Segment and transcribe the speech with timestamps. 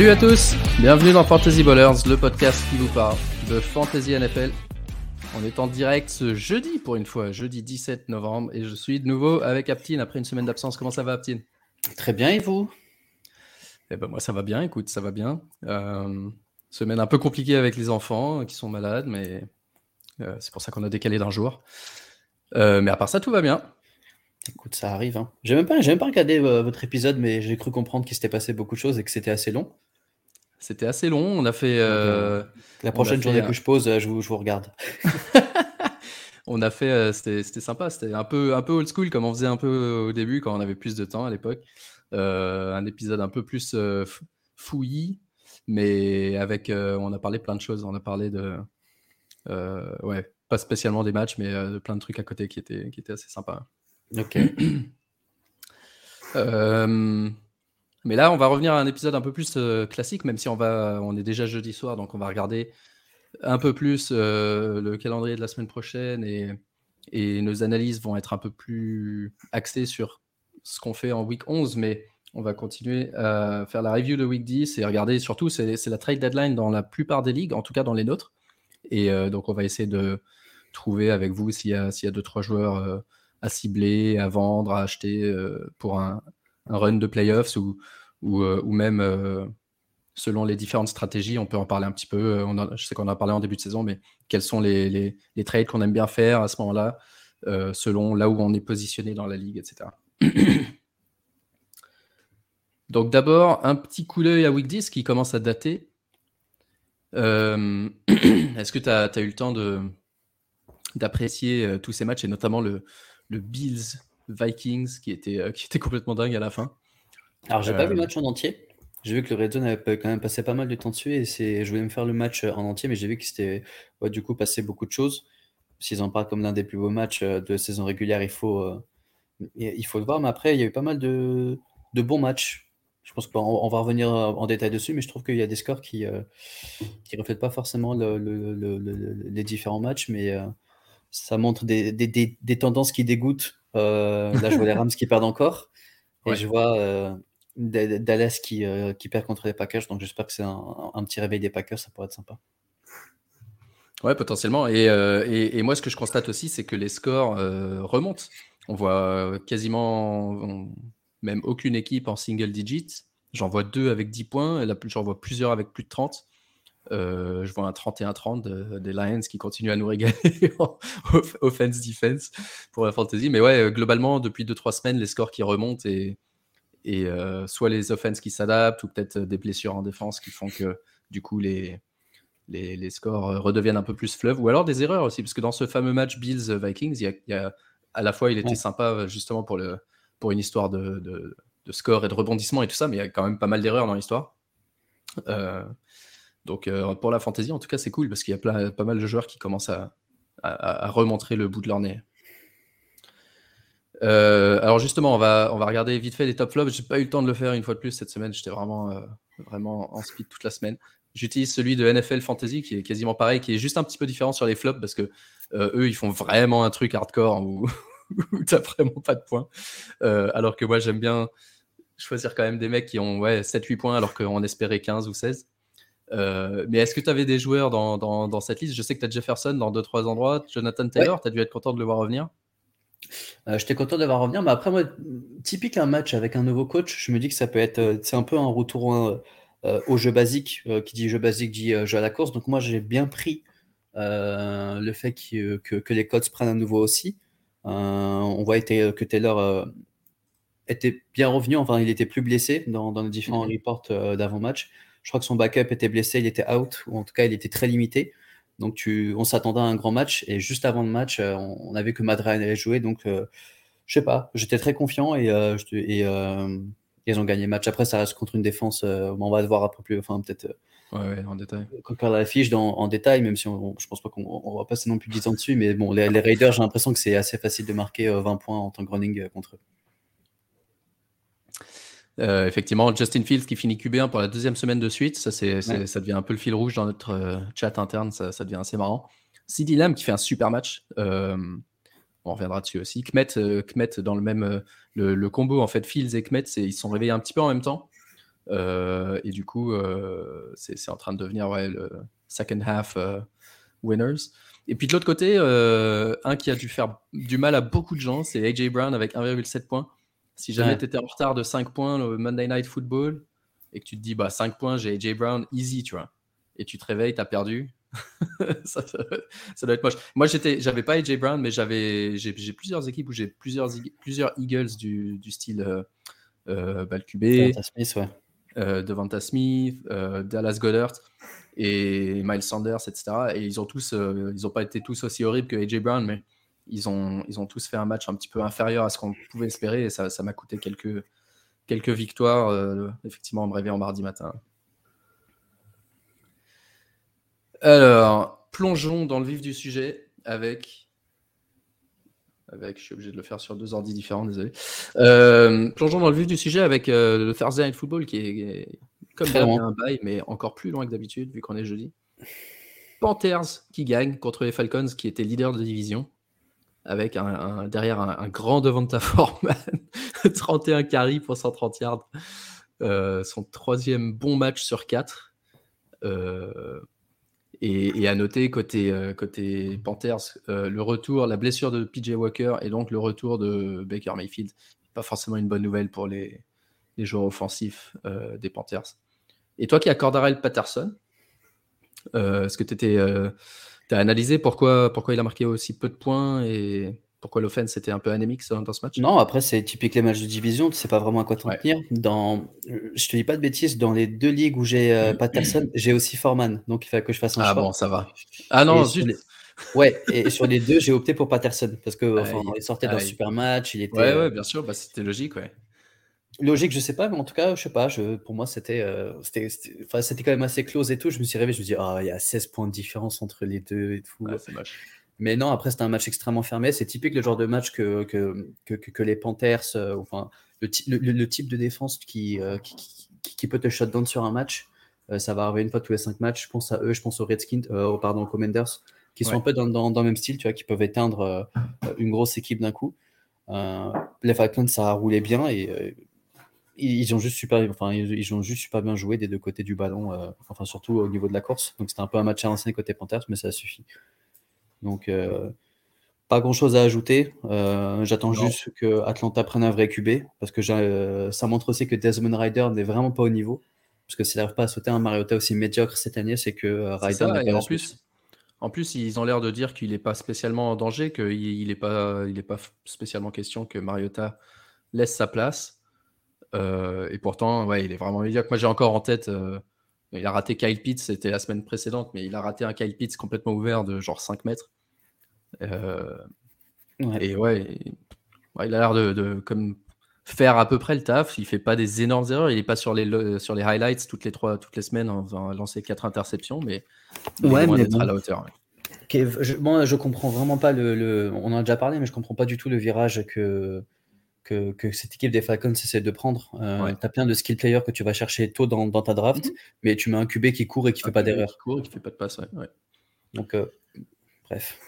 [0.00, 3.18] Salut à tous, bienvenue dans Fantasy Ballers, le podcast qui vous parle
[3.50, 4.50] de Fantasy NFL.
[5.36, 8.98] On est en direct ce jeudi pour une fois, jeudi 17 novembre, et je suis
[8.98, 10.78] de nouveau avec Aptine après une semaine d'absence.
[10.78, 11.42] Comment ça va, Aptine?
[11.98, 12.72] Très bien, et vous?
[13.90, 15.42] Eh ben moi ça va bien, écoute, ça va bien.
[15.66, 16.30] Euh,
[16.70, 19.44] semaine un peu compliquée avec les enfants qui sont malades, mais
[20.22, 21.62] euh, c'est pour ça qu'on a décalé d'un jour.
[22.54, 23.60] Euh, mais à part ça, tout va bien.
[24.48, 25.18] Écoute, ça arrive.
[25.18, 25.30] Hein.
[25.44, 28.30] J'ai même pas, même pas regardé euh, votre épisode, mais j'ai cru comprendre qu'il s'était
[28.30, 29.70] passé beaucoup de choses et que c'était assez long.
[30.60, 31.24] C'était assez long.
[31.38, 31.78] On a fait.
[31.80, 32.42] euh,
[32.82, 34.66] La prochaine fait journée que je pose, euh, je vous, je vous regarde.
[36.46, 39.32] On a fait, euh, c'était sympa, c'était un peu, un peu old school comme on
[39.32, 41.60] faisait un peu au début quand on avait plus de temps à l'époque.
[42.12, 44.04] Euh, un épisode un peu plus euh,
[44.56, 45.20] fouillis,
[45.68, 47.84] mais avec, on a parlé plein de choses.
[47.84, 48.56] On a parlé de,
[50.02, 52.98] ouais, pas spécialement des matchs, mais de plein de trucs à côté qui étaient, qui
[53.00, 53.68] étaient assez sympas.
[54.16, 54.36] Ok.
[58.04, 60.48] Mais là, on va revenir à un épisode un peu plus euh, classique, même si
[60.48, 62.72] on va, on est déjà jeudi soir, donc on va regarder
[63.42, 66.58] un peu plus euh, le calendrier de la semaine prochaine et,
[67.12, 70.20] nos analyses vont être un peu plus axées sur
[70.62, 74.24] ce qu'on fait en week 11, mais on va continuer à faire la review de
[74.24, 77.62] week 10 et regarder surtout, c'est la trade deadline dans la plupart des ligues, en
[77.62, 78.32] tout cas dans les nôtres.
[78.90, 80.22] Et euh, donc, on va essayer de
[80.72, 83.02] trouver avec vous s'il y y a deux, trois joueurs
[83.42, 85.34] à cibler, à vendre, à acheter
[85.78, 86.22] pour un,
[86.68, 87.78] un run de playoffs ou,
[88.22, 89.46] ou, euh, même euh,
[90.14, 92.40] selon les différentes stratégies, on peut en parler un petit peu.
[92.40, 94.90] euh, je sais qu'on en a parlé en début de saison, mais quels sont les,
[94.90, 96.98] les- trades qu'on aime bien faire à ce moment-là,
[97.72, 99.90] selon là où on est positionné dans la ligue, etc.
[102.90, 105.88] Donc d'abord, un petit coup d'œil à Week 10 qui commence à dater.
[107.14, 109.54] Est-ce que tu as, eu le temps
[110.94, 112.84] d'apprécier tous ces matchs et notamment le,
[113.30, 113.96] le Bills
[114.38, 116.72] Vikings qui était, euh, qui était complètement dingue à la fin
[117.48, 117.94] Alors, j'ai pas vu Euh.
[117.94, 118.66] le match en entier.
[119.02, 121.14] J'ai vu que le Red Zone avait quand même passé pas mal de temps dessus
[121.14, 123.24] et c'est, je voulais me faire le match euh, en entier, mais j'ai vu que
[123.24, 123.62] c'était
[124.00, 125.24] ouais, du coup passé beaucoup de choses.
[125.78, 128.78] S'ils en parlent comme l'un des plus beaux matchs de saison régulière, il faut, euh,
[129.56, 130.20] il faut le voir.
[130.20, 131.58] Mais après, il y a eu pas mal de,
[131.94, 132.70] de bons matchs.
[133.02, 135.46] Je pense qu'on on va revenir en détail dessus, mais je trouve qu'il y a
[135.46, 140.30] des scores qui ne reflètent pas forcément le- le- le- le- les différents matchs, mais
[140.30, 140.46] euh,
[141.10, 143.59] ça montre des, des- des- des tendances qui dégoûtent.
[143.76, 145.70] Euh, là, je vois les Rams qui perdent encore,
[146.26, 146.36] et Ouais.
[146.36, 147.14] je vois euh,
[147.56, 151.04] Da- Dallas qui, euh, qui perd contre les Packers, donc j'espère que c'est un, un
[151.04, 152.38] petit réveil des Packers, ça pourrait être sympa.
[154.02, 154.66] Ouais, potentiellement.
[154.66, 158.24] Et, et, et moi, ce que je constate aussi, c'est que les scores remontent.
[158.68, 160.74] On voit quasiment on-
[161.22, 162.86] même aucune équipe en single digit.
[163.34, 166.24] J'en vois deux avec 10 points, j'en vois plusieurs avec plus de 30.
[166.92, 170.14] Euh, je vois un 31-30 de- des Lions qui continuent à nous régaler
[170.58, 170.78] en
[171.12, 172.30] off- offense-defense
[172.72, 173.28] pour la fantasy.
[173.30, 176.18] Mais ouais, euh, globalement, depuis 2-3 semaines, les scores qui remontent et,
[176.84, 180.48] et euh, soit les offenses qui s'adaptent ou peut-être des blessures en défense qui font
[180.48, 180.80] que
[181.10, 181.80] du coup les,
[182.48, 185.40] les, les scores redeviennent un peu plus fleuves, ou alors des erreurs aussi, parce que
[185.42, 187.54] dans ce fameux match Bills-Vikings, il y a, il y a-
[187.92, 188.54] à la fois il était Ouais.
[188.54, 189.78] sympa justement pour, le,
[190.18, 191.36] pour une histoire de, de,
[191.66, 193.46] de score et de rebondissement et tout ça, mais il y a quand même pas
[193.48, 194.36] mal d'erreurs dans l'histoire.
[195.28, 195.64] Euh,
[196.44, 198.84] donc euh, pour la fantasy, en tout cas, c'est cool, parce qu'il y a pas
[198.84, 199.94] mal de joueurs qui commencent à,
[200.42, 202.00] remontrer le bout de leur nez.
[204.02, 206.72] Euh, alors justement, on va, regarder vite fait les top flops.
[206.72, 208.32] J'ai pas eu le temps de le faire une fois de plus cette semaine.
[208.32, 209.00] J'étais vraiment, euh,
[209.52, 210.78] en speed toute la semaine.
[211.12, 214.06] J'utilise celui de NFL Fantasy qui est quasiment pareil, qui est juste un petit peu
[214.06, 215.10] différent sur les flops parce que
[215.52, 217.68] eux, ils font vraiment un truc hardcore où,
[218.32, 219.48] où t'as vraiment pas de points.
[220.00, 221.28] Alors que moi, j'aime bien
[221.98, 225.12] choisir quand même des mecs qui ont ouais, 7-8 points alors qu'on espérait 15 ou
[225.12, 225.46] 16.
[226.12, 228.74] Euh, mais est-ce que tu avais des joueurs dans, dans, dans cette liste?
[228.74, 231.52] Je sais que tu as Jefferson dans 2-3 endroits, Jonathan Taylor, tu as dû être
[231.52, 232.28] content de le voir revenir?
[233.48, 234.82] Euh, J'étais content d'avoir revenir, mais après, moi,
[235.42, 237.98] typique un match avec un nouveau coach, je me dis que ça peut être, euh,
[238.02, 240.62] c'est un peu un retour euh, au jeu basique.
[240.86, 242.32] Qui dit jeu basique dit jeu à la course.
[242.32, 243.44] Donc, moi, j'ai bien pris
[243.94, 247.16] le fait que, que les codes prennent à nouveau aussi.
[247.64, 249.66] On voit que Taylor
[250.68, 253.52] était bien revenu, enfin, il était plus blessé dans, dans les différents Mhm.
[253.52, 253.82] reports
[254.16, 254.70] d'avant-match.
[255.02, 257.32] Je crois que son backup était blessé, il était out, ou en tout cas, il
[257.32, 258.12] était très limité.
[258.58, 261.70] Donc, tu, on s'attendait à un grand match, et juste avant le match, euh, on,
[261.70, 263.26] on a vu que Madrid allait jouer, donc euh,
[263.86, 266.58] je sais pas, j'étais très confiant et, euh, et euh,
[267.06, 267.66] ils ont gagné le match.
[267.68, 270.54] Après, ça reste contre une défense, on va le voir après plus, enfin peut-être
[270.92, 271.66] Ouais, ouais, en détail.
[271.84, 274.64] quand la fiche dans, en détail, même si on, je pense pas qu'on on va
[274.64, 277.14] passer non plus 10 ans dessus, mais bon, les, les Raiders, j'ai l'impression que c'est
[277.14, 279.58] assez facile de marquer euh, 20 points en tant que running contre eux.
[282.20, 285.62] Euh, effectivement, Justin Fields qui finit QB1 pour la deuxième semaine de suite, ça, c'est,
[285.62, 285.86] c'est- Ouais.
[285.86, 288.56] ça devient un peu le fil rouge dans notre euh, chat interne, ça, ça devient
[288.60, 289.08] assez marrant.
[289.46, 291.36] CeeDee Lamb qui fait un super match, euh,
[292.24, 293.02] on reviendra dessus aussi.
[293.02, 293.26] Kmet,
[293.66, 294.62] Kmet dans le même,
[294.94, 297.40] le, le combo en fait, Fields et Kmet, ils se sont réveillés un petit peu
[297.40, 297.88] en même temps.
[298.50, 299.72] et du coup,
[300.54, 301.90] c'est en train de devenir ouais, le
[302.28, 302.96] second half
[303.82, 304.30] winners.
[304.68, 308.00] Et puis de l'autre côté, un qui a dû faire du mal à beaucoup de
[308.00, 309.88] gens, c'est AJ Brown avec 1,7 points.
[310.40, 313.24] Si jamais tu étais en retard de 5 points le Monday Night Football
[313.72, 316.12] et que tu te dis bah 5 points, j'ai AJ Brown, easy, tu vois.
[316.56, 317.70] Et tu te réveilles, tu as perdu.
[318.64, 318.82] ça,
[319.62, 319.96] doit être moche.
[320.14, 323.68] Moi, j'étais, j'avais pas AJ Brown, mais j'avais, j'ai, plusieurs équipes où j'ai plusieurs,
[324.00, 325.82] plusieurs Eagles du, du style euh,
[326.48, 328.08] euh, Balcubé, Smith, ouais.
[328.56, 330.92] euh, Devonta Smith, euh, Dallas Goddard
[331.56, 333.12] et Miles Sanders, etc.
[333.34, 336.22] Et ils ont tous, ils ont pas été tous aussi horribles que AJ Brown, mais
[336.70, 339.14] ils ont, ils ont tous fait un match un petit peu inférieur à ce qu'on
[339.30, 341.04] pouvait espérer et ça, ça m'a coûté quelques,
[341.66, 344.32] quelques victoires, effectivement, en me réveillant mardi matin.
[347.62, 350.88] Alors, plongeons dans le vif du sujet avec.
[352.52, 354.50] Avec, je suis obligé de le faire sur deux ordi différents, désolé.
[354.96, 358.80] Euh, plongeons dans le vif du sujet avec euh, le Thursday Night Football qui est,
[359.14, 359.68] comme Très d'hab, loin.
[359.68, 361.92] un bail, mais encore plus loin que d'habitude, vu qu'on est jeudi.
[363.00, 366.10] Panthers qui gagne contre les Falcons qui étaient leaders de division,
[366.84, 369.56] avec un, derrière un, grand Devonta Foreman,
[370.34, 372.08] 31 carries pour 130 yards,
[372.82, 375.34] Euh, son troisième bon match sur 4.
[376.02, 376.08] et,
[378.02, 382.56] et à noter côté, euh, côté Panthers, euh, le retour, la blessure de PJ Walker
[382.62, 384.50] et donc le retour de Baker Mayfield.
[384.94, 386.42] Pas forcément une bonne nouvelle pour les,
[386.96, 388.96] les joueurs offensifs euh, des Panthers.
[389.58, 390.94] Et toi qui as Cordarel Patterson,
[392.14, 392.76] euh, est-ce que tu
[393.94, 397.90] as analysé pourquoi, pourquoi il a marqué aussi peu de points et pourquoi l'offense était
[397.90, 398.98] un peu anémique dans ce match?
[398.98, 401.48] Non, après, c'est typique les matchs de division, tu sais pas vraiment à quoi t'en
[401.50, 401.58] Ouais.
[401.58, 401.76] tenir.
[401.90, 402.44] Dans,
[402.94, 405.92] je te dis pas de bêtises, dans les deux ligues où j'ai euh, Patterson, j'ai
[405.92, 407.62] aussi Foreman, donc il fallait que je fasse un Ah choix.
[407.64, 408.08] bon, ça va.
[408.50, 409.16] Ah non, les-
[409.74, 412.88] Ouais, et sur les deux, j'ai opté pour Patterson parce que enfin, Aïe, il sortait
[412.88, 415.52] d'un super match, il était Ouais, euh, ouais, bien sûr, bah, c'était logique, ouais.
[416.40, 418.80] Logique, je sais pas, mais en tout cas, je sais pas, je, pour moi, c'était
[418.80, 419.48] euh, c'était
[419.84, 421.10] enfin, quand même assez close et tout.
[421.10, 422.72] Je me suis réveillé, je me suis dit, ah, il y a 16 points de
[422.72, 424.24] différence entre les deux et tout.
[424.24, 424.86] Ouais, moche.
[425.18, 426.72] Mais non, après, c'était un match extrêmement fermé.
[426.72, 430.30] C'est typique le genre de match que, que, que, les Panthers, euh, enfin,
[430.62, 432.74] le, le, type de défense qui, euh, qui,
[433.22, 434.68] qui- qui peut te shut down sur un match.
[435.18, 436.44] Ça va arriver une fois tous les cinq matchs.
[436.44, 438.82] Je pense à eux, je pense aux Redskins, aux- pardon, aux Commanders,
[439.14, 439.36] qui sont Ouais.
[439.36, 441.50] un peu dans, dans, dans le même style, tu vois, qui peuvent éteindre
[441.98, 442.94] une grosse équipe d'un coup.
[444.22, 445.96] Les Falcons, ça a roulé bien et
[446.80, 449.74] ils, ont juste super, enfin, ils, ont juste super bien joué des deux côtés du
[449.74, 451.74] ballon, euh, enfin, surtout au niveau de la course.
[451.78, 453.84] Donc, c'était un peu un match à l'ancien côté Panthers, mais ça suffit.
[454.82, 455.50] Donc, euh,
[456.28, 457.34] pas grand chose à ajouter.
[457.44, 461.96] Euh, J'attends juste que Atlanta prenne un vrai QB parce que ça montre aussi que
[461.96, 463.60] Desmond Ryder n'est vraiment pas au niveau.
[464.06, 466.96] Parce que s'il n'arrive pas à sauter un Mariota aussi médiocre cette année, c'est que
[466.96, 468.02] Ryder pas en plus,
[468.60, 471.74] en plus, ils ont l'air de dire qu'il n'est pas spécialement en danger, qu'il n'est
[471.74, 474.38] pas, il est pas spécialement question que Mariota
[474.92, 475.79] laisse sa place.
[476.54, 478.48] Euh, et pourtant, ouais, il est vraiment médiocre.
[478.50, 479.60] Moi, j'ai encore en tête, euh,
[480.12, 482.96] il a raté Kyle Pitts, c'était la semaine précédente, mais il a raté un Kyle
[482.96, 484.70] Pitts complètement ouvert de genre 5 mètres.
[485.62, 486.16] Euh,
[487.00, 487.24] Ouais.
[487.24, 487.94] et ouais, il,
[488.56, 489.76] ouais, il a l'air de, de comme
[490.26, 491.38] faire à peu près le taf.
[491.38, 492.50] Il fait pas des énormes erreurs.
[492.50, 495.08] Il est pas sur les, le- sur les highlights toutes les, trois, toutes les semaines
[495.08, 496.84] en faisant lancer quatre interceptions, mais
[497.38, 498.00] il est Ouais, loin mais d'être bon.
[498.00, 498.44] à la hauteur.
[498.44, 498.50] ouais.
[499.40, 502.12] Je, moi, je comprends vraiment pas le, le- On en a déjà parlé, mais je
[502.12, 503.82] comprends pas du tout le virage que,
[504.44, 506.50] que, que cette équipe des Falcons essaie de prendre.
[506.60, 506.94] Euh, Ouais.
[506.98, 509.46] Tu as plein de skill players que tu vas chercher tôt dans, dans ta draft,
[509.46, 509.52] Mhm.
[509.82, 511.48] mais tu mets un QB qui court et qui fait Un pas d'erreur.
[511.52, 512.38] Qui court et qui fait pas de passe.
[512.38, 512.68] ouais, ouais.
[513.34, 513.66] Donc, euh,
[514.48, 514.78] bref,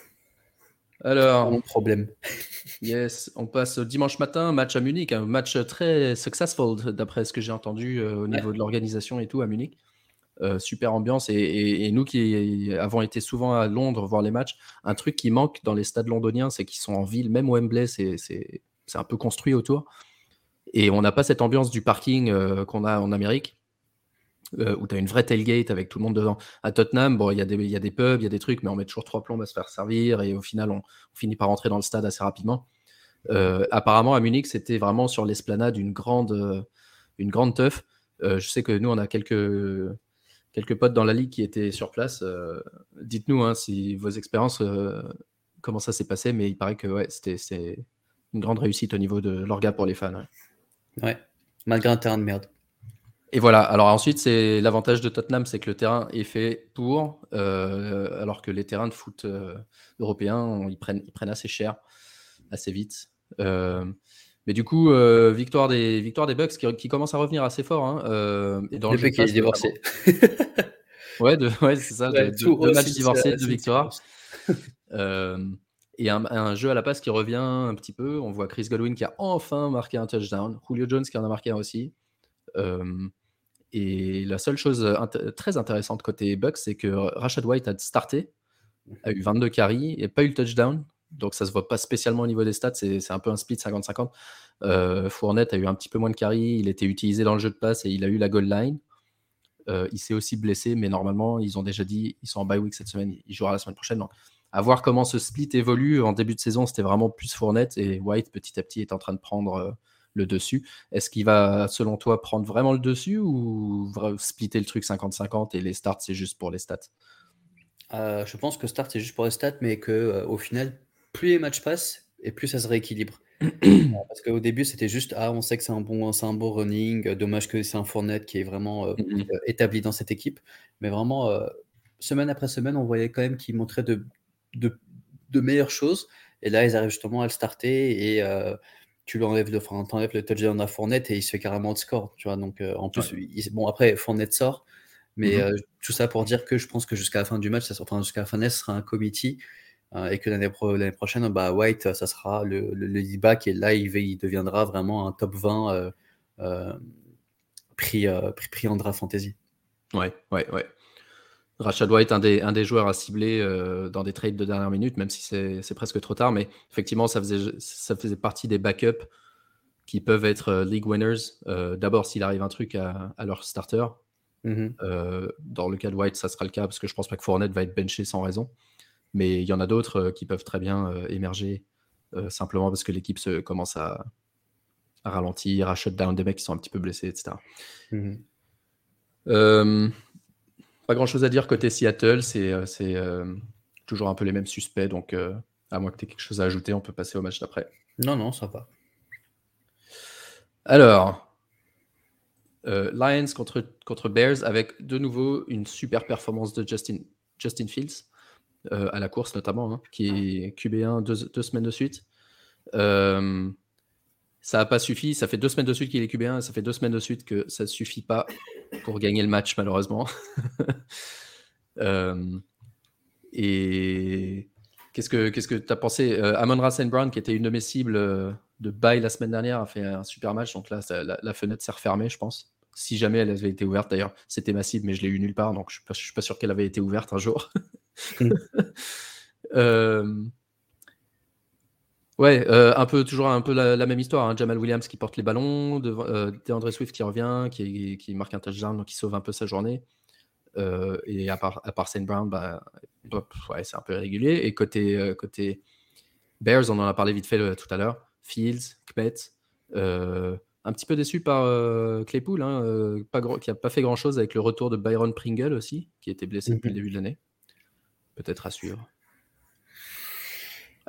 [1.04, 2.08] Alors, mon problème.
[2.82, 7.32] yes, on passe au dimanche matin, match à Munich, un match très successful d'après ce
[7.32, 9.76] que j'ai entendu euh, au niveau de l'organisation et tout à Munich.
[10.40, 14.30] Euh, super ambiance et, et- et nous qui avons été souvent à Londres voir les
[14.30, 17.50] matchs, un truc qui manque dans les stades londoniens, c'est qu'ils sont en ville, même
[17.50, 18.16] Wembley, c'est
[18.92, 19.86] c'est- un peu construit autour.
[20.74, 23.58] Et on n'a pas cette ambiance du parking euh, qu'on a en Amérique,
[24.58, 26.38] euh, où tu as une vraie tailgate avec tout le monde devant.
[26.62, 28.38] À Tottenham, bon, il y, a des- y a des pubs, il y a des
[28.38, 30.82] trucs, mais on met toujours trois plombes à se faire servir et au final, on,
[31.14, 32.66] finit par rentrer dans le stade assez rapidement.
[33.30, 36.66] Euh, apparemment, à Munich, c'était vraiment sur l'esplanade une grande,
[37.18, 37.84] une grande teuf.
[38.20, 39.34] Je sais que nous, on a quelques,
[40.52, 42.24] quelques potes dans la ligue qui étaient sur place.
[43.00, 44.62] Dites-nous hein, si vos expériences,
[45.60, 47.84] comment ça s'est passé, mais il paraît que ouais, c'était
[48.34, 50.12] une grande réussite au niveau de l'orga pour les fans.
[50.14, 51.02] ouais.
[51.02, 51.18] Ouais,
[51.66, 52.46] malgré un terrain de merde.
[53.34, 57.22] Et voilà, alors ensuite, c'est l'avantage de Tottenham, c'est que le terrain est fait pour,
[57.32, 59.54] euh, alors que les terrains de foot euh,
[60.00, 61.76] européens, on- ils, prennent, ils prennent assez cher,
[62.50, 63.08] assez vite.
[63.40, 63.86] Euh,
[64.46, 64.90] mais du coup,
[65.32, 67.86] victoire, des, victoire des Bucks qui, qui commencent à revenir assez fort.
[67.86, 69.80] hein, et dans le jeu qu'il est passe, divorcé.
[71.20, 73.90] Ouais, ouais c'est ça, Ouais, de- deux matchs divorcés, deux victoires.
[75.98, 78.18] Et un, jeu à la passe qui revient un petit peu.
[78.18, 80.58] On voit Chris Godwin qui a enfin marqué un touchdown.
[80.68, 81.92] Julio Jones qui en a marqué un aussi.
[82.56, 83.08] Euh,
[83.72, 84.86] et la seule chose
[85.36, 88.30] très intéressante côté Bucks, c'est que Rashad White a starté,
[89.02, 90.84] a eu 22 carries et pas eu le touchdown.
[91.10, 93.56] Donc ça se voit pas spécialement au niveau des stats, c'est un peu un split
[93.56, 94.10] 50-50.
[94.62, 97.40] Euh, Fournette a eu un petit peu moins de carries, il était utilisé dans le
[97.40, 98.78] jeu de passe et il a eu la goal line.
[99.68, 102.58] Euh, il s'est aussi blessé, mais normalement, ils ont déjà dit, ils sont en bye
[102.58, 104.02] week cette semaine, il jouera la semaine prochaine.
[104.52, 106.02] À voir comment ce split évolue.
[106.02, 108.98] En début de saison, c'était vraiment plus Fournette et White, petit à petit, est en
[108.98, 109.70] train de prendre euh,
[110.14, 110.68] le dessus.
[110.92, 115.60] Est-ce qu'il va, selon toi, prendre vraiment le dessus ou splitter le truc 50-50 et
[115.60, 116.78] les starts, c'est juste pour les stats?
[117.94, 120.78] Euh, Je pense que start, c'est juste pour les stats, mais que au final,
[121.12, 123.20] plus les matchs passent et plus ça se rééquilibre.
[124.08, 126.52] Parce qu'au début, c'était juste, ah, on sait que c'est un bon, c'est un bon
[126.52, 127.06] running.
[127.08, 130.40] Euh, dommage que c'est un Fournette qui est vraiment euh, euh, établi dans cette équipe.
[130.80, 131.30] Mais vraiment,
[131.98, 134.04] semaine après semaine, on voyait quand même qu'il montrait de,
[134.54, 134.78] de,
[135.30, 136.08] de, meilleures choses.
[136.42, 138.24] Et là, ils arrivent justement à le starter et
[139.04, 142.14] tu lui enlèves le, le touchdown à Fournette et il se fait carrément de score.
[142.16, 143.14] Tu vois, donc en plus,
[143.52, 144.64] bon, après, Fournette sort.
[145.16, 147.64] Mais mmh tout ça pour dire que je pense que jusqu'à la fin du match,
[147.64, 149.38] ça, enfin, jusqu'à la fin de ce sera un committee
[149.94, 150.48] euh, et que l'année
[150.92, 155.34] prochaine, bah, White, ça sera le, le, back et là, il, deviendra vraiment un top
[155.34, 155.90] 20 euh,
[156.38, 156.72] euh,
[157.76, 158.06] pris,
[158.50, 159.34] pris, en draft fantasy.
[159.92, 160.66] Ouais, ouais, ouais.
[161.62, 163.42] Rashad White, un des, un des joueurs à cibler
[163.92, 167.20] dans des trades de dernière minute, même si c'est presque trop tard, mais effectivement, ça
[167.20, 169.06] faisait, ça faisait partie des backups
[169.86, 171.38] qui peuvent être league winners.
[171.46, 173.86] D'abord, s'il arrive un truc à, leur starter.
[174.44, 175.28] Mm-hmm.
[175.38, 177.22] dans le cas de White, ça sera le cas parce que je pense pas que
[177.22, 178.50] Fournette va être benché sans raison.
[179.14, 181.64] Mais il y en a d'autres euh, qui peuvent très bien euh, émerger
[182.14, 184.04] euh, simplement parce que l'équipe se commence à,
[185.04, 187.32] ralentir, à shutdown des mecs qui sont un petit peu blessés, etc.
[190.92, 192.52] pas grand chose à dire côté Seattle, c'est
[193.86, 195.14] toujours un peu les mêmes suspects, donc
[195.70, 197.70] à moins que tu aies quelque chose à ajouter, on peut passer au match d'après.
[197.98, 198.68] Non, non, ça va.
[200.66, 201.34] Alors,
[202.64, 206.98] Lions contre, contre Bears avec de nouveau une super performance de Justin,
[207.38, 208.04] Justin Fields.
[208.70, 212.04] Euh, à la course notamment, hein, qui est QB1 deux, semaines de suite.
[212.74, 213.50] Euh,
[214.42, 215.14] ça n'a pas suffi.
[215.14, 216.98] Ça fait deux semaines de suite qu'il est QB1 et ça fait deux semaines de
[216.98, 218.26] suite que ça ne suffit pas
[218.84, 220.06] pour gagner le match, malheureusement.
[221.78, 222.38] Euh,
[223.32, 224.50] et
[224.92, 227.94] qu'est-ce que tu que as pensé Amon Rassen Brown, qui était une de mes cibles
[227.94, 230.52] de bail la semaine dernière, a fait un super match.
[230.52, 230.80] Donc là,
[231.22, 232.54] la, fenêtre s'est refermée, je pense.
[232.74, 235.34] Si jamais elle avait été ouverte, d'ailleurs, c'était ma cible, mais je l'ai eu nulle
[235.34, 237.50] part, donc je ne suis, suis, pas sûr qu'elle avait été ouverte un jour.
[238.20, 238.32] Mm.
[239.54, 240.24] Euh,
[242.18, 244.28] ouais, euh, un peu toujours un peu la, même histoire.
[244.28, 244.36] Hein.
[244.36, 248.34] Jamal Williams qui porte les ballons, de, euh, DeAndre Swift qui revient, qui, qui, marque
[248.34, 249.82] un touchdown, donc qui sauve un peu sa journée.
[250.56, 252.62] et à part, à part Saint Brown, bah,
[253.50, 254.40] ouais, c'est un peu irrégulier.
[254.44, 255.62] Et côté, côté
[256.40, 258.06] Bears, on en a parlé vite fait tout à l'heure.
[258.22, 259.14] Fields, Kmet,
[259.74, 261.44] un petit peu déçu par
[262.06, 265.52] Claypool, hein, pas qui n'a pas fait grand chose avec le retour de Byron Pringle
[265.52, 266.76] aussi, qui était blessé depuis le mm-hmm.
[266.76, 267.18] début de l'année
[268.14, 268.88] peut-être à suivre.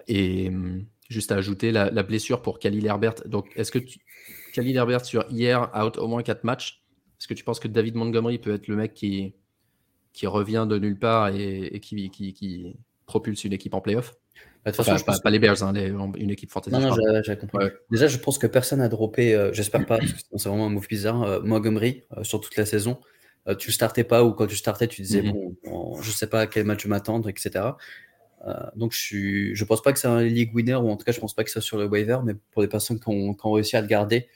[0.08, 3.16] Et hum, juste à ajouter la, blessure pour Khalil Herbert.
[3.26, 4.00] Donc, est-ce que tu...
[4.54, 6.84] Khalil Herbert sur hier, out au moins 4 matchs,
[7.20, 9.34] est-ce que tu penses que David Montgomery peut être le mec qui,
[10.12, 14.14] qui revient de nulle part et, qui, qui, propulse une équipe en playoff?
[14.64, 16.76] Bah, de toute façon, je pas, pas, les Bears, hein, une équipe fantasy.
[16.76, 17.68] Non, non, j'ai compris.
[17.92, 20.70] Déjà, je pense que personne n'a droppé, euh, j'espère pas, parce que c'est vraiment un
[20.70, 23.00] move bizarre, euh, Montgomery euh, sur toute la saison.
[23.60, 25.56] Tu startais pas ou quand tu startais, tu disais, mhm.
[25.66, 27.72] bon, je sais pas à quel match m'attendre, etc.
[28.46, 31.12] Euh, donc, je je pense pas que c'est un league winner, ou en tout cas,
[31.12, 33.76] je pense pas que c'est sur le waiver, mais pour les personnes qui ont, réussi
[33.78, 34.28] à le garder,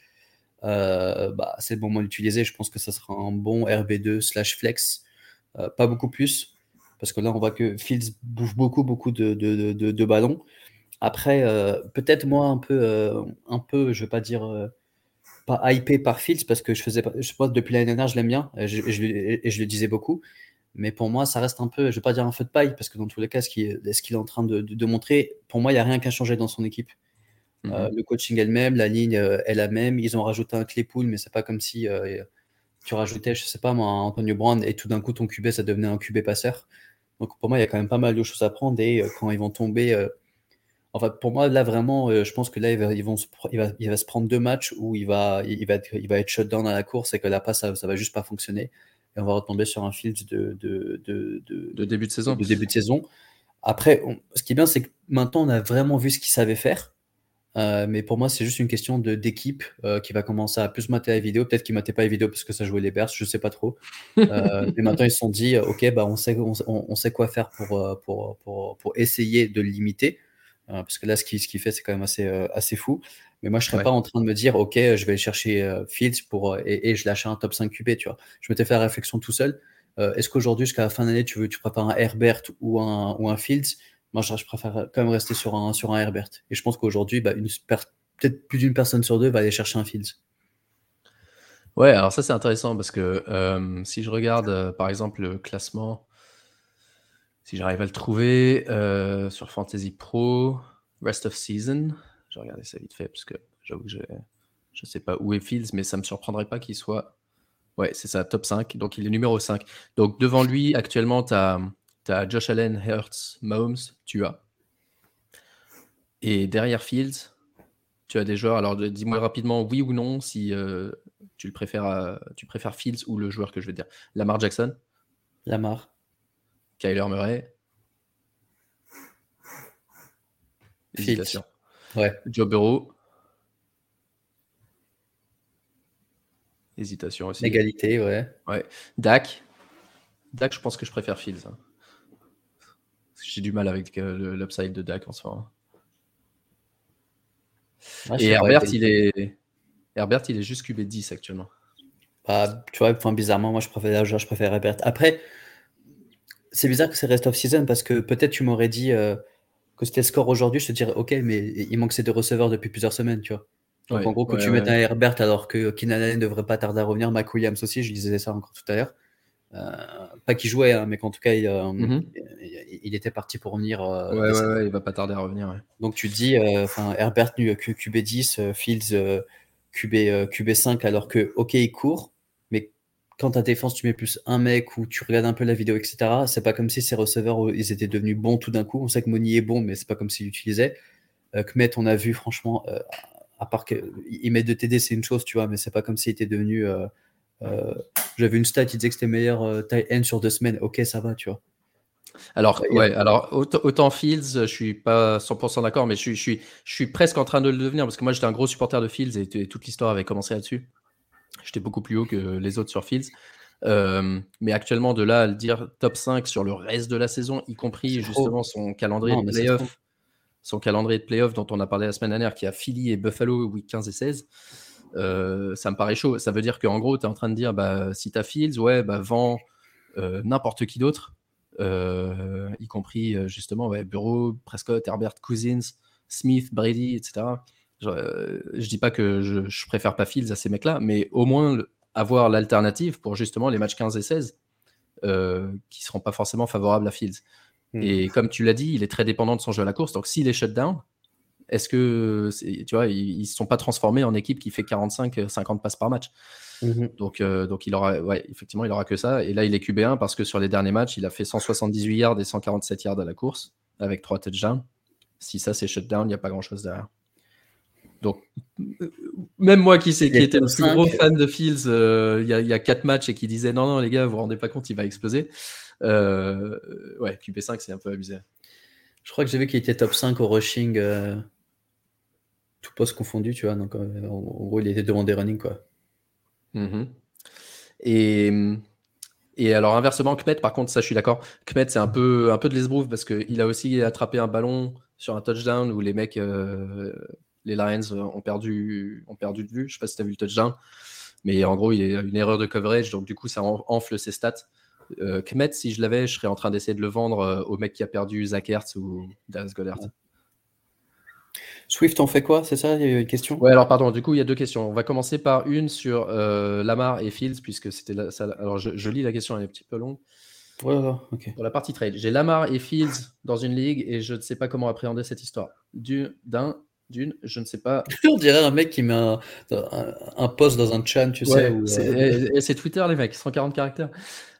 [0.64, 2.44] euh, bah, c'est le moment d'utiliser.
[2.44, 5.04] Je pense que ça sera un bon RB2 slash flex,
[5.76, 6.56] pas beaucoup plus,
[7.00, 10.40] parce que là, on voit que Fields bouge beaucoup, beaucoup de, de, de, ballons.
[11.00, 11.42] Après,
[11.94, 13.14] peut-être moi, un peu,
[13.48, 14.70] un peu, je vais pas dire
[15.48, 18.28] pas hypé par Fields parce que je faisais je pense depuis l'année dernière je l'aime
[18.28, 20.20] bien et je, le disais beaucoup
[20.78, 22.74] mais pour moi ça reste un peu je vais pas dire un feu de paille
[22.74, 25.72] parce que dans tous les cas ce qu'il est, en train de, montrer pour moi
[25.72, 26.90] il n'y a rien qui a changé dans son équipe
[27.64, 27.72] mhm.
[27.72, 31.06] euh, le coaching elle-même la ligne euh, est la même ils ont rajouté un Claypool
[31.06, 32.22] mais c'est pas comme si euh,
[32.84, 35.62] tu rajoutais je sais pas moi Antonio Brown et tout d'un coup ton QB ça
[35.62, 36.68] devenait un QB passeur
[37.20, 39.04] donc pour moi il y a quand même pas mal de choses à prendre et
[39.18, 40.08] quand ils vont tomber
[40.94, 43.26] Enfin, pour moi, là, vraiment, euh, je pense que là, il va, ils vont se,
[43.52, 46.08] il, va, il va se prendre deux matchs où il va, il va, être, il
[46.08, 48.14] va être shut down à la course et que là, pas, ça, ça va juste
[48.14, 48.70] pas fonctionner.
[49.18, 51.42] Et on va retomber sur un field de, de, de,
[51.74, 52.36] de, début de saison.
[52.36, 53.02] De début de saison.
[53.62, 54.00] Après,
[54.34, 56.94] ce qui est bien, c'est que maintenant, on a vraiment vu ce qu'il savait faire.
[57.56, 60.88] Euh, mais pour moi, c'est juste une question d'équipe euh, qui va commencer à plus
[60.88, 61.44] mater la vidéo.
[61.44, 63.28] Peut-être qu'ils ne mataient pas les vidéos parce que ça jouait les Bears, je ne
[63.28, 63.76] sais pas trop.
[64.18, 67.28] Euh, mais maintenant, ils se sont dit, OK, bah, on, sait, on, on, sait quoi
[67.28, 70.18] faire pour, pour, pour, pour essayer de le limiter.
[70.66, 73.00] Parce que là, ce qu'il ce qui fait, c'est quand même assez, assez fou.
[73.42, 75.84] Mais moi, je serais pas en train de me dire, OK, je vais chercher euh,
[75.86, 78.16] Fields pour, euh, et, je lâche un top 5 QB, tu vois.
[78.40, 79.60] Je m'étais fait la réflexion tout seul.
[80.14, 83.28] Est-ce qu'aujourd'hui, jusqu'à la fin d'année, tu veux, tu préfères un Herbert ou un, ou
[83.30, 83.78] un Fields?
[84.12, 86.28] Moi, je, préfère quand même rester sur un, sur un Herbert.
[86.52, 89.84] Et je pense qu'aujourd'hui, bah, peut-être plus d'une personne sur deux va aller chercher un
[89.84, 90.20] Fields.
[91.74, 93.24] Ouais, alors ça, c'est intéressant parce que
[93.82, 96.06] si je regarde, par exemple, le classement
[97.48, 100.60] si j'arrive à le trouver euh, sur Fantasy Pro,
[101.00, 101.88] Rest of Season,
[102.38, 105.40] vais regarder ça vite fait parce que j'avoue que je ne sais pas où est
[105.40, 107.18] Fields, mais ça ne me surprendrait pas qu'il soit.
[107.76, 108.76] Ouais, c'est ça, top 5.
[108.76, 109.64] Donc il est numéro 5.
[109.96, 114.42] Donc devant lui, actuellement, tu as, Josh Allen, Hertz, Mahomes, tu as.
[116.22, 117.34] Et derrière Fields,
[118.08, 118.56] tu as des joueurs.
[118.56, 120.90] Alors dis-moi rapidement oui ou non si euh,
[121.36, 123.86] tu, le préfères, tu préfères Fields ou le joueur que je vais dire.
[124.14, 124.74] Lamar Jackson
[125.46, 125.90] Lamar.
[126.78, 127.54] Kyler Murray.
[130.96, 131.44] Hésitation.
[131.98, 132.18] Ouais.
[132.26, 132.92] Joe Burrow.
[136.76, 137.44] Hésitation aussi.
[137.44, 138.28] Égalité, ouais.
[138.46, 138.64] Ouais.
[138.98, 139.42] Dak.
[140.32, 141.46] Dak, je pense que je préfère Fields.
[141.46, 141.56] Hein.
[143.22, 145.48] J'ai du mal avec euh, l'upside de Dak en ce moment.
[148.10, 149.38] Ah, Et Herbert, il est...
[149.96, 151.48] Herbert, il est juste QB 10 actuellement.
[152.26, 154.76] Bah, tu vois, bizarrement, moi je préfère, je préfère Herbert.
[154.82, 155.20] Après,
[156.52, 159.16] c'est bizarre que c'est rest of season parce que peut-être tu m'aurais dit euh,
[159.78, 162.50] que c'était le score aujourd'hui, je te dirais ok, mais il manque ces deux receveurs
[162.50, 163.46] depuis plusieurs semaines, tu vois.
[163.88, 166.80] Donc en gros, que tu mettes un Herbert alors que Keenan ne devrait pas tarder
[166.80, 168.92] à revenir, Mac Williams aussi, je disais ça encore tout à l'heure.
[169.54, 169.72] Euh,
[170.26, 172.94] pas qu'il jouait, hein, mais qu'en tout cas, il, euh, mm-hmm.
[172.94, 173.80] était parti pour revenir.
[173.80, 175.58] ouais, ouais, ouais, il va pas tarder à revenir.
[175.80, 179.22] Donc tu dis, enfin Herbert QB10, Fields
[179.72, 182.12] QB, QB5, alors que ok, il court,
[183.18, 185.76] quand ta défense, tu mets plus un mec ou tu regardes un peu la vidéo,
[185.76, 188.80] etc., c'est pas comme si ces receveurs, ils étaient devenus bons tout d'un coup.
[188.82, 190.76] On sait que Moni est bon, mais c'est pas comme s'il utilisait.
[191.34, 192.78] Euh, Kmet, on a vu, franchement, euh,
[193.40, 195.96] à part qu'il met de TD, c'est une chose, tu vois, mais c'est pas comme
[195.96, 196.64] s'il était devenu.
[196.64, 196.86] Euh,
[198.16, 200.58] j'avais une stat, il disait que c'était meilleur tight end sur deux semaines.
[200.60, 201.40] Ok, ça va, tu vois.
[202.34, 206.86] Alors, ouais, alors autant, Fields, je suis pas 100% d'accord, mais je suis, je, suis,
[206.86, 209.18] presque en train de le devenir parce que moi j'étais un gros supporter de Fields
[209.18, 210.68] et toute l'histoire avait commencé là-dessus.
[211.44, 213.10] J'étais beaucoup plus haut que les autres sur Fields.
[213.64, 217.08] Euh, mais actuellement, de là à le dire top 5 sur le reste de la
[217.08, 219.80] saison, y compris justement son calendrier de playoff,
[220.42, 222.96] son calendrier de playoff dont on a parlé la semaine dernière, qui a Philly et
[222.96, 224.28] Buffalo week 15 et 16,
[224.96, 226.18] euh, ça me paraît chaud.
[226.18, 228.22] Ça veut dire qu'en gros, tu es en train de dire bah, si tu as
[228.22, 229.38] Fields, ouais, bah, vends
[229.96, 231.14] euh, n'importe qui d'autre,
[231.60, 235.74] y compris justement ouais, Bureau, Prescott, Herbert, Cousins,
[236.06, 237.22] Smith, Brady, etc.
[237.84, 241.58] Euh, je, dis pas que je, préfère pas Fields à ces mecs-là, mais au moins
[241.94, 244.36] avoir l'alternative pour justement les matchs 15 et 16
[245.04, 247.20] euh, qui seront pas forcément favorables à Fields.
[247.72, 247.82] Hmm.
[247.82, 249.92] Et comme tu l'as dit, il est très dépendant de son jeu à la course.
[249.92, 250.78] Donc s'il est shutdown,
[251.48, 252.30] est-ce que
[252.64, 256.10] tu vois, ils ne sont pas transformés en équipe qui fait 45-50 passes par match?
[256.62, 256.90] Mhm.
[256.98, 259.24] Donc, euh, donc il aura, ouais, effectivement, il aura que ça.
[259.24, 261.96] Et là, il est QB1 parce que sur les derniers matchs, il a fait 178
[261.96, 264.62] yards et 147 yards à la course avec 3 touchdowns.
[265.20, 266.88] Si ça c'est shutdown, il n'y a pas grand chose derrière.
[268.02, 268.22] Donc,
[269.38, 272.52] même moi qui, sais, qui était le plus gros fan de Fields euh, il y,
[272.52, 274.70] a 4 matchs et qui disait non, non, les gars, vous vous rendez pas compte,
[274.70, 275.28] il va exploser.
[275.82, 276.58] Euh,
[277.00, 278.18] ouais, QB5, c'est un peu abusé.
[279.02, 281.16] Je crois que j'ai vu qu'il était top 5 au rushing, euh,
[282.62, 283.54] tout poste confondu, tu vois.
[283.54, 285.64] Donc, en gros, il était devant des running, quoi.
[286.54, 286.86] Mm-hmm.
[287.80, 288.32] Et.
[289.40, 291.24] Et alors inversement, Kmet, par contre, ça je suis d'accord.
[291.46, 294.74] Kmet, c'est un peu, un peu de l'esbrouf parce qu'il a aussi attrapé un ballon
[294.96, 296.18] sur un touchdown où les mecs
[297.48, 299.62] les Lions euh, ont perdu, ont perdu de vue.
[299.62, 300.52] Je ne sais pas si tu as vu le touchdown,
[301.24, 303.98] mais en gros, il y a une erreur de coverage, donc du coup, ça enfle
[303.98, 304.34] ses stats.
[305.00, 307.58] Euh, Kmet, si je l'avais, je serais en train d'essayer de le vendre euh, au
[307.58, 309.78] mec qui a perdu Zach Ertz ou Darius Goddard.
[311.68, 313.38] Swift, on fait quoi C'est ça Il y a une question?
[313.38, 314.70] Ouais, alors pardon, du coup, il y a deux questions.
[314.70, 318.24] On va commencer par une sur Lamar et Fields, puisque c'était ça.
[318.38, 319.98] Alors, je, lis la question, elle est un petit peu longue.
[320.62, 320.74] Ouais,
[321.12, 321.34] ok.
[321.34, 324.36] Pour la partie trade, j'ai Lamar et Fields dans une ligue et je ne sais
[324.36, 325.50] pas comment appréhender cette histoire.
[326.24, 326.56] D'un,
[326.90, 327.84] d'une, je ne sais pas.
[328.08, 329.20] On dirait un mec qui met un,
[329.50, 331.50] un, post dans un chat, tu sais.
[331.50, 333.90] Euh, c'est Twitter, les mecs, 140 caractères.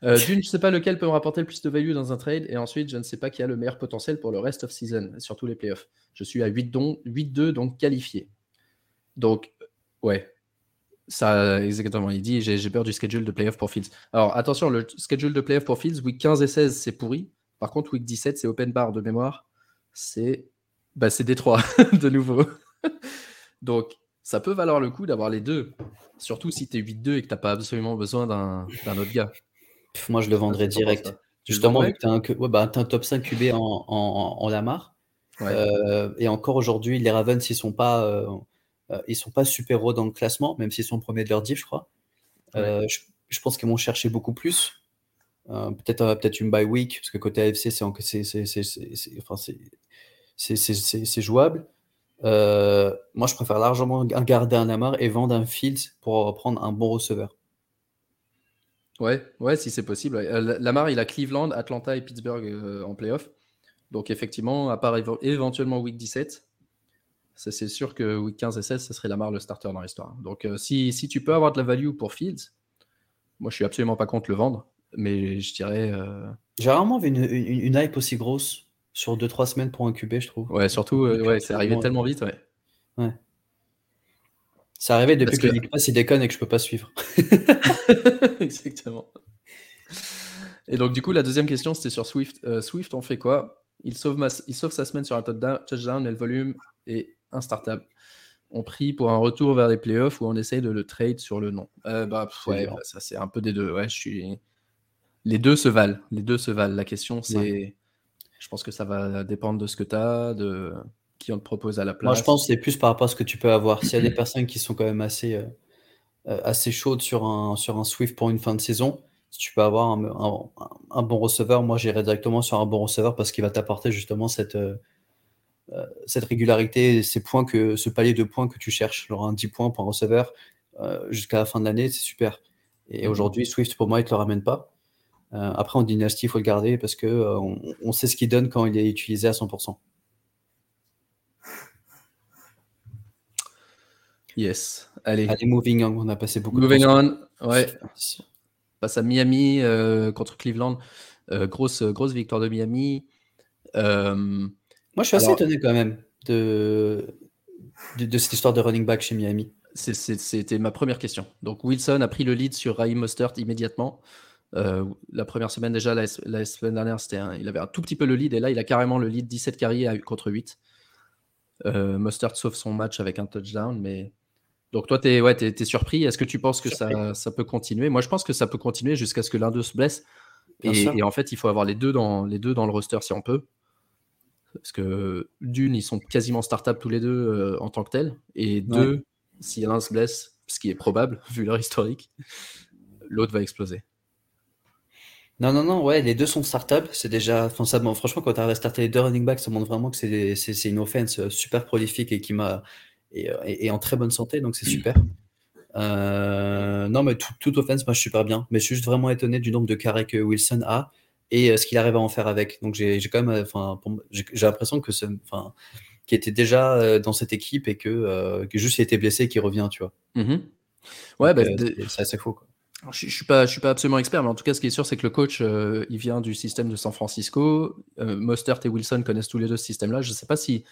[0.02, 2.12] Euh, d'une, je ne sais pas lequel peut me rapporter le plus de value dans
[2.12, 2.46] un trade.
[2.48, 4.70] Et ensuite, je ne sais pas qui a le meilleur potentiel pour le rest of
[4.70, 5.88] season, surtout les playoffs.
[6.14, 8.28] Je suis à 8-2, donc qualifié.
[9.16, 9.52] Donc,
[10.02, 10.32] ouais.
[11.06, 12.11] Ça, exactement.
[12.11, 13.88] Il dit j'ai peur du schedule de playoff pour Fields.
[14.12, 17.30] Alors, attention, le schedule de playoff pour Fields, week 15 et 16, c'est pourri.
[17.58, 19.48] Par contre, week 17, c'est open bar de mémoire.
[19.94, 20.44] C'est
[20.96, 22.44] bah, c'est Détroit, de nouveau.
[23.62, 25.72] Donc, ça peut valoir le coup d'avoir les deux.
[26.18, 29.33] Surtout si tu es 8-2 et que tu n'as pas absolument besoin d'un autre gars.
[30.09, 31.14] moi, je le vendrais direct.
[31.46, 34.94] Justement, vu que tu as, ouais, bah, un top 5 QB en, en, Lamar.
[35.40, 38.05] Euh, et encore aujourd'hui, les Ravens, ils sont pas.
[38.05, 38.27] Euh,
[38.90, 41.40] euh, ils sont pas super hauts dans le classement, même s'ils sont premiers de leur
[41.40, 41.88] div, je crois.
[42.55, 42.87] Euh,
[43.29, 44.72] je, pense qu'ils vont chercher beaucoup plus.
[45.46, 47.85] peut-être peut-être une bye week, parce que côté AFC, c'est
[51.20, 51.66] jouable.
[52.22, 56.90] moi, je préfère largement garder un Lamar et vendre un Fields pour prendre un bon
[56.90, 57.37] receveur.
[59.01, 60.20] Ouais, ouais, si c'est possible.
[60.20, 63.29] Lamar, il a Cleveland, Atlanta et Pittsburgh en playoff.
[63.90, 66.44] Donc effectivement, à part éventuellement week 17,
[67.38, 70.16] c'est sûr que week 15 et 16, ce serait Lamar le starter dans l'histoire.
[70.22, 72.53] Donc euh, si, si, tu peux avoir de la value pour Fields,
[73.38, 75.92] moi je suis absolument pas contre le vendre, mais je dirais.
[75.92, 76.27] Euh,
[76.59, 78.66] J'ai rarement vu une, une, hype aussi grosse
[78.98, 80.50] sur 2-3 semaines pour un QB, je trouve.
[80.50, 82.34] Ouais, surtout, euh, ouais, c'est arrivé tellement vite, ouais.
[82.96, 83.14] Ouais.
[84.76, 86.90] C'est arrivé depuis que, que Nick Pass il déconne et que je peux pas suivre.
[88.40, 89.08] Exactement.
[90.66, 92.61] Et donc, du coup, la deuxième question, c'était sur Swift.
[92.61, 93.64] Swift, on fait quoi?
[93.84, 96.56] Il sauve, il sauve sa semaine sur un touchdown, mais le volume
[96.88, 97.87] est instartable.
[98.50, 101.38] On prie pour un retour vers les playoffs ou on essaye de le trade sur
[101.38, 101.68] le nom?
[101.87, 103.70] Euh, bah, ouais, bah, ça c'est un peu des deux.
[103.70, 104.40] Ouais, je suis...
[105.24, 105.98] Les deux se valent.
[106.11, 106.74] Les deux se valent.
[106.74, 107.76] La question, c'est.
[108.38, 110.72] Je pense que ça va dépendre de ce que tu as, de
[111.18, 112.07] qui on te propose à la place.
[112.07, 113.83] Moi, je pense que c'est plus par rapport à ce que tu peux avoir.
[113.83, 115.42] S'il y a des personnes qui sont quand même assez, euh,
[116.29, 119.53] euh, assez chaudes sur un, sur un Swift pour une fin de saison, si tu
[119.53, 123.51] peux avoir un, bon receveur, moi j'irai directement sur un bon receveur parce qu'il va
[123.51, 124.57] t'apporter justement cette,
[125.72, 129.07] euh, cette régularité, ces points que, ce palier de points que tu cherches.
[129.11, 130.33] Alors un 10 points pour un receveur
[130.81, 132.40] euh, jusqu'à la fin de l'année, c'est super.
[132.88, 133.11] Et mhm.
[133.11, 134.72] aujourd'hui, Swift pour moi, il ne te le ramène pas.
[135.33, 138.64] Après, en dynastie, il faut le garder parce qu'on on sait ce qu'il donne quand
[138.67, 139.77] il est utilisé à 100%.
[144.37, 144.91] Yes.
[145.05, 145.29] Allez.
[145.29, 145.99] Allez, moving on.
[145.99, 146.73] On a passé beaucoup de temps.
[146.73, 147.47] Moving on.
[147.49, 147.67] Ouais
[148.81, 150.79] passe à Miami euh, contre Cleveland.
[151.31, 153.07] Euh, grosse, grosse victoire de Miami.
[153.77, 157.19] Euh, Moi, je suis assez étonné quand même de,
[157.99, 159.53] de, cette histoire de running back chez Miami.
[159.75, 161.27] C'était ma première question.
[161.43, 164.01] Donc, Wilson a pris le lead sur Raheem Mostert immédiatement.
[164.52, 166.96] La première semaine déjà, la, semaine dernière,
[167.38, 169.26] il avait un tout petit peu le lead et là, il a carrément le lead
[169.26, 170.58] 17 carriers contre 8.
[171.64, 174.12] Mostert sauve son match avec un touchdown, mais
[174.72, 176.04] donc toi, tu es, ouais, es, surpris.
[176.04, 177.88] Est-ce que tu penses que ça, ça, peut continuer?
[177.88, 180.04] Moi, je pense que ça peut continuer jusqu'à ce que l'un d'eux se blesse.
[180.62, 183.12] Et, en fait, il faut avoir les deux, dans, les deux dans le roster si
[183.12, 183.46] on peut.
[184.54, 188.18] Parce que d'une, ils sont quasiment startables tous les deux euh, en tant que tels.
[188.34, 189.04] Et deux,
[189.40, 192.11] si l'un se blesse, ce qui est probable vu leur historique,
[193.08, 193.84] l'autre va exploser.
[195.40, 196.88] Non, non, non, ouais, les deux sont startables.
[196.92, 197.46] C'est déjà.
[197.46, 199.90] Enfin, ça, franchement, quand tu arrives à starter les deux running backs, ça montre vraiment
[199.90, 202.64] que c'est une offense euh, super prolifique et qui m'a
[203.16, 204.94] euh, et, en très bonne santé, donc c'est super.
[205.77, 208.46] Euh, non, mais tout, tout, offense marche super bien.
[208.51, 210.90] Mais je suis juste vraiment étonné du nombre de carrés que Wilson a
[211.31, 212.61] et euh, ce qu'il arrive à en faire avec.
[212.62, 214.90] Donc j'ai quand même, enfin, j'ai l'impression que
[215.24, 215.55] enfin,
[216.07, 219.40] qui était déjà dans cette équipe et que, que juste il était blessé et qu'il
[219.40, 219.92] revient, tu vois.
[220.16, 220.40] Mm-hmm.
[221.20, 221.42] Ouais, bah,
[221.88, 222.33] c'est assez faux.
[222.33, 222.47] Quoi.
[222.93, 224.69] Je, ne suis pas, je suis pas absolument expert, mais en tout cas, ce qui
[224.69, 227.85] est sûr, c'est que le coach, il vient du système de San Francisco.
[227.99, 230.01] Mostert et Wilson connaissent tous les deux ce système-là.
[230.01, 230.64] Je sais pas si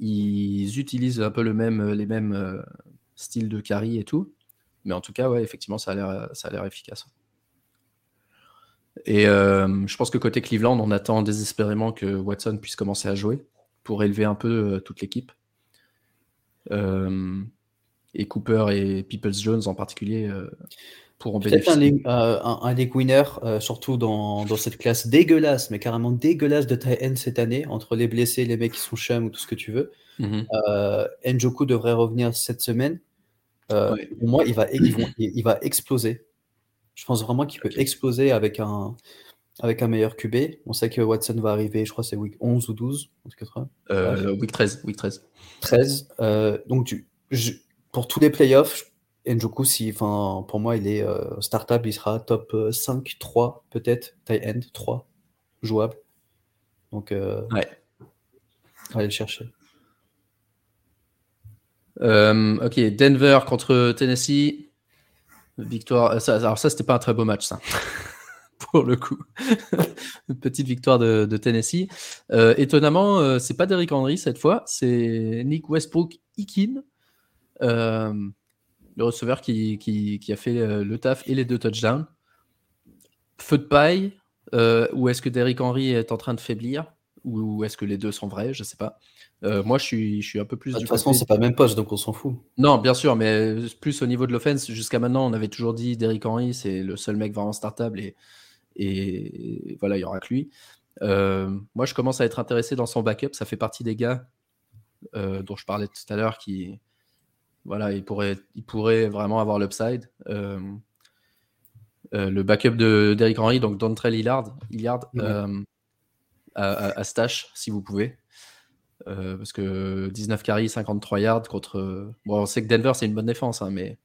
[0.00, 2.62] ils utilisent un peu le même, les mêmes euh,
[3.16, 4.32] styles de carry et tout.
[4.84, 7.06] Mais en tout cas, ouais, effectivement, ça a l'air, efficace.
[9.04, 13.14] Et euh, je pense que côté Cleveland, on attend désespérément que Watson puisse commencer à
[13.14, 13.44] jouer
[13.84, 15.32] pour élever un peu euh, toute l'équipe.
[18.14, 20.30] et Cooper et Peoples Jones en particulier
[21.18, 25.80] pour Peut-être un, euh, un, league winner, euh, surtout dans, dans, cette classe dégueulasse, mais
[25.80, 29.24] carrément dégueulasse de taille N cette année, entre les blessés, les mecs qui sont chum
[29.24, 29.90] ou tout ce que tu veux.
[30.18, 30.42] Mm
[31.24, 33.00] Njoku devrait revenir cette semaine.
[33.68, 36.24] Pour moi, il va, il, va exploser.
[36.94, 38.96] Je pense vraiment qu'il peut exploser avec un,
[39.60, 40.36] avec un meilleur QB.
[40.66, 43.44] On sait que Watson va arriver, je crois c'est week 11 ou 12, en tout
[43.44, 44.30] cas.
[44.40, 44.82] week 13.
[44.84, 45.26] Week 13.
[45.62, 46.08] 13.
[46.68, 47.08] donc, tu,
[47.92, 48.92] pour tous les playoffs,
[49.34, 54.16] Njoku, si, pour moi, il est euh, startable, il sera top 5, euh, 3 peut-être,
[54.24, 55.06] tight end 3,
[55.62, 55.96] jouable.
[56.92, 57.68] Donc, euh, ouais.
[58.94, 59.50] allez le chercher.
[62.00, 64.70] ok, Denver contre Tennessee.
[65.58, 66.12] Victoire.
[66.28, 67.60] alors, ça, c'était pas un très beau match, ça.
[68.58, 69.18] Pour le coup.
[70.28, 71.88] Une petite victoire de, Tennessee.
[72.30, 76.82] étonnamment, c'est pas Derrick Henry cette fois, c'est Nick Westbrook-Ikin
[78.98, 82.04] le receveur qui, qui, a fait euh, le taf et les deux touchdowns.
[83.40, 84.12] Feu de paille,
[84.52, 87.96] euh, ou est-ce que Derrick Henry est en train de faiblir Ou est-ce que les
[87.96, 88.98] deux sont vrais Je ne sais pas.
[89.44, 90.74] Euh, moi, je suis, je suis un peu plus.
[90.74, 92.34] De toute façon, c'est pas le même poste, donc on s'en fout.
[92.56, 94.68] Non, bien sûr, mais plus au niveau de l'offense.
[94.68, 98.16] Jusqu'à maintenant, on avait toujours dit Derrick Henry, c'est le seul mec vraiment startable et,
[98.74, 100.50] et voilà, il y aura que lui.
[101.00, 103.30] moi, je commence à être intéressé dans son backup.
[103.30, 104.26] Ça fait partie des gars
[105.14, 106.80] dont je parlais tout à l'heure qui,
[107.68, 110.10] voilà, il pourrait, il pourrait vraiment avoir l'upside.
[110.28, 110.60] Euh,
[112.12, 115.00] le backup de d'Eric Henry, donc Dontrell Hillard, Hillard
[116.54, 118.18] à, stash si vous pouvez.
[119.04, 122.12] parce que 19 carries, 53 yards contre.
[122.26, 123.98] Bon, on sait que Denver, c'est une bonne défense, hein, mais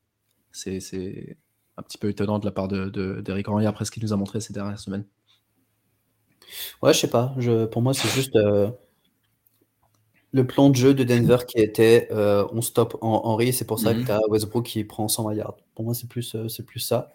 [0.52, 1.38] c'est
[1.78, 4.14] un petit peu étonnant de la part d'Eric de, de, Henry après ce qu'il nous
[4.14, 5.06] a montré ces dernières semaines.
[6.82, 7.34] Ouais, je sais pas.
[7.38, 8.70] Je, pour moi, c'est juste euh,
[10.34, 13.80] le plan de jeu de Denver qui était euh, on stop en Henry, c'est pour
[13.80, 14.06] ça que mhm.
[14.06, 15.58] tu as Westbrook qui prend 120 yards.
[15.76, 17.12] Pour moi, c'est plus, euh, c'est plus ça.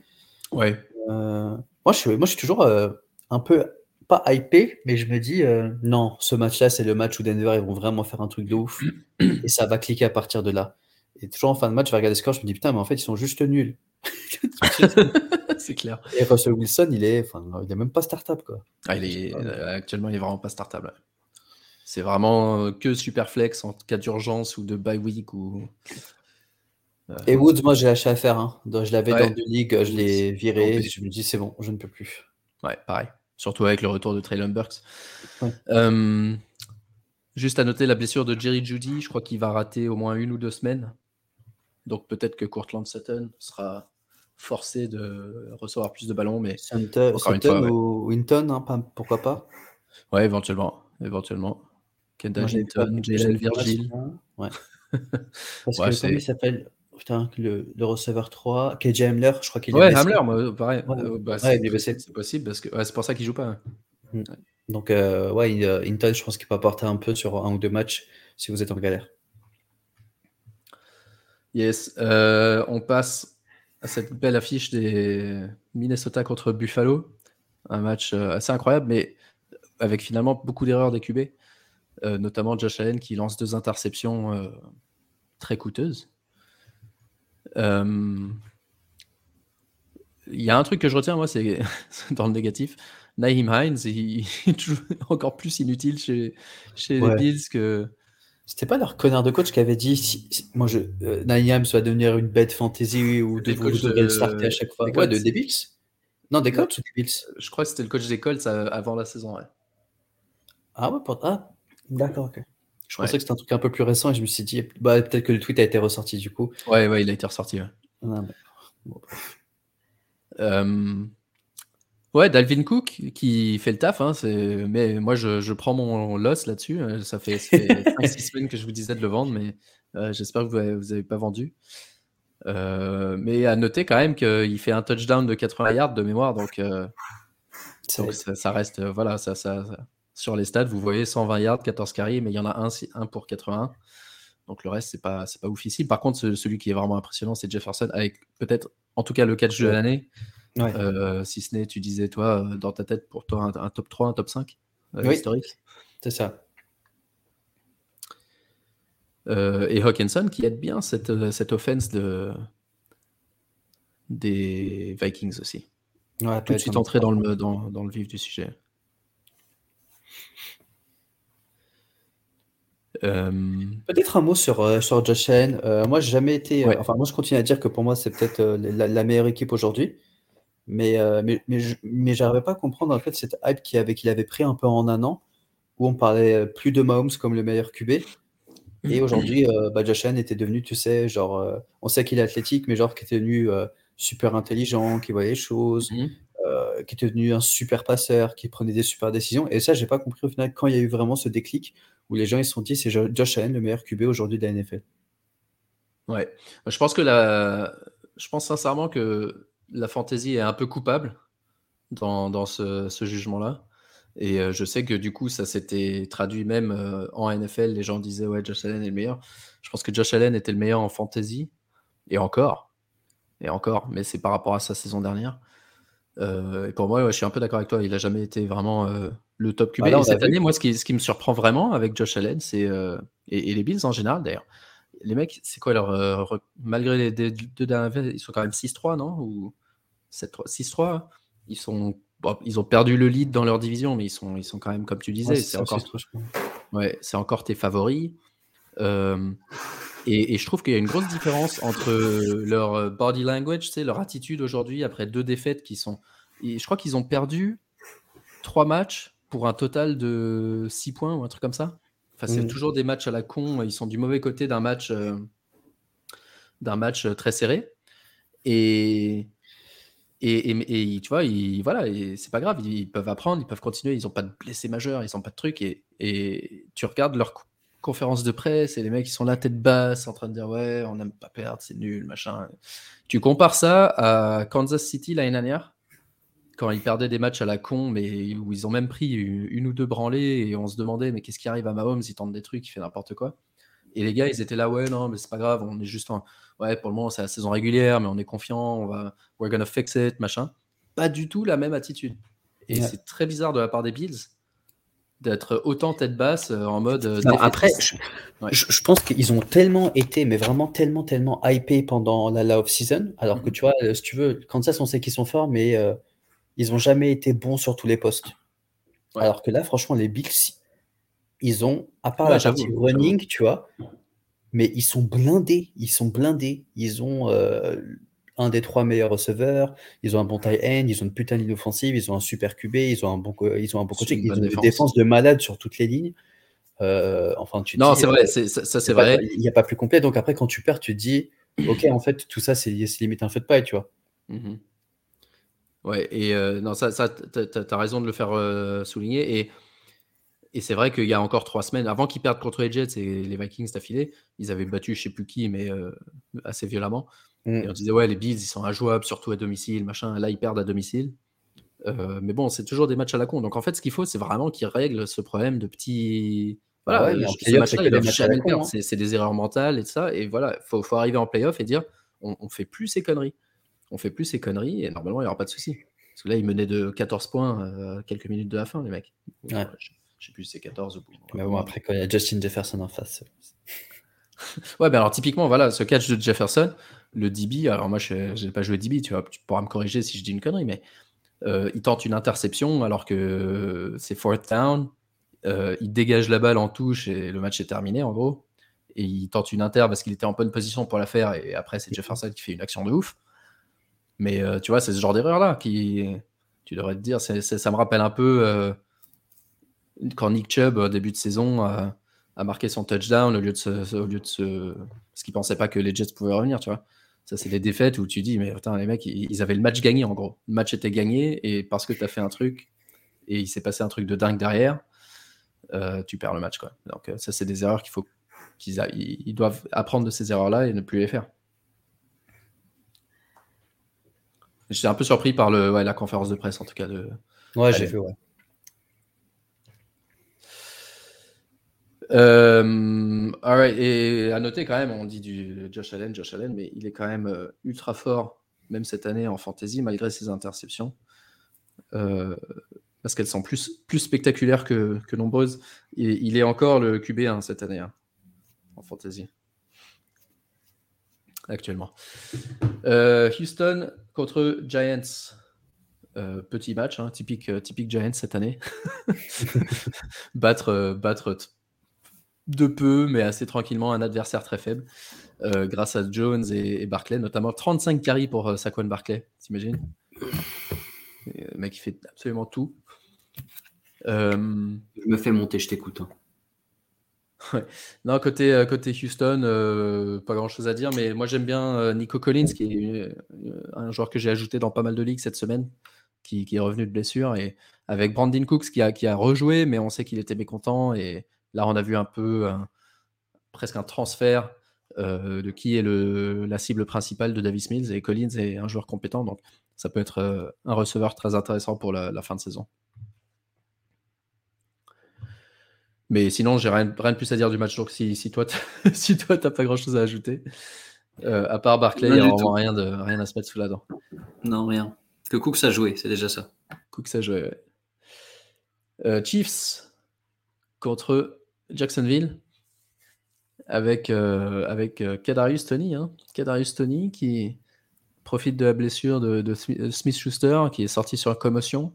[0.53, 0.77] Ouais.
[1.09, 3.67] moi, je suis, moi, je suis toujours un peu,
[4.07, 5.43] pas hypé, mais je me dis
[5.83, 8.55] non, ce match-là, c'est le match où Denver, ils vont vraiment faire un truc de
[8.55, 8.83] ouf
[9.21, 10.77] et ça va cliquer à partir de là.
[11.21, 12.73] Et toujours en fin de match, je vais regarder le score, je me dis putain,
[12.73, 13.77] mais en fait, ils sont juste nuls.
[15.59, 16.01] c'est clair.
[16.19, 18.65] Et Russell Wilson, il est, enfin, il est même pas startable quoi.
[18.87, 20.93] Ah, il est, euh, actuellement, il est vraiment pas startable.
[21.89, 25.67] C'est vraiment euh, que super flex en cas d'urgence ou de bye week ou.
[27.09, 28.39] Euh, Et Woods, moi, j'ai lâché à faire.
[28.39, 28.61] Hein.
[28.67, 30.83] je l'avais dans deux ligues, je l'ai viré.
[30.83, 32.27] Je me dis, c'est bon, je ne peux plus.
[32.63, 33.07] Ouais, pareil.
[33.39, 34.83] Surtout avec le retour de Traylon Burks.
[37.37, 39.01] juste à noter la blessure de Jerry Judy.
[39.01, 40.93] Je crois qu'il va rater au moins une ou deux semaines.
[41.87, 43.91] Donc peut-être que Courtland Sutton sera
[44.37, 49.23] forcé de recevoir plus de ballons, mais Sutton, encore une fois, ou Winton, hein, pourquoi
[49.23, 49.49] pas
[50.13, 51.63] Ouais, éventuellement, éventuellement.
[52.19, 53.91] Kendall Hinton, Jalen Virgil.
[54.37, 54.49] Ouais.
[54.93, 59.77] Parce que comment il s'appelle Putain, le, le, receveur 3, KJ Hamler, je crois qu'il
[59.77, 60.83] est Ouais, Hamler, moi, pareil.
[60.89, 63.45] Euh, bah, c'est possible parce que c'est pour ça qu'il joue pas.
[63.45, 63.61] Hein.
[64.13, 64.23] Mm.
[64.69, 67.59] Donc, euh, ouais, euh, Hinton, je pense qu'il peut apporter un peu sur un ou
[67.59, 69.09] deux matchs si vous êtes en galère.
[71.55, 73.39] Yes, euh, on passe
[73.81, 77.11] à cette belle affiche des Minnesota contre Buffalo.
[77.71, 79.17] Un match assez incroyable, mais
[79.81, 81.21] avec finalement beaucoup d'erreurs des QB,
[82.03, 84.51] notamment Josh Allen qui lance deux interceptions
[85.39, 86.11] très coûteuses.
[87.57, 88.33] Il
[90.31, 91.61] y a un truc que je retiens, moi, c'est
[92.11, 92.77] dans le négatif.
[93.17, 96.35] Naheem Hines, il, est encore plus inutile chez,
[96.75, 97.89] chez les Bills que,
[98.49, 101.83] c'était pas leur connard de coach qui avait dit si, moi je euh, Naïam soit
[101.83, 104.01] devenir une bête fantasy ou de, vous de...
[104.01, 104.89] le starter à chaque fois.
[104.89, 105.53] Ouais, de des Bills
[106.31, 107.13] Non, des Colts ou des Bills?
[107.37, 109.37] Je crois que c'était le coach des Colts euh, avant la saison.
[109.37, 109.43] Ouais.
[110.75, 111.21] Ah ouais, pour...
[111.25, 111.51] ah,
[111.91, 112.43] d'accord, ok.
[112.89, 114.67] Je pensais que c'était un truc un peu plus récent et je me suis dit
[114.81, 116.53] bah, peut-être que le tweet a été ressorti du coup.
[116.67, 117.61] Ouais, ouais, il a été ressorti.
[117.61, 117.67] Ouais.
[118.03, 118.23] Ah,
[118.87, 119.01] bon.
[120.41, 121.05] euh...
[122.15, 126.47] Ouais, Dalvin Cook qui fait le taf, hein, mais moi je, je, prends mon loss
[126.47, 126.81] là-dessus.
[126.81, 129.55] Euh, ça fait, 5-6 semaines que je vous disais de le vendre, mais
[129.95, 131.55] euh, j'espère que vous n'avez pas vendu.
[132.47, 136.35] Euh, mais à noter quand même qu'il fait un touchdown de 80 yards de mémoire,
[136.35, 136.61] donc,
[137.87, 139.65] ça, reste, voilà, ça, ça,
[140.19, 142.69] sur les stats, vous voyez 120 yards, 14 carries, mais il y en a un,
[142.95, 143.71] un pour 81.
[144.49, 145.49] Donc le reste, c'est pas, c'est pas.
[145.89, 149.37] Par contre, celui qui est vraiment impressionnant, c'est Jefferson, avec peut-être, en tout cas, le
[149.37, 150.09] catch de l'année.
[150.59, 153.89] Euh, si ce n'est, tu disais, toi, euh, dans ta tête, pour toi, un, top
[153.89, 154.59] 3, un top 5
[154.97, 155.45] euh, historique.
[156.03, 156.45] C'est ça.
[159.29, 162.33] et Hawkinson qui aide bien cette, cette offense de,
[164.11, 165.71] des Vikings aussi.
[166.19, 168.59] Tout de suite entré dans le, dans, dans le vif du sujet.
[173.01, 175.61] Peut-être un mot sur, sur Josh Allen.
[175.87, 176.67] moi, j'ai jamais été.
[176.79, 179.97] enfin, moi, je continue à dire que pour moi, c'est peut-être la, meilleure équipe aujourd'hui.
[180.69, 183.95] Mais, euh, mais, mais, mais j'arrivais pas à comprendre en fait cette hype qu'il avait,
[183.95, 185.23] qu'il avait pris un peu en un an,
[185.79, 188.03] où on parlait euh, plus de Mahomes comme le meilleur QB.
[188.85, 192.19] Et aujourd'hui, euh, bah, Josh Allen était devenu, tu sais, genre, euh, on sait qu'il
[192.19, 193.49] est athlétique, mais genre qui était devenu
[193.97, 195.91] super intelligent, qui voyait les choses,
[196.49, 196.85] mmh.
[196.85, 199.49] qui était devenu un super passeur, qui prenait des super décisions.
[199.49, 201.75] Et ça, j'ai pas compris au final quand il y a eu vraiment ce déclic
[202.11, 204.47] où les gens ils se sont dit c'est Josh Allen le meilleur QB aujourd'hui de
[204.47, 204.83] la NFL.
[206.09, 206.35] Ouais,
[206.67, 207.75] je pense que la,
[208.17, 211.19] je pense sincèrement que la fantaisie est un peu coupable
[211.91, 213.65] dans, ce, jugement-là.
[214.17, 217.73] Et euh, je sais que du coup, ça s'était traduit même euh, en NFL.
[217.73, 219.21] Les gens disaient, ouais, Josh Allen est le meilleur.
[219.63, 221.51] Je pense que Josh Allen était le meilleur en fantasy.
[222.11, 222.73] Et encore.
[223.41, 223.89] Et encore.
[223.89, 225.39] Mais c'est par rapport à sa saison dernière.
[226.19, 227.83] Euh, et pour moi, je suis un peu d'accord avec toi.
[227.83, 228.89] Il n'a jamais été vraiment
[229.37, 229.87] le top QB.
[229.87, 232.69] Ah cette année, moi, ce qui, ce qui, me surprend vraiment avec Josh Allen, c'est.
[233.31, 234.45] Et, et, les Bills en général, d'ailleurs
[235.03, 235.91] les mecs, c'est quoi leur.
[235.91, 236.25] Euh,
[236.63, 239.19] malgré les deux dernières ils sont quand même 6-3, non?
[239.19, 239.55] Ou
[240.13, 241.09] 6-3
[241.49, 241.97] Ils sont.
[242.45, 244.85] ils ont perdu le lead dans leur division, mais ils sont, ils sont quand même,
[244.85, 245.81] comme tu disais, c'est encore,
[246.73, 248.11] ouais, c'est encore tes favoris.
[250.07, 251.91] Euh, et, je trouve qu'il y a une grosse différence entre
[252.45, 256.01] leur body language, leur attitude aujourd'hui après deux défaites qui sont.
[256.43, 257.59] Et je crois qu'ils ont perdu
[258.43, 261.79] trois matchs pour un total de 6 points ou un truc comme ça
[262.27, 262.49] c'est mmh.
[262.49, 263.63] toujours des matchs à la con.
[263.63, 264.91] Ils sont du mauvais côté d'un match.
[264.91, 265.17] Euh,
[266.61, 267.71] d'un match très serré.
[268.45, 269.29] Et,
[270.21, 271.23] et, tu vois,
[271.63, 271.85] voilà,
[272.17, 275.05] c'est pas grave, ils, peuvent apprendre, ils peuvent continuer, ils n'ont pas de blessés majeurs,
[275.05, 275.63] ils n'ont pas de trucs.
[275.63, 277.47] Et, et tu regardes leur
[277.81, 280.49] conférence de presse et les mecs, ils sont là tête basse en train de dire
[280.49, 282.49] ouais, on n'aime pas perdre, c'est nul, machin.
[283.07, 285.75] Tu compares ça à Kansas City l'année dernière,
[286.57, 289.67] quand ils perdaient des matchs à la con, mais où ils ont même pris une,
[289.67, 292.33] ou deux branlées et on se demandait mais qu'est-ce qui arrive à Mahomes, il tente
[292.33, 293.37] des trucs, il fait n'importe quoi.
[293.95, 296.11] Et les gars, ils étaient là, ouais, non, mais c'est pas grave, on est juste
[296.11, 296.25] en.
[296.59, 299.17] Ouais, pour le moment, c'est la saison régulière, mais on est confiant, on va.
[299.39, 300.51] We're gonna fix it, machin.
[300.95, 302.17] Pas du tout la même attitude.
[302.69, 304.19] Et c'est très bizarre de la part des Bills
[305.21, 307.05] d'être autant tête basse euh, en mode.
[307.07, 307.69] Euh, après,
[308.51, 313.13] je, pense qu'ils ont tellement été, mais vraiment tellement, tellement hypés pendant la, off-season.
[313.19, 313.53] Alors que mhm.
[313.53, 315.77] tu vois, euh, si tu veux, Kansas, on sait qu'ils sont forts, mais
[316.57, 318.27] ils ont jamais été bons sur tous les postes.
[319.17, 320.55] Alors que là, franchement, les Bills,
[321.41, 323.69] ils ont, à part la partie running, tu vois,
[324.53, 325.73] mais ils sont blindés.
[325.77, 326.65] Ils sont blindés.
[326.77, 327.77] Ils ont euh,
[328.39, 329.75] un des trois meilleurs receveurs.
[330.03, 330.85] Ils ont un bon tight end.
[330.89, 331.95] Ils ont une putain de ligne offensive.
[331.97, 332.77] Ils ont un super QB.
[332.77, 334.21] Ils ont un bon, ils ont un bon coaching.
[334.23, 336.13] Ils ont une défense de malade sur toutes les lignes.
[336.81, 339.19] Euh, enfin, tu non, c'est vrai, euh, ça, c'est vrai.
[339.35, 340.01] Il n'y a pas plus complet.
[340.01, 341.31] Donc après, quand tu perds, tu te dis,
[341.69, 343.91] ok, en fait, tout ça, c'est limite un fait de paille, tu vois.
[344.31, 344.59] Mm-hmm.
[345.85, 348.31] Ouais, et non, ça, ça tu as, raison de le faire
[348.87, 349.39] souligner.
[349.39, 349.51] Et
[350.55, 352.99] et c'est vrai qu'il y a encore trois semaines, avant qu'ils perdent contre les Jets
[352.99, 355.93] et les Vikings d'affilée, ils avaient battu je sais plus qui, mais euh,
[356.45, 357.07] assez violemment.
[357.47, 357.65] Mm.
[357.65, 360.19] Et on disait, ouais, les Bills, ils sont injouables, surtout à domicile, machin.
[360.19, 361.13] Là, ils perdent à domicile.
[361.87, 363.41] Euh, mais bon, c'est toujours des matchs à la con.
[363.41, 366.59] Donc en fait, ce qu'il faut, c'est vraiment qu'ils règlent ce problème de petits.
[366.87, 367.15] Voilà,
[368.65, 370.13] C'est des erreurs mentales et ça.
[370.13, 371.83] Et voilà, il faut, faut, arriver en playoff et dire
[372.21, 373.35] on, on fait plus ces conneries.
[373.91, 375.77] On fait plus ces conneries et normalement, il n'y aura pas de souci.
[376.19, 378.91] Parce que là, ils menaient de 14 points euh, quelques minutes de la fin, les
[378.91, 379.13] mecs.
[379.53, 379.65] Ouais.
[380.19, 381.05] Je sais plus si c'est 14 ou.
[381.35, 383.23] Mais bon, après, quand il y a Justin Jefferson en face.
[384.81, 386.75] ouais, ben alors typiquement, voilà, ce catch de Jefferson,
[387.13, 390.03] le DB, alors moi, je n'ai pas joué DB, tu, vois, tu pourras me corriger
[390.03, 390.83] si je dis une connerie, mais
[391.45, 394.89] euh, il tente une interception alors que c'est fourth down.
[395.47, 398.45] Euh, il dégage la balle en touche et le match est terminé, en gros.
[398.97, 401.35] Et il tente une inter parce qu'il était en bonne position pour la faire.
[401.35, 403.17] Et après, c'est Jefferson qui fait une action de ouf.
[404.19, 406.17] Mais euh, tu vois, c'est ce genre d'erreur-là qui.
[406.65, 408.75] Tu devrais te dire, ça me rappelle un peu
[410.17, 411.95] quand Nick Chubb, au début de saison, a,
[412.37, 415.69] marqué son touchdown au lieu de ce, au lieu de ce, parce qu'il pensait pas
[415.69, 416.85] que les Jets pouvaient revenir, tu vois.
[417.29, 419.83] Ça, c'est les défaites où tu dis, mais putain, les mecs, ils, avaient le match
[419.83, 420.39] gagné en gros.
[420.49, 422.71] Le match était gagné et parce que tu as fait un truc
[423.27, 424.81] et il s'est passé un truc de dingue derrière,
[425.75, 426.73] euh, tu perds le match, quoi.
[426.87, 428.07] Donc, euh, ça, c'est des erreurs qu'il faut
[428.57, 431.27] qu'ils ils doivent apprendre de ces erreurs-là et ne plus les faire.
[434.71, 436.87] J'étais un peu surpris par le, la conférence de presse, en tout cas.
[436.87, 437.11] De,
[437.57, 438.17] ouais, j'ai vu, ouais.
[442.11, 443.31] Euh,
[443.77, 446.93] et à noter quand même, on dit du Josh Allen, Josh Allen, mais il est
[446.93, 450.95] quand même euh, ultra fort, même cette année en fantasy, malgré ses interceptions.
[451.95, 452.37] Euh,
[453.03, 455.61] parce qu'elles sont plus, plus spectaculaires que, que nombreuses.
[455.97, 457.93] Et il est encore le QB1 cette année, hein,
[458.77, 459.29] en fantasy.
[461.49, 461.95] Actuellement.
[462.85, 465.33] Houston contre Giants.
[466.15, 468.59] petit match, hein, typique, typique Giants cette année.
[470.35, 471.39] battre, battre
[472.49, 474.85] de peu, mais assez tranquillement, un adversaire très faible,
[475.43, 479.79] euh, grâce à Jones et, Barclay, notamment 35 carries pour euh, Saquon Barclay, t'imagines?
[481.27, 482.75] Le mec, il fait absolument tout.
[484.07, 486.01] Euh, je me fais monter, je t'écoute.
[486.01, 486.09] Hein.
[488.05, 492.47] Non, côté, côté Houston, pas grand chose à dire, mais moi j'aime bien Nico Collins,
[492.47, 493.15] qui est
[493.75, 495.69] un joueur que j'ai ajouté dans pas mal de ligues cette semaine,
[496.25, 499.79] qui, est revenu de blessure, et avec Brandon Cooks qui a, qui a rejoué, mais
[499.79, 502.51] on sait qu'il était mécontent, et Là, on a vu un peu
[503.53, 504.51] presque un transfert
[504.99, 508.67] euh, de qui est le, la cible principale de Davis Mills et Collins est un
[508.67, 509.41] joueur compétent, donc
[509.77, 512.67] ça peut être euh, un receveur très intéressant pour la, fin de saison.
[516.11, 517.77] Mais sinon, j'ai rien, rien, de plus à dire du match.
[517.77, 518.47] Donc, si, si toi,
[518.93, 520.43] si toi, t'as pas grand chose à ajouter,
[521.23, 523.59] euh, à part Barclay, il n'y a vraiment rien, de, rien à se mettre sous
[523.59, 523.85] la dent.
[524.43, 524.97] Non, rien.
[525.31, 526.51] Que Cooks a joué, c'est déjà ça.
[526.91, 527.53] Cooks a joué,
[529.05, 529.23] ouais.
[529.25, 529.88] Chiefs
[530.81, 532.39] contre Jacksonville
[533.67, 535.95] avec, euh, avec euh, Kadarius Tony.
[535.95, 536.11] Hein.
[536.35, 537.59] Kadarius Tony qui
[538.25, 541.93] profite de la blessure de, euh, Smith Schuster qui est sorti sur commotion,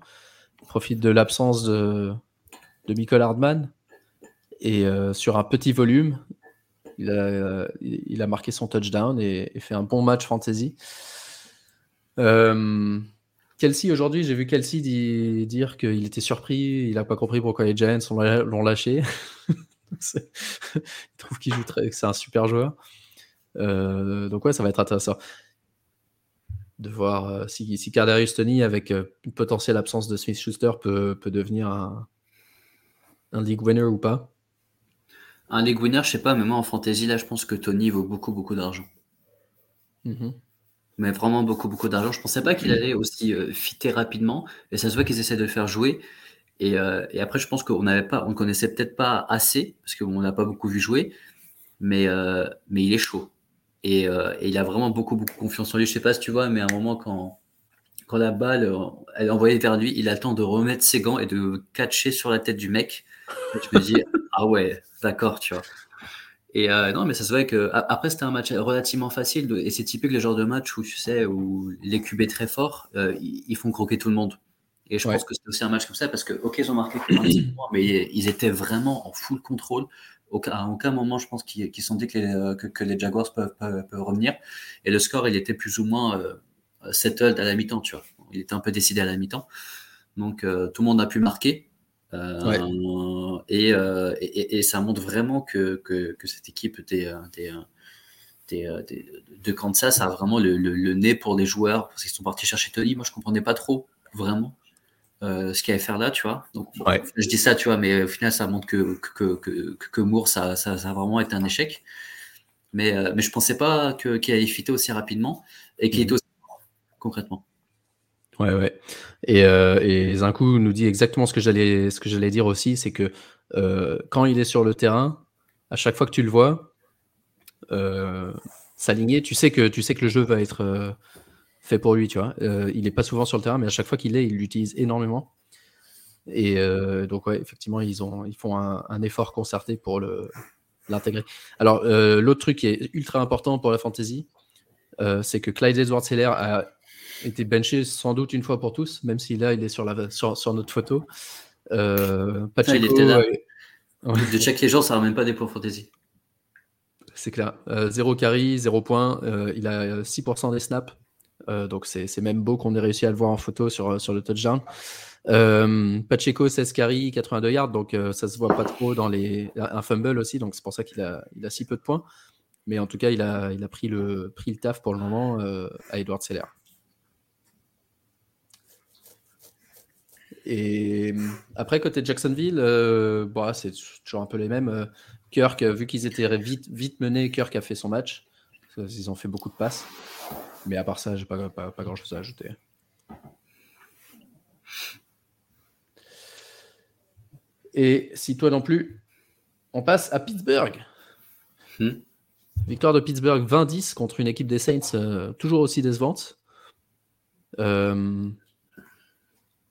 [0.68, 2.14] profite de l'absence de,
[2.88, 3.72] de Michael Hardman
[4.60, 6.20] et sur un petit volume,
[6.98, 10.78] il a, il a, marqué son touchdown et, fait un bon match fantasy.
[13.64, 14.82] Kelsey, aujourd'hui, j'ai vu Kelsey
[15.45, 19.03] dire qu'il était surpris, il n'a pas compris pourquoi les Giants l'ont lâché.
[20.16, 22.76] il trouve qu'il joue très, que c'est un super joueur.
[23.55, 25.18] donc ouais, ça va être intéressant
[26.78, 31.32] de voir si, si Cardarius Tony, avec une potentielle absence de Smith Schuster, peut, peut
[31.32, 32.09] devenir un,
[33.32, 34.30] un league winner ou pas.
[35.49, 37.91] Un league winner, je sais pas, mais moi en fantasy, là, je pense que Tony
[37.91, 38.86] vaut beaucoup, beaucoup d'argent.
[40.05, 40.34] Mm-hmm.
[40.98, 42.12] Mais vraiment beaucoup, beaucoup d'argent.
[42.12, 42.74] Je pensais pas qu'il mm.
[42.74, 44.48] allait aussi euh, fitter rapidement.
[44.72, 46.00] Et ça se voit qu'ils essaient de le faire jouer.
[46.60, 49.96] Et, euh, et après, je pense qu'on n'avait pas, on connaissait peut-être pas assez, parce
[49.96, 51.14] qu'on n'a pas beaucoup vu jouer.
[51.80, 53.32] Mais, euh, mais il est chaud.
[53.84, 55.86] Et, et, il a vraiment beaucoup, beaucoup confiance en lui.
[55.86, 57.39] Je sais pas si tu vois, mais à un moment, quand,
[58.08, 58.74] quand la balle
[59.18, 61.64] elle est envoyée vers lui, il a le temps de remettre ses gants et de
[61.74, 63.04] catcher sur la tête du mec.
[63.56, 63.96] je me dis,
[64.32, 65.64] ah ouais, d'accord, tu vois.
[66.56, 69.72] Et euh, non, mais ça se voit que après c'était un match relativement facile et
[69.72, 73.18] c'est typique le genre de match où tu sais où les QB très forts, euh,
[73.20, 74.39] ils, font croquer tout le monde.
[74.89, 76.76] Et je pense que c'est aussi un match comme ça parce que ok ils ont
[76.76, 76.99] marqué
[77.74, 77.84] mais
[78.14, 79.88] ils étaient vraiment en full contrôle.
[80.51, 83.56] à aucun moment je pense qu'ils sont dit que les, euh, que, les Jaguars peuvent,
[83.60, 84.36] peuvent, revenir.
[84.86, 86.22] Et le score il était plus ou moins
[86.91, 88.06] settled à la mi-temps, tu vois.
[88.32, 89.47] Il était un peu décidé à la mi-temps.
[90.18, 91.68] Donc tout le monde a pu marquer.
[92.14, 97.11] Euh, euh, et, et, ça montre vraiment que, que, cette équipe des,
[98.49, 102.72] de Kansas a vraiment le, le, nez pour les joueurs parce qu'ils sont partis chercher
[102.72, 102.95] Tony.
[102.95, 104.55] Moi, je comprenais pas trop vraiment
[105.24, 106.45] euh, ce qu'il allait faire là, tu vois.
[106.53, 106.68] Donc,
[107.16, 110.28] je dis ça, tu vois, mais au final, ça montre que, que, que, que Moore,
[110.28, 111.84] ça, ça, a vraiment été un échec.
[112.74, 115.43] Mais, mais je pensais pas qu'il allait fitter aussi rapidement
[115.80, 116.03] et qu'il mmh.
[116.03, 116.24] était aussi
[116.99, 117.45] concrètement.
[118.40, 118.80] Ouais, ouais.
[119.28, 122.92] Et, euh, et nous dit exactement ce que j'allais, ce que j'allais dire aussi, c'est
[122.92, 123.12] que
[123.56, 125.24] euh, quand il est sur le terrain,
[125.70, 126.74] à chaque fois que tu le vois
[127.72, 128.34] euh,
[128.76, 130.92] s'aligner, tu sais que tu sais que le jeu va être euh,
[131.60, 132.34] fait pour lui, tu vois.
[132.74, 134.74] Il est pas souvent sur le terrain, mais à chaque fois qu'il est, il l'utilise
[134.78, 135.34] énormément.
[136.28, 136.56] Et
[137.08, 140.30] donc ouais, effectivement, ils ont, ils font un, effort concerté pour le
[140.90, 141.24] l'intégrer.
[141.60, 144.28] Alors l'autre truc qui est ultra important pour la fantasy,
[145.22, 146.66] c'est que Clyde Edwards-Helaire a
[147.26, 150.09] été benché sans doute une fois pour tous, même si là il est sur, la,
[150.09, 151.05] sur, sur notre photo.
[151.71, 153.24] Euh, Pacheco, il était là.
[154.03, 155.89] De check les gens, ça ramène pas des points fantasy.
[157.15, 157.53] C'est clair.
[157.67, 159.19] Euh, zéro carry, zéro point.
[159.24, 160.93] Euh, il a 6% des snaps.
[161.49, 164.13] Euh, donc c'est même beau qu'on ait réussi à le voir en photo sur, sur
[164.13, 164.61] le touchdown.
[166.09, 170.19] Pacheco 16 carry, 82 yards, donc ça se voit pas trop dans les un fumble
[170.19, 172.03] aussi, donc c'est pour ça qu'il a, il a si peu de points.
[172.65, 174.99] Mais en tout cas, il a, il a pris, le, pris le taf pour le
[174.99, 175.39] moment
[175.89, 176.43] à Edward Seller.
[180.46, 181.14] Et
[181.56, 183.72] après, côté Jacksonville, euh, bah, c'est
[184.04, 184.70] toujours un peu les mêmes.
[184.70, 184.86] Euh,
[185.32, 188.28] Kirk, euh, vu qu'ils étaient vite, vite menés, Kirk a fait son match.
[188.78, 189.86] Ils ont fait beaucoup de passes.
[190.66, 192.52] Mais à part ça, j'ai pas, pas, pas grand chose à ajouter.
[197.74, 199.02] Et si toi non plus,
[199.74, 200.84] on passe à Pittsburgh.
[201.80, 202.00] Hmm.
[202.68, 206.39] Victoire de Pittsburgh 20-10 contre une équipe des Saints toujours aussi décevante.
[207.60, 208.30] Euh,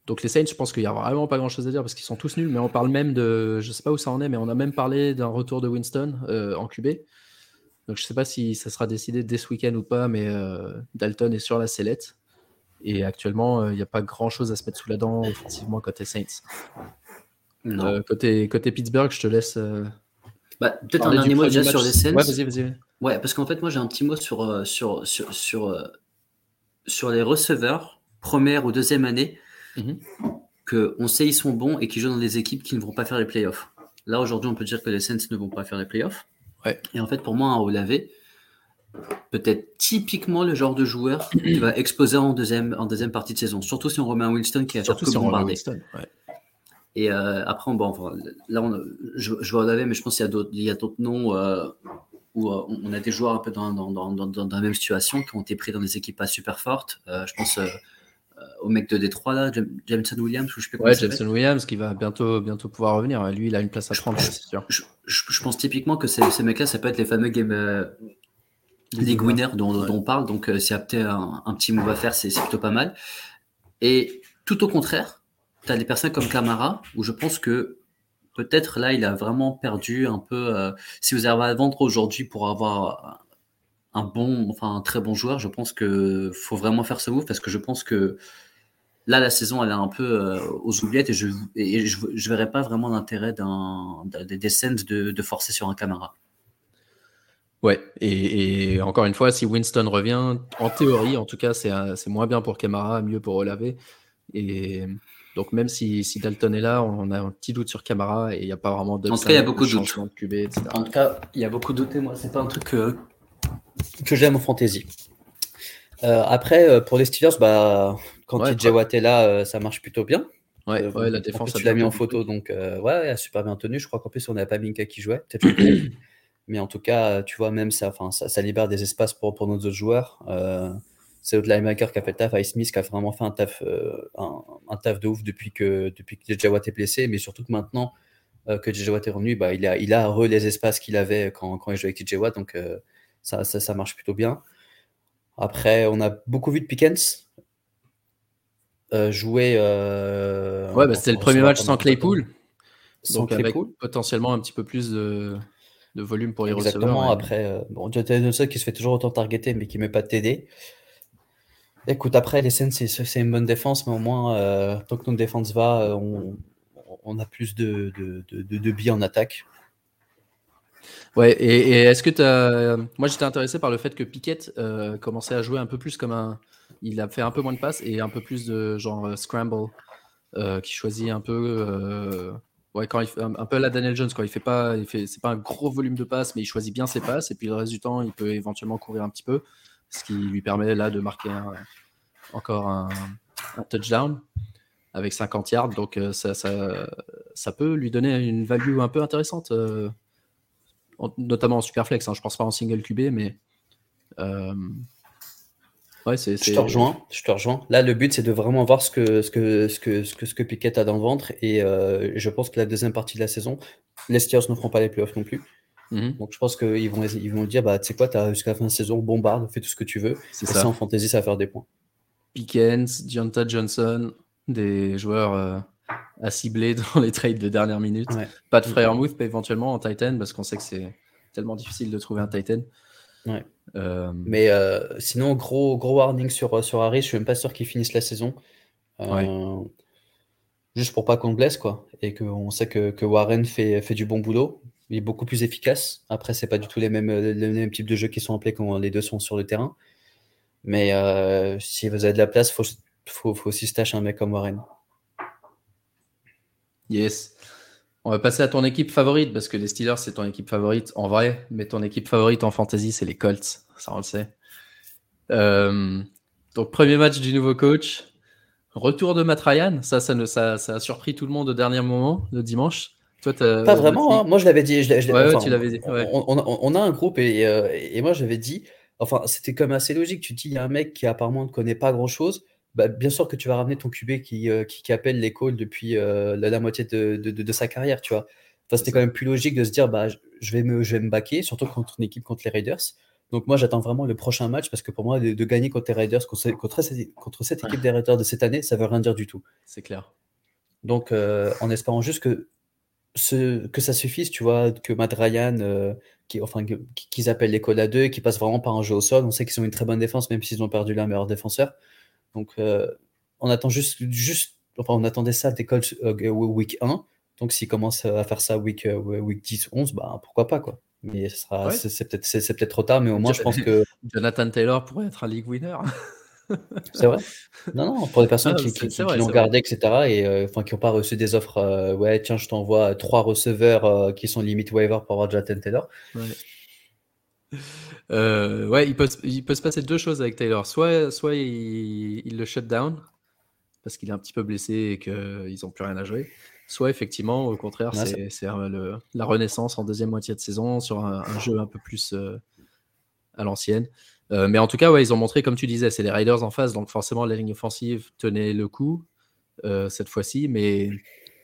[0.06, 2.04] donc les Saints, je pense qu'il n'y a vraiment pas grand-chose à dire parce qu'ils
[2.04, 4.28] sont tous nuls, mais on parle même de, je sais pas où ça en est,
[4.28, 6.88] mais on a même parlé d'un retour de Winston euh, en QB.
[7.86, 10.72] Donc je sais pas si ça sera décidé dès ce week-end ou pas, mais euh,
[10.94, 12.16] Dalton est sur la sellette.
[12.82, 15.80] Et actuellement, euh, il n'y a pas grand-chose à se mettre sous la dent offensivement
[15.80, 16.42] côté Saints.
[18.08, 19.56] côté, côté Pittsburgh, je te laisse.
[20.60, 22.14] Bah, Peut-être un dernier mot déjà sur les Saints.
[22.14, 22.74] Ouais, vas-y, vas-y.
[23.00, 25.90] Ouais, parce qu'en fait, moi j'ai un petit mot sur, sur, sur, sur,
[26.86, 29.38] sur les receveurs, première ou deuxième année.
[29.76, 29.98] Mhm.
[30.68, 33.04] qu'on sait ils sont bons et qu'ils jouent dans des équipes qui ne vont pas
[33.04, 33.68] faire les playoffs.
[34.06, 36.26] Là, aujourd'hui, on peut dire que les Saints ne vont pas faire les playoffs.
[36.94, 38.12] Et en fait, pour moi, un lavé,
[39.30, 43.38] peut-être typiquement le genre de joueur qui va exploser en deuxième, en deuxième partie de
[43.38, 43.60] saison.
[43.60, 45.54] Surtout si on remet un Winston qui a surtout si bombardé.
[46.94, 48.12] Et euh, après, bon,
[48.48, 48.78] là, on,
[49.14, 51.68] je, je vois laver, mais je pense qu'il y a d'autres noms euh,
[52.34, 55.22] où euh, on a des joueurs un peu dans, dans, dans, dans, la même situation
[55.22, 57.00] qui ont été pris dans des équipes pas super fortes.
[57.06, 57.58] je pense
[58.60, 59.50] au mec de Détroit, là,
[59.86, 63.24] Jameson Williams, ou je sais Ouais, Jameson Williams qui va bientôt, bientôt pouvoir revenir.
[63.30, 64.64] Lui, il a une place à prendre, c'est sûr.
[64.68, 67.84] Je, pense typiquement que ces, ces mecs-là, ça peut être les fameux game euh,
[68.92, 70.26] league winners dont, on parle.
[70.26, 72.94] Donc, euh, s'il y a peut-être un, petit move à faire, c'est plutôt pas mal.
[73.80, 75.22] Et tout au contraire,
[75.64, 77.78] tu as des personnes comme Camara, où je pense que
[78.36, 80.56] peut-être là, il a vraiment perdu un peu.
[80.56, 83.26] Euh, si vous avez à vendre aujourd'hui pour avoir
[83.94, 87.26] un bon, enfin un très bon joueur, je pense que faut vraiment faire ce move
[87.26, 88.16] parce que je pense que
[89.06, 92.28] là la saison elle est un peu euh, aux oubliettes et je et je, je
[92.28, 96.10] verrais pas vraiment l'intérêt d'un des scènes de, de, forcer sur un camarade.
[97.62, 102.06] Ouais, et, et, encore une fois, si Winston revient, en théorie, en tout cas, c'est
[102.08, 103.76] moins bien pour Camara, mieux pour Olavé.
[104.34, 104.84] Et
[105.36, 108.40] donc, même si, si, Dalton est là, on a un petit doute sur Camara et
[108.40, 109.10] il n'y a pas vraiment de.
[109.10, 109.96] En tout cas, il y a beaucoup de doutes.
[110.74, 111.94] En tout cas, il y a beaucoup de doutes.
[111.94, 112.96] Moi, c'est pas un truc que
[114.04, 114.86] j'aime en fantasy.
[116.02, 117.96] après, pour les Steelers, bah,
[118.26, 120.26] quand TJ Watt est là, ça marche plutôt bien.
[120.66, 121.54] Ouais, ouais la défense.
[121.54, 123.78] tu l'as mis en photo, donc ouais, elle a super bien tenu.
[123.78, 125.22] Je crois qu'en plus, on n'avait pas Minka qui jouait.
[125.28, 125.46] Peut-être
[126.48, 129.46] Mais en tout cas, tu vois, même ça, ça, ça libère des espaces pour, pour
[129.46, 130.18] nos autres joueurs.
[130.28, 130.72] Euh,
[131.22, 133.30] c'est le linebacker qui a fait le taf, Ice Smith qui a vraiment fait un
[133.30, 137.18] taf, euh, un, taf de ouf depuis que, depuis que JJ Watt est blessé, mais
[137.18, 137.92] surtout que maintenant
[138.48, 140.96] euh, que JJ Watt est revenu, bah, il, a, il a re les espaces qu'il
[140.96, 142.78] avait quand, quand il jouait avec JJ Watt, donc euh,
[143.22, 144.42] ça, ça, ça, marche plutôt bien.
[145.38, 147.28] Après, on a beaucoup vu de Pickens
[149.10, 149.54] jouer.
[149.56, 152.26] ouais, bah, c'était le premier match sans Claypool.
[153.02, 153.66] Sans donc Claypool.
[153.66, 155.38] avec potentiellement un petit peu plus de
[155.94, 156.86] de volume pour les Exactement.
[156.86, 157.10] receveurs.
[157.10, 160.02] Après, euh, bon, Jonathan qui se fait toujours autant targeter, mais qui ne met pas
[160.02, 160.46] de TD.
[161.88, 165.18] Écoute, après, les scènes, c'est une bonne défense, mais au moins, euh, tant que notre
[165.18, 166.36] défense va, euh, on,
[167.04, 169.44] on a plus de, de, de, de billes en attaque.
[171.16, 172.88] Ouais, et, est-ce que tu.
[172.98, 175.96] Moi, j'étais intéressé par le fait que Piquet euh, commençait à jouer un peu plus
[175.96, 176.38] comme un.
[176.80, 179.68] Il a fait un peu moins de passes et un peu plus de genre scramble,
[180.62, 182.32] qui choisit un peu
[182.74, 185.06] Ouais, quand il fait, un, peu la Daniel Jones, quand il fait pas, il fait,
[185.06, 187.46] c'est pas un gros volume de passes, mais il choisit bien ses passes, et puis
[187.48, 189.42] le reste du temps, il peut éventuellement courir un petit peu,
[189.90, 191.30] ce qui lui permet là de marquer
[192.32, 192.88] encore un,
[193.68, 194.20] touchdown
[194.94, 199.50] avec 50 yards, donc euh, ça, ça, peut lui donner une value un peu intéressante,
[199.50, 199.90] euh,
[201.18, 202.06] notamment en superflex.
[202.08, 203.36] Hein, je pense pas en single QB, mais
[204.18, 204.54] euh,
[206.06, 207.64] je te rejoins, je te rejoins.
[207.70, 210.26] Là, le but, c'est de vraiment voir ce que, ce que, ce que, ce que,
[210.26, 211.32] ce que Piquet a dans le ventre.
[211.42, 213.58] Et euh, je pense que la deuxième partie de la saison,
[214.08, 215.42] les Steelers ne feront pas les playoffs non plus.
[215.90, 216.16] Mhm.
[216.18, 218.52] Donc, je pense qu'ils vont, ils vont dire, bah, tu sais quoi, tu as jusqu'à
[218.52, 220.16] la fin de saison, bombarde, fais tout ce que tu veux.
[220.32, 220.66] C'est ça.
[220.66, 221.66] en fantasy, ça va faire des points.
[222.34, 224.12] Pickens, Deonta Johnson,
[224.48, 225.58] des joueurs euh,
[226.22, 228.08] à cibler dans les trades de dernière minute.
[228.50, 230.94] Pas de frère Mouth, éventuellement en Titan, parce qu'on sait que c'est
[231.32, 232.62] tellement difficile de trouver un Titan.
[233.26, 233.44] Ouais.
[233.76, 237.52] Euh, Mais euh, sinon, gros, gros warning sur, sur Harris, je suis même pas sûr
[237.52, 238.34] qu'il finisse la saison.
[239.00, 239.60] Euh,
[240.76, 241.86] juste pour pas qu'on le blesse, quoi.
[242.02, 244.62] Et qu'on sait que, que, Warren fait, fait du bon boulot.
[244.90, 246.04] Il est beaucoup plus efficace.
[246.08, 248.52] Après, c'est pas du tout les mêmes, les mêmes types de jeux qui sont appelés
[248.52, 249.74] quand les deux sont sur le terrain.
[250.64, 250.92] Mais
[251.60, 252.64] si vous avez de la place, faut,
[253.06, 254.60] faut, faut aussi se tâcher un mec comme Warren.
[256.90, 257.34] Yes.
[258.04, 260.92] On va passer à ton équipe favorite, parce que les Steelers, c'est ton équipe favorite
[260.96, 263.60] en vrai, mais ton équipe favorite en fantasy, c'est les Colts.
[263.78, 264.28] Ça, on le sait.
[265.30, 266.02] Euh,
[266.54, 268.04] donc, premier match du nouveau coach.
[268.74, 269.78] Retour de Matt Ryan.
[269.82, 272.92] Ça, ça, ne, ça, ça, a surpris tout le monde au dernier moment, le dimanche.
[273.22, 274.20] Toi, pas vraiment.
[274.20, 274.24] Hein.
[274.24, 274.80] Moi, je l'avais dit.
[274.80, 275.80] ouais, tu l'avais dit.
[275.86, 278.64] On, a un groupe et, euh, et moi, j'avais dit.
[278.98, 280.20] Enfin, c'était comme assez logique.
[280.20, 282.44] Tu dis, il y a un mec qui apparemment ne connaît pas grand chose
[282.74, 285.56] bah, bien sûr que tu vas ramener ton QB qui, euh, qui, appelle les calls
[285.56, 288.26] depuis euh, la, moitié de, de, sa carrière, tu vois.
[288.66, 291.02] Enfin, c'était quand même plus logique de se dire, bah, je vais me, je vais
[291.02, 292.80] me baquer, surtout contre une équipe contre les Raiders.
[293.30, 295.94] Donc moi, j'attends vraiment le prochain match parce que pour moi, de, gagner contre les
[295.94, 299.26] Raiders, contre, contre, cette équipe des Raiders de cette année, ça veut rien dire du
[299.26, 299.42] tout.
[299.66, 300.14] C'est clair.
[300.82, 302.48] Donc, euh, en espérant juste que,
[303.14, 305.94] ce, que ça suffise, tu vois, que Matt Ryan,
[306.28, 309.24] qui, enfin, qu'ils appellent calls à deux, qui passent vraiment par un jeu au sol.
[309.24, 311.74] On sait qu'ils ont une très bonne défense, même s'ils ont perdu leur meilleur défenseur.
[312.34, 312.88] Donc, euh,
[313.40, 317.04] on attend juste, juste, enfin, on attendait ça des Colts euh, week 1.
[317.40, 320.80] Donc, s'ils commencent à faire ça week, euh, week 10, 11, bah, pourquoi pas, quoi.
[321.02, 323.84] Mais sera, c'est peut-être, c'est, peut-être trop tard, mais au moins, je pense que.
[324.12, 325.76] Jonathan Taylor pourrait être un league winner.
[326.94, 327.16] c'est vrai
[327.74, 330.90] Non, non, pour des personnes qui, qui, l'ont gardé, etc., et enfin, qui n'ont pas
[330.90, 335.28] reçu des offres, ouais, tiens, je t'envoie trois receveurs qui sont limite waiver pour avoir
[335.28, 335.88] Jonathan Taylor.
[336.14, 337.58] Ouais.
[338.12, 340.66] Euh, ouais, il peut, il peut se passer deux choses avec Taylor.
[340.66, 343.00] Soit, soit il, le shut down
[343.82, 346.30] parce qu'il est un petit peu blessé et qu'ils n'ont plus rien à jouer.
[346.68, 348.46] Soit effectivement, au contraire, c'est
[349.14, 352.40] la renaissance en deuxième moitié de saison sur un, jeu un peu plus euh,
[353.36, 353.88] à l'ancienne.
[354.30, 356.42] Euh, mais en tout cas, ouais, ils ont montré, comme tu disais, c'est les Riders
[356.42, 359.04] en face, donc forcément la ligne offensive tenait le coup
[359.88, 360.90] cette fois-ci, mais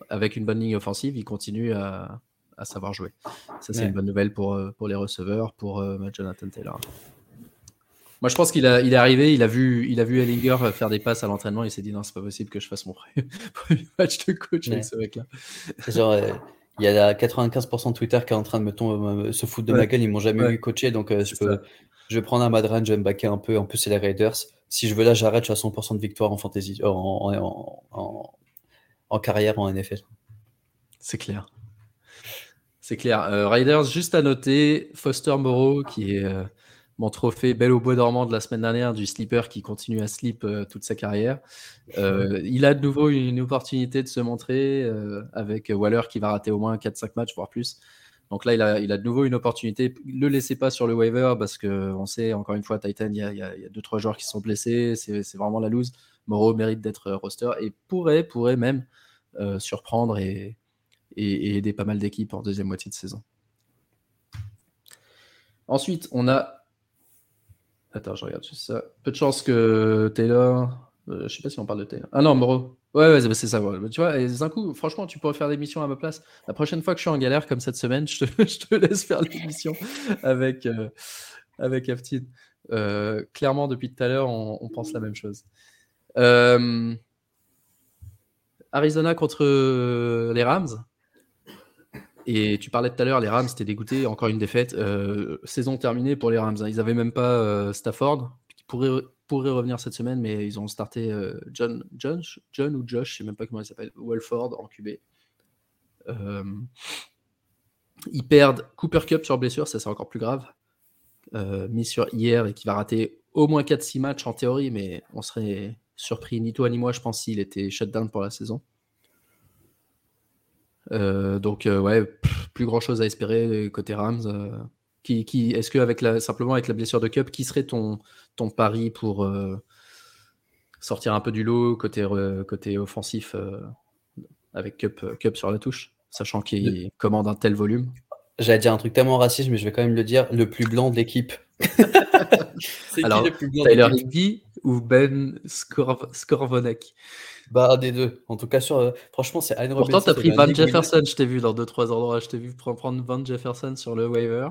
[0.08, 2.20] avec une bonne ligne offensive, ils continuent à,
[2.58, 3.12] à savoir jouer.
[3.60, 6.80] Ça, c'est une bonne nouvelle pour, euh, pour les receveurs, pour euh, Jonathan Taylor.
[8.20, 10.90] Moi, je pense qu'il il est arrivé, il a vu, il a vu Ellinger faire
[10.90, 12.94] des passes à l'entraînement, il s'est dit non, c'est pas possible que je fasse mon
[13.54, 15.24] premier match de coach avec ce mec-là.
[15.96, 16.32] Euh,
[16.80, 19.68] il y a 95% de Twitter qui est en train de me tomber, se foutre
[19.68, 21.60] de ma gueule, ils m'ont jamais vu coacher, donc je, peux,
[22.08, 23.56] je vais prendre un Madran, je vais me baquer un peu.
[23.56, 24.36] En plus, c'est les Raiders.
[24.68, 28.32] Si je veux là, j'arrête, je suis à 100% de victoire en fantasy, en, en,
[29.10, 30.00] en carrière en NFL.
[31.00, 31.46] C'est clair.
[32.88, 33.20] C'est clair.
[33.24, 36.44] Euh, Riders, juste à noter, Foster Moreau, qui est euh,
[36.96, 40.08] mon trophée belle au bois dormant de la semaine dernière, du slipper qui continue à
[40.08, 41.38] slip euh, toute sa carrière.
[41.98, 44.90] il a de nouveau une opportunité de se montrer
[45.34, 47.78] avec Waller qui va rater au moins 4-5 matchs, voire plus.
[48.30, 49.94] Donc là, il a, de nouveau une opportunité.
[50.06, 53.16] Ne le laissez pas sur le waiver parce qu'on sait, encore une fois, Titan, il
[53.16, 54.94] y a, il y a, deux, trois joueurs qui sont blessés.
[54.96, 55.92] C'est vraiment la loose.
[56.26, 58.86] Moreau mérite d'être roster et pourrait, pourrait même
[59.58, 60.56] surprendre et,
[61.18, 63.22] et, aider pas mal d'équipes en deuxième moitié de saison.
[65.66, 66.64] Ensuite, on a.
[67.92, 68.84] Attends, je regarde juste ça.
[69.02, 70.90] Peu de chance que Taylor.
[71.08, 72.08] Euh, je sais pas si on parle de Taylor.
[72.12, 72.78] Ah non, Moreau.
[72.94, 73.60] Ouais, ouais c'est ça.
[73.90, 76.22] Tu vois, d'un coup, franchement, tu pourrais faire des missions à ma place.
[76.46, 79.20] La prochaine fois que je suis en galère comme cette semaine, je te, laisse faire
[79.20, 79.74] l'émission
[80.22, 80.88] avec, euh,
[81.58, 82.20] avec Aftin.
[82.72, 85.44] Euh, clairement, depuis tout à l'heure, on, on, pense la même chose.
[86.16, 86.94] Euh,
[88.72, 89.44] Arizona contre
[90.32, 90.84] les Rams.
[92.30, 94.06] Et tu parlais tout à l'heure, les Rams, c'était dégoûté.
[94.06, 94.74] Encore une défaite.
[94.74, 96.58] Euh, saison terminée pour les Rams.
[96.60, 96.68] Hein.
[96.68, 101.10] Ils n'avaient même pas euh, Stafford, qui pourrait, revenir cette semaine, mais ils ont starté
[101.10, 102.20] euh, John, John,
[102.76, 104.88] ou Josh, je ne sais même pas comment il s'appelle, Walford en QB.
[108.12, 110.44] ils perdent Cooper Cup sur blessure, ça c'est encore plus grave.
[111.70, 115.22] mis sur hier et qui va rater au moins 4-6 matchs en théorie, mais on
[115.22, 118.60] serait surpris ni toi ni moi, je pense, s'il était shutdown pour la saison.
[120.92, 122.04] Euh, donc, euh, ouais,
[122.54, 124.22] plus grand chose à espérer côté Rams.
[124.26, 124.58] Euh,
[125.02, 127.98] qui, qui Est-ce que avec la, simplement avec la blessure de Cup, qui serait ton,
[128.36, 129.30] ton pari pour
[130.80, 132.06] sortir un peu du lot côté,
[132.46, 133.34] côté offensif
[134.52, 137.90] avec Cup, Cup sur la touche, sachant qu'il commande un tel volume?
[138.38, 140.66] J'allais dire un truc tellement raciste, mais je vais quand même le dire, le plus
[140.66, 141.32] blanc de l'équipe.
[142.90, 146.94] C'est qui le plus Tyler Higby ou Ben Skorvonek?
[147.50, 148.22] Bah, des deux.
[148.28, 151.14] En tout cas, sur, euh, franchement, c'est Allen Pourtant, tu as pris Van Jefferson, je
[151.14, 152.20] t'ai vu dans 2-3 endroits.
[152.20, 154.48] Je t'ai vu prendre Van Jefferson sur le waiver.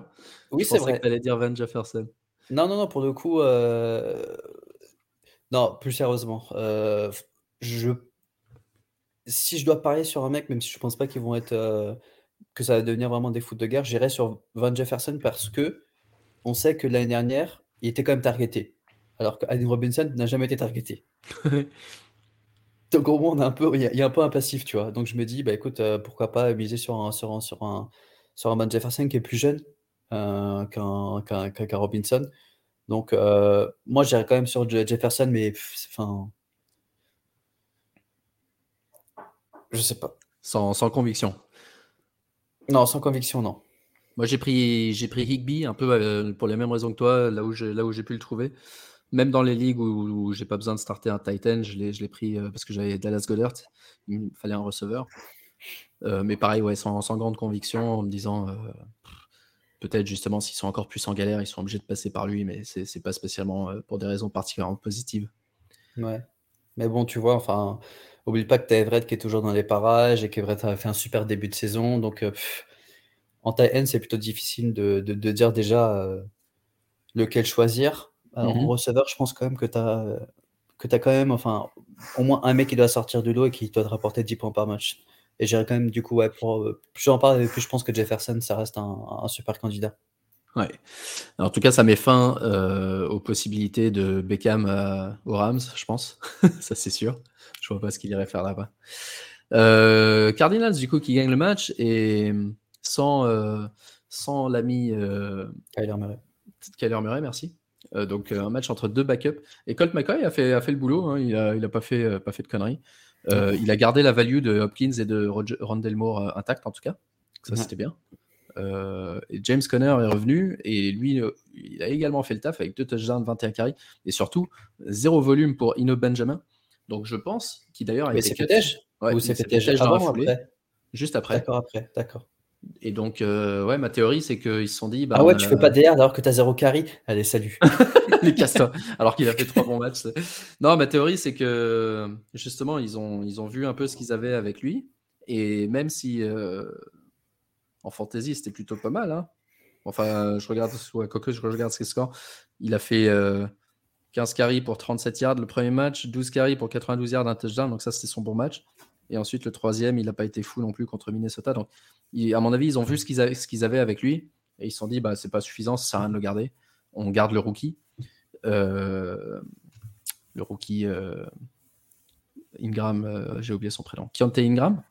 [0.51, 0.99] Oui, c'est vrai.
[0.99, 2.07] que tu dire Van Jefferson.
[2.49, 3.41] Non, non, non, pour le coup.
[3.41, 4.23] Euh...
[5.51, 6.45] Non, plus sérieusement.
[6.53, 7.11] Euh,
[7.61, 7.91] je...
[9.25, 11.53] Si je dois parler sur un mec, même si je pense pas qu'ils vont être.
[11.53, 11.93] Euh,
[12.53, 15.83] que ça va devenir vraiment des foot de guerre, j'irai sur Van Jefferson parce que
[16.43, 18.75] on sait que l'année dernière, il était quand même targeté.
[19.19, 21.05] Alors qu'Allen Robinson n'a jamais été targeté.
[22.91, 24.77] Donc au moins, on a un peu, il y, a un peu un passif, tu
[24.77, 24.91] vois.
[24.91, 27.61] Donc je me dis, bah écoute, euh, pourquoi pas miser sur un, sur un, sur
[27.63, 27.89] un,
[28.35, 29.59] sur un Van Jefferson qui est plus jeune
[30.13, 32.29] euh, qu'un Robinson.
[32.87, 35.53] Donc euh, moi, j'irais quand même sur Jefferson, mais
[35.91, 36.31] enfin,
[39.71, 40.17] je sais pas.
[40.41, 41.35] Sans, sans conviction.
[42.69, 43.61] Non, sans conviction, non.
[44.17, 47.29] Moi, j'ai pris, j'ai pris Higby un peu euh, pour les mêmes raisons que toi,
[47.29, 48.51] là où j'ai, là où j'ai pu le trouver.
[49.11, 52.01] Même dans les ligues où, j'ai pas besoin de starter un Titan, je l'ai, je
[52.01, 53.53] l'ai pris euh, parce que j'avais Dallas Goddard.
[54.07, 55.07] Il me fallait un receveur.
[56.03, 58.47] Euh, mais pareil, ouais, sans, sans, grande conviction, en me disant
[59.79, 62.43] peut-être justement s'ils sont encore plus en galère, ils sont obligés de passer par lui,
[62.43, 65.29] mais c'est, c'est pas spécialement pour des raisons particulièrement positives.
[65.97, 66.21] Ouais.
[66.75, 67.79] Mais bon, tu vois, enfin,
[68.27, 70.75] Oublie pas que tu as Everett qui est toujours dans les parages et qu'Everett a
[70.75, 71.97] fait un super début de saison.
[71.97, 72.25] Donc,
[73.47, 74.99] en taille N, c'est plutôt difficile de,
[75.31, 76.21] dire déjà euh,
[77.15, 78.11] lequel choisir.
[78.35, 78.65] En mhm.
[78.65, 80.05] receveur, je pense quand même que tu as,
[80.77, 81.67] que as quand même, enfin,
[82.17, 84.35] au moins un mec qui doit sortir du lot et qui doit te rapporter 10
[84.35, 85.01] points par match.
[85.39, 87.83] Et j'irais quand même, du coup, ouais, pour, euh, plus j'en parle, plus je pense
[87.83, 89.95] que Jefferson, ça reste un, super candidat.
[90.57, 90.67] Ouais.
[91.37, 92.33] en tout cas, ça met fin
[93.09, 94.65] aux possibilités de Beckham
[95.25, 96.19] aux Rams, je pense.
[96.59, 97.21] ça, c'est sûr.
[97.61, 98.71] Je vois pas ce qu'il irait faire là-bas.
[99.53, 102.33] Euh, Cardinals, du coup, qui gagne le match et
[102.87, 103.65] sans, euh,
[104.09, 106.19] sans l'ami euh, Kyler Murray.
[106.77, 107.55] Kyler Murray, merci.
[107.93, 109.39] donc, un match entre deux backups.
[109.67, 111.05] Et Colt McCoy a fait, a fait le boulot.
[111.05, 111.19] Hein.
[111.19, 112.79] il n'a il a pas, fait, pas fait de conneries.
[113.29, 116.97] il a gardé la value de Hopkins et de Rondell Moore intacte, en tout cas.
[117.43, 117.95] Ça, c'était bien.
[118.57, 121.21] et James Conner est revenu et lui,
[121.53, 123.75] il a également fait le taf avec deux touchdowns, 21 carries
[124.05, 124.47] et surtout
[124.79, 126.41] zéro volume pour Ino Benjamin.
[126.87, 128.33] Donc je pense qu'il d'ailleurs a été.
[128.35, 129.35] c'est ouais, Ou c'est
[130.93, 131.35] Juste après.
[131.35, 132.27] D'accord, après, d'accord.
[132.81, 135.05] Et donc, euh, ouais, ma théorie, c'est qu'ils se sont dit.
[135.05, 137.57] Bah, ah ouais, tu fais pas DR alors que tu as zéro carry Allez, salut.
[138.23, 138.57] Les casse
[138.99, 140.03] Alors qu'il a fait trois bons matchs.
[140.59, 144.11] Non, ma théorie, c'est que justement, ils ont, ils ont vu un peu ce qu'ils
[144.11, 144.87] avaient avec lui.
[145.27, 146.65] Et même si euh,
[147.83, 149.11] en fantasy, c'était plutôt pas mal.
[149.11, 149.27] Hein.
[149.85, 152.15] Enfin, je regarde, ouais, je regarde ses scores.
[152.59, 153.07] Il a fait.
[153.07, 153.45] Euh,
[154.13, 157.69] 15 carries pour 37 yards le premier match, 12 carries pour 92 yards d'un touchdown,
[157.69, 158.63] donc ça c'était son bon match.
[159.11, 161.53] Et ensuite le troisième, il n'a pas été fou non plus contre Minnesota.
[161.53, 161.69] Donc
[162.13, 164.29] à mon avis, ils ont vu ce qu'ils avaient, avec lui
[164.59, 166.19] et ils se sont dit bah c'est pas suffisant, ça sert à rien de le
[166.19, 166.51] garder.
[166.93, 167.77] On garde le rookie,
[168.45, 169.39] euh,
[170.33, 171.25] le rookie euh,
[172.61, 174.81] Ingram, euh, j'ai oublié son prénom, Keontae Ingram.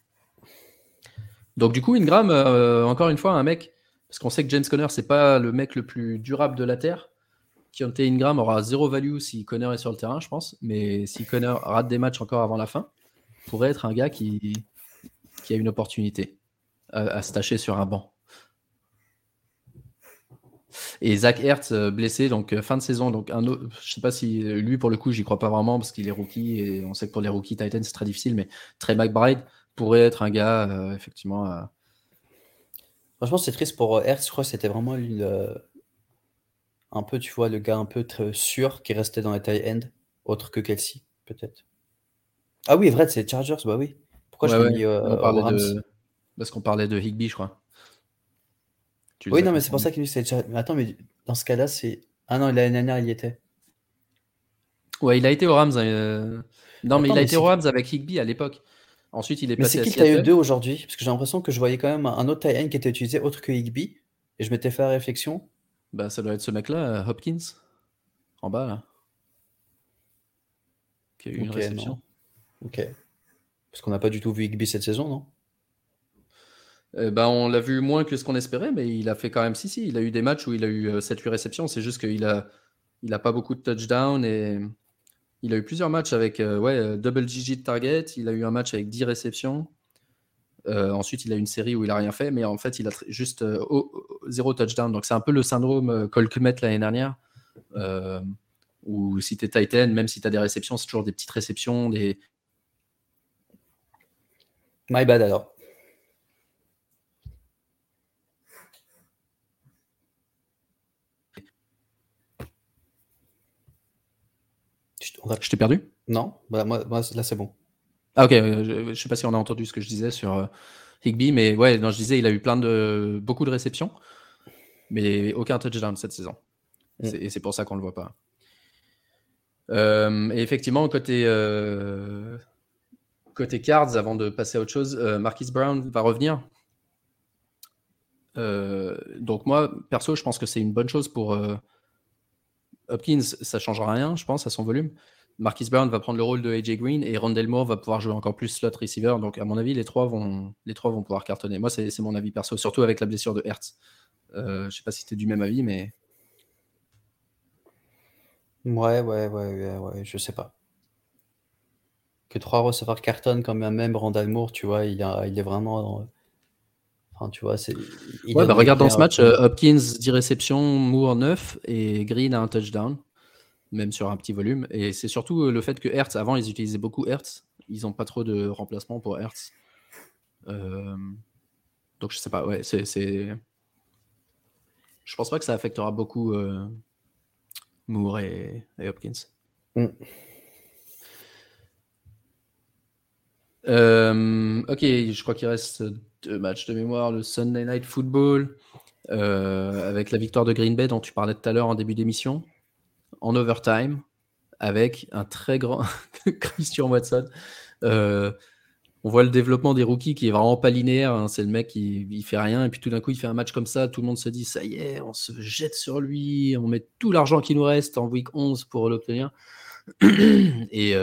[1.56, 3.72] Donc du coup Ingram, encore une fois un mec,
[4.08, 6.76] parce qu'on sait que James Conner c'est pas le mec le plus durable de la
[6.76, 7.08] terre.
[7.72, 10.56] Keontae Ingram aura zéro value si Conner est sur le terrain, je pense.
[10.62, 12.88] Mais si Conner rate des matchs encore avant la fin,
[13.48, 14.64] pourrait être un gars qui
[15.50, 16.35] a une opportunité
[16.90, 18.12] à, se tâcher sur un banc.
[21.00, 23.10] Et Zach Hertz blessé, donc fin de saison.
[23.10, 25.78] Donc un autre, je sais pas si lui pour le coup, j'y crois pas vraiment
[25.78, 28.34] parce qu'il est rookie et on sait que pour les rookies Titans c'est très difficile.
[28.34, 29.40] Mais Trey McBride
[29.74, 31.68] pourrait être un gars effectivement.
[33.16, 34.26] Franchement, c'est triste pour Hertz.
[34.26, 34.96] Je crois que c'était vraiment
[36.92, 39.80] un peu, tu vois, le gars un peu très sûr qui restait dans taille end,
[40.24, 41.64] autre que Kelsey, peut-être.
[42.68, 43.96] Ah oui, vrai, c'est Chargers, bah oui.
[44.30, 45.80] Pourquoi je l'ai mis euh,
[46.38, 47.60] Parce qu'on parlait de Higby, je crois.
[49.26, 52.02] oui, non, mais c'est pour ça qu'il dit attends, mais dans ce cas-là, c'est.
[52.28, 53.38] Ah non, l'année dernière, il y était.
[55.00, 55.72] Ouais, il a été au Rams.
[55.76, 56.42] Euh,
[56.84, 58.62] non, mais il a été au Rams avec Higby à l'époque.
[59.12, 59.78] Ensuite, il est mais passé.
[59.78, 60.82] Mais c'est qui que tu eu deux aujourd'hui?
[60.84, 63.20] Parce que j'ai l'impression que je voyais quand même un autre tie qui était utilisé
[63.20, 63.96] autre que Higby.
[64.38, 65.48] Et je m'étais fait la réflexion.
[65.92, 67.38] Bah, ça doit être ce mec-là, euh, Hopkins.
[68.42, 68.84] En bas, là.
[71.18, 72.00] Qui a eu une réception.
[72.62, 72.86] Ok.
[73.70, 75.26] Parce qu'on n'a pas du tout vu Higby cette saison, non?
[76.98, 79.42] Euh, bah, on l'a vu moins que ce qu'on espérait, mais il a fait quand
[79.42, 79.86] même si si.
[79.86, 81.66] Il a eu des matchs où il a eu 7-8 euh, réceptions.
[81.66, 82.48] C'est juste qu'il a,
[83.02, 84.60] il a pas beaucoup de touchdowns et
[85.42, 88.04] il a eu plusieurs matchs avec euh, ouais, double digit target.
[88.16, 89.66] Il a eu un match avec 10 réceptions.
[90.66, 92.90] ensuite, il a une série où il a rien fait, mais en fait, il a
[93.08, 93.44] juste
[94.28, 94.90] zéro touchdown.
[94.90, 97.16] Donc, c'est un peu le syndrome Colquemet l'année dernière,
[98.84, 101.30] où si tu es Titan, même si tu as des réceptions, c'est toujours des petites
[101.30, 102.18] réceptions, des,
[104.88, 105.52] My bad alors.
[115.40, 115.90] Je t'ai perdu?
[116.08, 117.52] Non, bah, moi, là c'est bon.
[118.16, 120.10] Ah ok, euh, je, ne sais pas si on a entendu ce que je disais
[120.10, 120.46] sur euh,
[121.04, 123.90] Higby, mais ouais, non, je disais il a eu plein de beaucoup de réceptions,
[124.90, 126.34] mais aucun touchdown cette saison.
[127.00, 127.10] Mm.
[127.20, 128.14] Et c'est pour ça qu'on le voit pas.
[129.70, 131.24] Euh, et effectivement, côté
[133.34, 136.40] Côté cards, avant de passer à autre chose, euh, Marquis Brown va revenir.
[138.36, 141.38] Donc moi, perso, je pense que c'est une bonne chose pour
[142.88, 143.20] Hopkins.
[143.20, 144.90] Ça changera rien, je pense, à son volume.
[145.38, 148.14] Marquis Brown va prendre le rôle de AJ Green et Rondell Moore va pouvoir jouer
[148.14, 149.16] encore plus slot receiver.
[149.20, 151.58] Donc à mon avis, les trois vont, les trois vont pouvoir cartonner.
[151.58, 153.76] Moi, c'est mon avis perso, surtout avec la blessure de Hertz.
[154.34, 155.92] je sais pas si tu es du même avis, mais.
[158.64, 160.56] Ouais, ouais, ouais, ouais, ouais, je sais pas
[162.28, 165.42] que trois receveurs carton quand même, même Randall Moore, tu vois, il, a, il est
[165.42, 166.06] vraiment.
[167.14, 167.74] Enfin, tu vois, c'est.
[168.34, 172.40] Ouais, bah regarde dans ce match, euh, Hopkins 10 réceptions, Moore 9 et Green a
[172.40, 172.96] un touchdown,
[173.76, 174.66] même sur un petit volume.
[174.70, 177.46] Et c'est surtout euh, le fait que Hertz, avant, ils utilisaient beaucoup Hertz.
[177.68, 179.52] Ils n'ont pas trop de remplacement pour Hertz.
[180.48, 180.96] Euh,
[182.00, 182.84] donc, je sais pas, ouais, c'est.
[185.04, 186.34] Je pense pas que ça affectera beaucoup
[187.88, 189.12] Moore et, Hopkins.
[189.76, 189.86] Mm.
[193.68, 195.82] Euh, ok, je crois qu'il reste
[196.22, 197.12] deux matchs de mémoire.
[197.12, 198.56] Le Sunday Night Football,
[199.10, 201.94] euh, avec la victoire de Green Bay dont tu parlais tout à l'heure en début
[201.94, 202.42] d'émission,
[203.20, 204.00] en overtime,
[204.58, 205.84] avec un très grand
[206.40, 207.26] Christian Watson.
[207.84, 208.32] Euh,
[209.04, 211.12] on voit le développement des rookies qui est vraiment pas linéaire.
[211.12, 211.28] Hein.
[211.28, 213.34] C'est le mec qui il fait rien et puis tout d'un coup il fait un
[213.34, 213.86] match comme ça.
[213.88, 216.86] Tout le monde se dit ça y est, on se jette sur lui, on met
[216.98, 219.30] tout l'argent qui nous reste en week 11 pour l'obtenir.
[220.02, 220.94] et,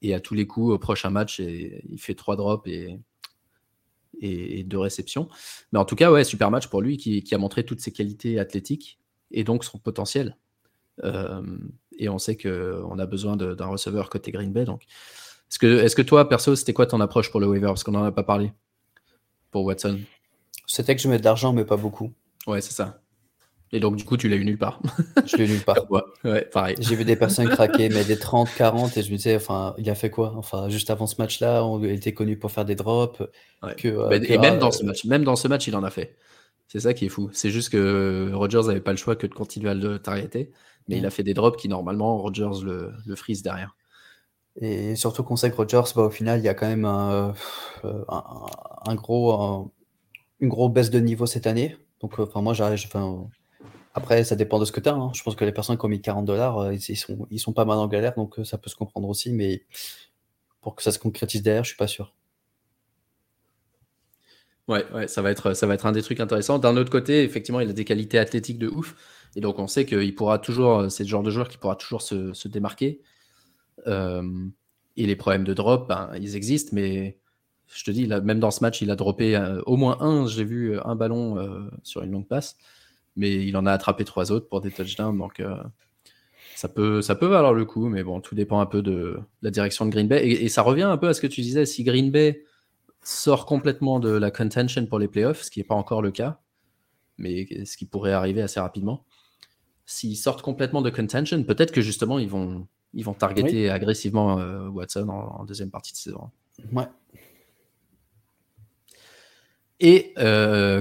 [0.00, 2.98] et à tous les coups, au prochain match, il fait trois drops et,
[4.20, 5.28] et, deux réceptions.
[5.72, 8.38] Mais en tout cas, ouais, super match pour lui qui, a montré toutes ses qualités
[8.38, 8.98] athlétiques
[9.30, 10.36] et donc son potentiel.
[11.04, 11.42] Euh,
[11.98, 14.64] et on sait qu'on a besoin d'un receveur côté Green Bay.
[14.64, 14.82] Donc,
[15.50, 17.66] est-ce que, est que toi, perso, c'était quoi ton approche pour le waiver?
[17.66, 18.52] Parce qu'on n'en a pas parlé
[19.50, 20.00] pour Watson.
[20.66, 22.12] C'était que je mets de l'argent, mais pas beaucoup.
[22.46, 23.02] Ouais, c'est ça.
[23.74, 24.80] Et donc, du coup, tu l'as eu nulle part.
[25.26, 25.78] je l'ai eu nulle part.
[26.24, 26.76] ouais, pareil.
[26.78, 29.88] J'ai vu des personnes craquer, mais des 30, 40, et je me disais, enfin, il
[29.88, 30.34] a fait quoi?
[30.36, 33.22] Enfin, juste avant ce match-là, il était connu pour faire des drops.
[33.78, 36.16] Que, euh, et même dans ce match, même dans ce match, il en a fait.
[36.72, 37.28] C'est ça qui est fou.
[37.34, 40.52] C'est juste que Rogers n'avait pas le choix que de continuer à le targeter,
[40.88, 43.76] mais il a fait des drops qui, normalement, Rogers le, le frise derrière.
[44.58, 47.34] Et surtout qu'on sait que Rogers, bah, au final, il y a quand même un,
[47.84, 49.70] euh, un, gros,
[50.40, 51.76] une grosse baisse de niveau cette année.
[52.00, 53.28] Donc, euh, enfin, moi, j'arrive, enfin,
[53.92, 54.94] après, ça dépend de ce que tu as.
[54.94, 55.10] Hein.
[55.12, 57.52] Je pense que les personnes qui ont mis 40 dollars, euh, ils, sont, ils sont
[57.52, 59.66] pas mal en galère, donc euh, ça peut se comprendre aussi, mais
[60.62, 62.14] pour que ça se concrétise derrière, je suis pas sûr.
[64.72, 66.58] Ouais, ça va être, ça va être un des trucs intéressants.
[66.58, 68.94] D'un autre côté, effectivement, il a des qualités athlétiques de ouf.
[69.36, 71.76] Et donc, on sait qu'il pourra toujours, euh, c'est le genre de joueur qui pourra
[71.76, 73.00] toujours se, démarquer.
[73.86, 77.18] et les problèmes de drop, ben, ils existent, mais
[77.74, 80.26] je te dis, même dans ce match, il a droppé au moins un.
[80.26, 82.56] J'ai vu un ballon sur une longue passe
[83.16, 85.56] mais il en a attrapé trois autres pour des touchdowns, donc euh,
[86.54, 89.50] ça, peut, ça peut valoir le coup, mais bon, tout dépend un peu de la
[89.50, 90.26] direction de Green Bay.
[90.26, 92.44] Et, ça revient un peu à ce que tu disais, si Green Bay
[93.02, 96.40] sort complètement de la contention pour les playoffs, ce qui n'est pas encore le cas,
[97.18, 99.04] mais ce qui pourrait arriver assez rapidement.
[99.86, 104.36] S'ils sortent complètement de contention, peut-être que justement ils vont, ils vont targeter agressivement
[104.68, 106.30] Watson en, deuxième partie de saison.
[106.72, 106.86] Ouais.
[109.80, 110.14] Et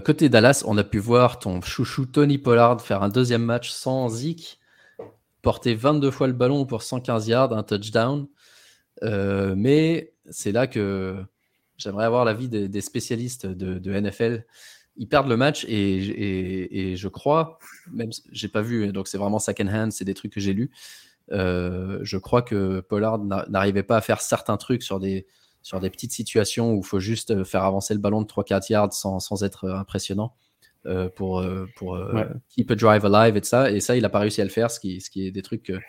[0.06, 4.10] côté Dallas, on a pu voir ton chouchou Tony Pollard faire un deuxième match sans
[4.10, 4.60] Zeke,
[5.42, 8.28] porter 22 fois le ballon pour 115 yards, un touchdown.
[9.02, 11.26] mais c'est là que
[11.82, 14.46] j'aimerais avoir l'avis des, spécialistes de, NFL.
[14.98, 17.60] Ils perdent le match et, je crois,
[17.92, 20.72] même j'ai pas vu, donc c'est vraiment second hand, c'est des trucs que j'ai lus.
[21.32, 25.28] Euh, je crois que Pollard n'arrivait pas à faire certains trucs sur des,
[25.62, 28.94] sur des petites situations où il faut juste faire avancer le ballon de 3-4 yards
[28.94, 30.36] sans, sans, être impressionnant.
[30.88, 32.00] Euh, pour, pour
[32.50, 33.72] keep a drive alive et ça.
[33.72, 35.44] Et ça, il n'a pas réussi à le faire, ce qui, ce qui est des
[35.44, 35.80] trucs que,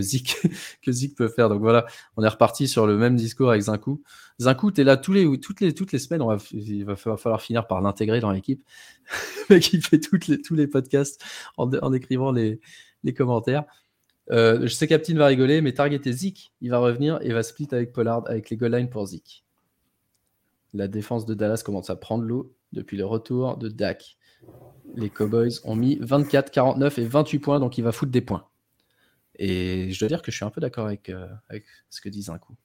[0.82, 1.48] que Zik, peut faire.
[1.48, 1.86] Donc voilà,
[2.16, 4.02] on est reparti sur le même discours avec Zinkou.
[4.40, 6.22] Zinkou, tu là tous les, toutes, les, toutes les semaines.
[6.22, 8.62] On va, il va falloir finir par l'intégrer dans l'équipe.
[9.50, 11.22] mais qui fait toutes les, tous les podcasts
[11.56, 12.60] en, en écrivant les,
[13.04, 13.64] les commentaires.
[14.30, 17.42] Euh, je sais Captain va rigoler, mais Target et Zik, il va revenir et va
[17.42, 19.44] split avec Pollard avec les goal lines pour Zik.
[20.74, 24.18] La défense de Dallas commence à prendre l'eau depuis le retour de Dak.
[24.94, 28.46] Les Cowboys ont mis 24, 49 et 28 points, donc il va foutre des points.
[29.38, 32.08] Et je dois dire que je suis un peu d'accord avec, euh, avec ce que
[32.08, 32.56] disent un coup.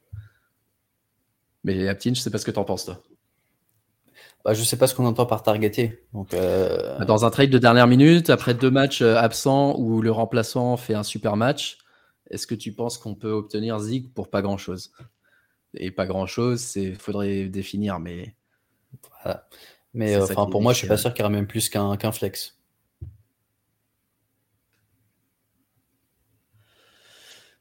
[1.63, 3.01] Mais Aptine, je sais pas ce que tu en penses, toi.
[4.43, 6.05] Bah, je sais pas ce qu'on entend par targeter.
[6.13, 10.01] Donc, euh, bah, Dans un trade de dernière minute, après deux matchs euh, absents où
[10.01, 11.77] le remplaçant fait un super match,
[12.29, 14.91] est-ce que tu penses qu'on peut obtenir Zig pour pas grand-chose?
[15.75, 18.35] Et pas grand-chose, il faudrait définir, mais.
[19.93, 22.57] Mais enfin, pour moi, je suis pas sûr qu'il y aura même plus qu'un flex.